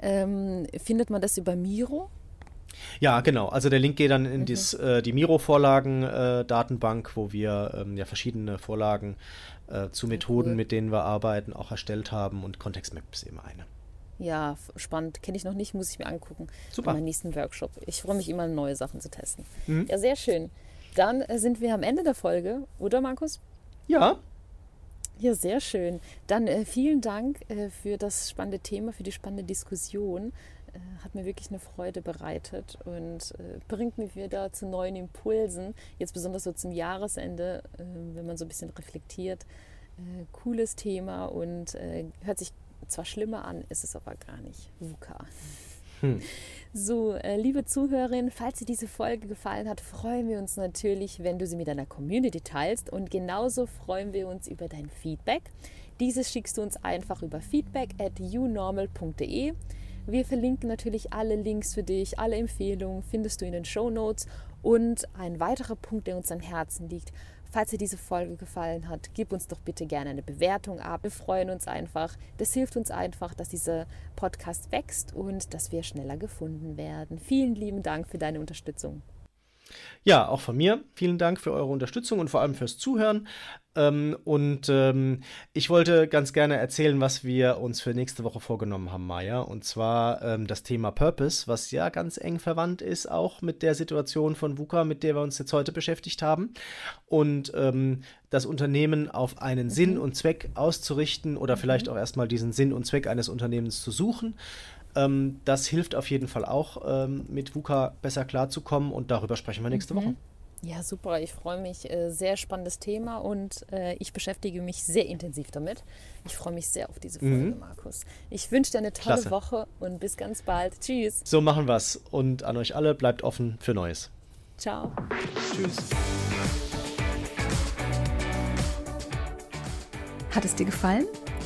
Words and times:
Ähm, 0.00 0.66
findet 0.82 1.10
man 1.10 1.20
das 1.20 1.36
über 1.36 1.54
Miro? 1.56 2.10
Ja, 3.00 3.20
genau. 3.20 3.48
Also 3.48 3.68
der 3.68 3.78
Link 3.78 3.96
geht 3.96 4.10
dann 4.10 4.26
in 4.26 4.40
mhm. 4.40 4.46
dies, 4.46 4.74
äh, 4.74 5.02
die 5.02 5.12
Miro-Vorlagen-Datenbank, 5.12 7.08
äh, 7.08 7.16
wo 7.16 7.32
wir 7.32 7.72
ähm, 7.78 7.96
ja 7.96 8.04
verschiedene 8.04 8.58
Vorlagen 8.58 9.16
äh, 9.68 9.88
zu 9.90 10.08
Methoden, 10.08 10.50
cool. 10.50 10.56
mit 10.56 10.72
denen 10.72 10.90
wir 10.90 11.04
arbeiten, 11.04 11.52
auch 11.52 11.70
erstellt 11.70 12.10
haben 12.12 12.42
und 12.44 12.58
Context 12.58 12.94
Map 12.94 13.04
ist 13.12 13.24
eben 13.24 13.38
eine. 13.40 13.66
Ja, 14.18 14.56
spannend. 14.76 15.22
Kenne 15.22 15.36
ich 15.36 15.44
noch 15.44 15.54
nicht, 15.54 15.74
muss 15.74 15.90
ich 15.90 15.98
mir 15.98 16.06
angucken. 16.06 16.46
Super. 16.70 16.86
Bei 16.86 16.94
meinem 16.94 17.04
nächsten 17.04 17.34
Workshop. 17.34 17.70
Ich 17.86 18.02
freue 18.02 18.16
mich 18.16 18.28
immer, 18.28 18.46
neue 18.46 18.76
Sachen 18.76 19.00
zu 19.00 19.10
testen. 19.10 19.44
Mhm. 19.66 19.86
Ja, 19.88 19.98
sehr 19.98 20.16
schön. 20.16 20.50
Dann 20.94 21.22
äh, 21.22 21.38
sind 21.38 21.60
wir 21.60 21.74
am 21.74 21.82
Ende 21.82 22.02
der 22.02 22.14
Folge, 22.14 22.66
oder 22.78 23.00
Markus? 23.00 23.40
Ja. 23.86 24.18
Ja, 25.18 25.34
sehr 25.34 25.60
schön. 25.60 26.00
Dann 26.26 26.48
äh, 26.48 26.64
vielen 26.64 27.00
Dank 27.00 27.40
äh, 27.48 27.70
für 27.70 27.96
das 27.96 28.30
spannende 28.30 28.58
Thema, 28.58 28.92
für 28.92 29.04
die 29.04 29.12
spannende 29.12 29.44
Diskussion. 29.44 30.32
Äh, 30.72 31.04
hat 31.04 31.14
mir 31.14 31.24
wirklich 31.24 31.50
eine 31.50 31.60
Freude 31.60 32.02
bereitet 32.02 32.78
und 32.84 33.32
äh, 33.38 33.60
bringt 33.68 33.96
mich 33.98 34.16
wieder 34.16 34.52
zu 34.52 34.66
neuen 34.66 34.96
Impulsen. 34.96 35.74
Jetzt 35.98 36.14
besonders 36.14 36.44
so 36.44 36.52
zum 36.52 36.72
Jahresende, 36.72 37.62
äh, 37.78 37.82
wenn 38.14 38.26
man 38.26 38.36
so 38.36 38.44
ein 38.44 38.48
bisschen 38.48 38.70
reflektiert. 38.70 39.46
cooles 40.32 40.74
Thema 40.74 41.26
und 41.26 41.78
hört 42.24 42.38
sich 42.40 42.52
zwar 42.88 43.04
schlimmer 43.04 43.44
an, 43.44 43.62
ist 43.68 43.84
es 43.84 43.94
aber 43.94 44.16
gar 44.16 44.38
nicht. 44.38 44.72
VUCA. 44.80 45.24
Hm. 46.04 46.20
So, 46.76 47.12
äh, 47.12 47.36
liebe 47.36 47.64
Zuhörerin, 47.64 48.32
falls 48.32 48.58
dir 48.58 48.64
diese 48.64 48.88
Folge 48.88 49.28
gefallen 49.28 49.68
hat, 49.68 49.80
freuen 49.80 50.28
wir 50.28 50.38
uns 50.38 50.56
natürlich, 50.56 51.22
wenn 51.22 51.38
du 51.38 51.46
sie 51.46 51.56
mit 51.56 51.68
deiner 51.68 51.86
Community 51.86 52.40
teilst 52.40 52.90
und 52.90 53.12
genauso 53.12 53.66
freuen 53.66 54.12
wir 54.12 54.28
uns 54.28 54.48
über 54.48 54.66
dein 54.66 54.90
Feedback. 54.90 55.42
Dieses 56.00 56.32
schickst 56.32 56.58
du 56.58 56.62
uns 56.62 56.76
einfach 56.82 57.22
über 57.22 57.40
feedback 57.40 57.90
at 58.00 58.18
unormal.de. 58.18 59.52
Wir 60.06 60.24
verlinken 60.24 60.68
natürlich 60.68 61.12
alle 61.12 61.36
Links 61.36 61.74
für 61.74 61.84
dich, 61.84 62.18
alle 62.18 62.36
Empfehlungen 62.36 63.02
findest 63.02 63.40
du 63.40 63.46
in 63.46 63.52
den 63.52 63.64
Show 63.64 63.88
Notes. 63.88 64.26
Und 64.64 65.06
ein 65.16 65.38
weiterer 65.38 65.76
Punkt, 65.76 66.08
der 66.08 66.16
uns 66.16 66.32
am 66.32 66.40
Herzen 66.40 66.88
liegt, 66.88 67.12
Falls 67.54 67.70
dir 67.70 67.78
diese 67.78 67.98
Folge 67.98 68.34
gefallen 68.34 68.88
hat, 68.88 69.10
gib 69.14 69.32
uns 69.32 69.46
doch 69.46 69.60
bitte 69.60 69.86
gerne 69.86 70.10
eine 70.10 70.24
Bewertung 70.24 70.80
ab. 70.80 71.04
Wir 71.04 71.12
freuen 71.12 71.50
uns 71.50 71.68
einfach. 71.68 72.16
Das 72.36 72.52
hilft 72.52 72.76
uns 72.76 72.90
einfach, 72.90 73.32
dass 73.32 73.48
dieser 73.48 73.86
Podcast 74.16 74.72
wächst 74.72 75.14
und 75.14 75.54
dass 75.54 75.70
wir 75.70 75.84
schneller 75.84 76.16
gefunden 76.16 76.76
werden. 76.76 77.20
Vielen 77.20 77.54
lieben 77.54 77.84
Dank 77.84 78.08
für 78.08 78.18
deine 78.18 78.40
Unterstützung. 78.40 79.02
Ja, 80.02 80.28
auch 80.28 80.40
von 80.40 80.56
mir. 80.56 80.82
Vielen 80.94 81.18
Dank 81.18 81.40
für 81.40 81.52
eure 81.52 81.64
Unterstützung 81.66 82.18
und 82.18 82.28
vor 82.28 82.40
allem 82.40 82.54
fürs 82.54 82.78
Zuhören. 82.78 83.26
Ähm, 83.76 84.16
und 84.24 84.68
ähm, 84.68 85.20
ich 85.52 85.70
wollte 85.70 86.06
ganz 86.06 86.32
gerne 86.32 86.56
erzählen, 86.56 87.00
was 87.00 87.24
wir 87.24 87.58
uns 87.58 87.80
für 87.80 87.94
nächste 87.94 88.22
Woche 88.22 88.40
vorgenommen 88.40 88.92
haben, 88.92 89.06
Maya. 89.06 89.40
Und 89.40 89.64
zwar 89.64 90.22
ähm, 90.22 90.46
das 90.46 90.62
Thema 90.62 90.90
Purpose, 90.90 91.48
was 91.48 91.70
ja 91.70 91.88
ganz 91.88 92.18
eng 92.18 92.38
verwandt 92.38 92.82
ist, 92.82 93.10
auch 93.10 93.42
mit 93.42 93.62
der 93.62 93.74
Situation 93.74 94.36
von 94.36 94.58
VUCA, 94.58 94.84
mit 94.84 95.02
der 95.02 95.16
wir 95.16 95.22
uns 95.22 95.38
jetzt 95.38 95.52
heute 95.52 95.72
beschäftigt 95.72 96.22
haben. 96.22 96.54
Und 97.06 97.52
ähm, 97.54 98.02
das 98.30 98.46
Unternehmen 98.46 99.10
auf 99.10 99.40
einen 99.40 99.66
mhm. 99.66 99.70
Sinn 99.70 99.98
und 99.98 100.14
Zweck 100.16 100.50
auszurichten 100.54 101.36
oder 101.36 101.56
vielleicht 101.56 101.86
mhm. 101.86 101.92
auch 101.92 101.96
erstmal 101.96 102.28
diesen 102.28 102.52
Sinn 102.52 102.72
und 102.72 102.84
Zweck 102.86 103.06
eines 103.06 103.28
Unternehmens 103.28 103.82
zu 103.82 103.90
suchen. 103.90 104.34
Ähm, 104.96 105.40
das 105.44 105.66
hilft 105.66 105.94
auf 105.94 106.10
jeden 106.10 106.28
Fall 106.28 106.44
auch, 106.44 106.82
ähm, 106.86 107.26
mit 107.28 107.54
VUCA 107.54 107.94
besser 108.02 108.24
klarzukommen 108.24 108.92
und 108.92 109.10
darüber 109.10 109.36
sprechen 109.36 109.62
wir 109.62 109.70
nächste 109.70 109.94
mhm. 109.94 109.98
Woche. 109.98 110.14
Ja, 110.62 110.82
super. 110.82 111.20
Ich 111.20 111.32
freue 111.32 111.60
mich. 111.60 111.90
Äh, 111.90 112.10
sehr 112.10 112.36
spannendes 112.36 112.78
Thema 112.78 113.18
und 113.18 113.66
äh, 113.70 113.94
ich 113.98 114.12
beschäftige 114.12 114.62
mich 114.62 114.82
sehr 114.82 115.06
intensiv 115.06 115.50
damit. 115.50 115.84
Ich 116.24 116.36
freue 116.36 116.54
mich 116.54 116.68
sehr 116.68 116.88
auf 116.88 116.98
diese 116.98 117.18
Folge, 117.18 117.34
mhm. 117.34 117.58
Markus. 117.58 118.04
Ich 118.30 118.50
wünsche 118.50 118.72
dir 118.72 118.78
eine 118.78 118.92
tolle 118.92 119.16
Klasse. 119.16 119.30
Woche 119.30 119.66
und 119.80 120.00
bis 120.00 120.16
ganz 120.16 120.42
bald. 120.42 120.80
Tschüss. 120.80 121.20
So 121.24 121.40
machen 121.40 121.68
wir 121.68 121.76
es. 121.76 122.00
Und 122.10 122.44
an 122.44 122.56
euch 122.56 122.74
alle, 122.74 122.94
bleibt 122.94 123.22
offen 123.22 123.58
für 123.60 123.74
Neues. 123.74 124.10
Ciao. 124.56 124.90
Tschüss. 125.54 125.76
Hat 130.30 130.44
es 130.44 130.54
dir 130.54 130.66
gefallen? 130.66 131.06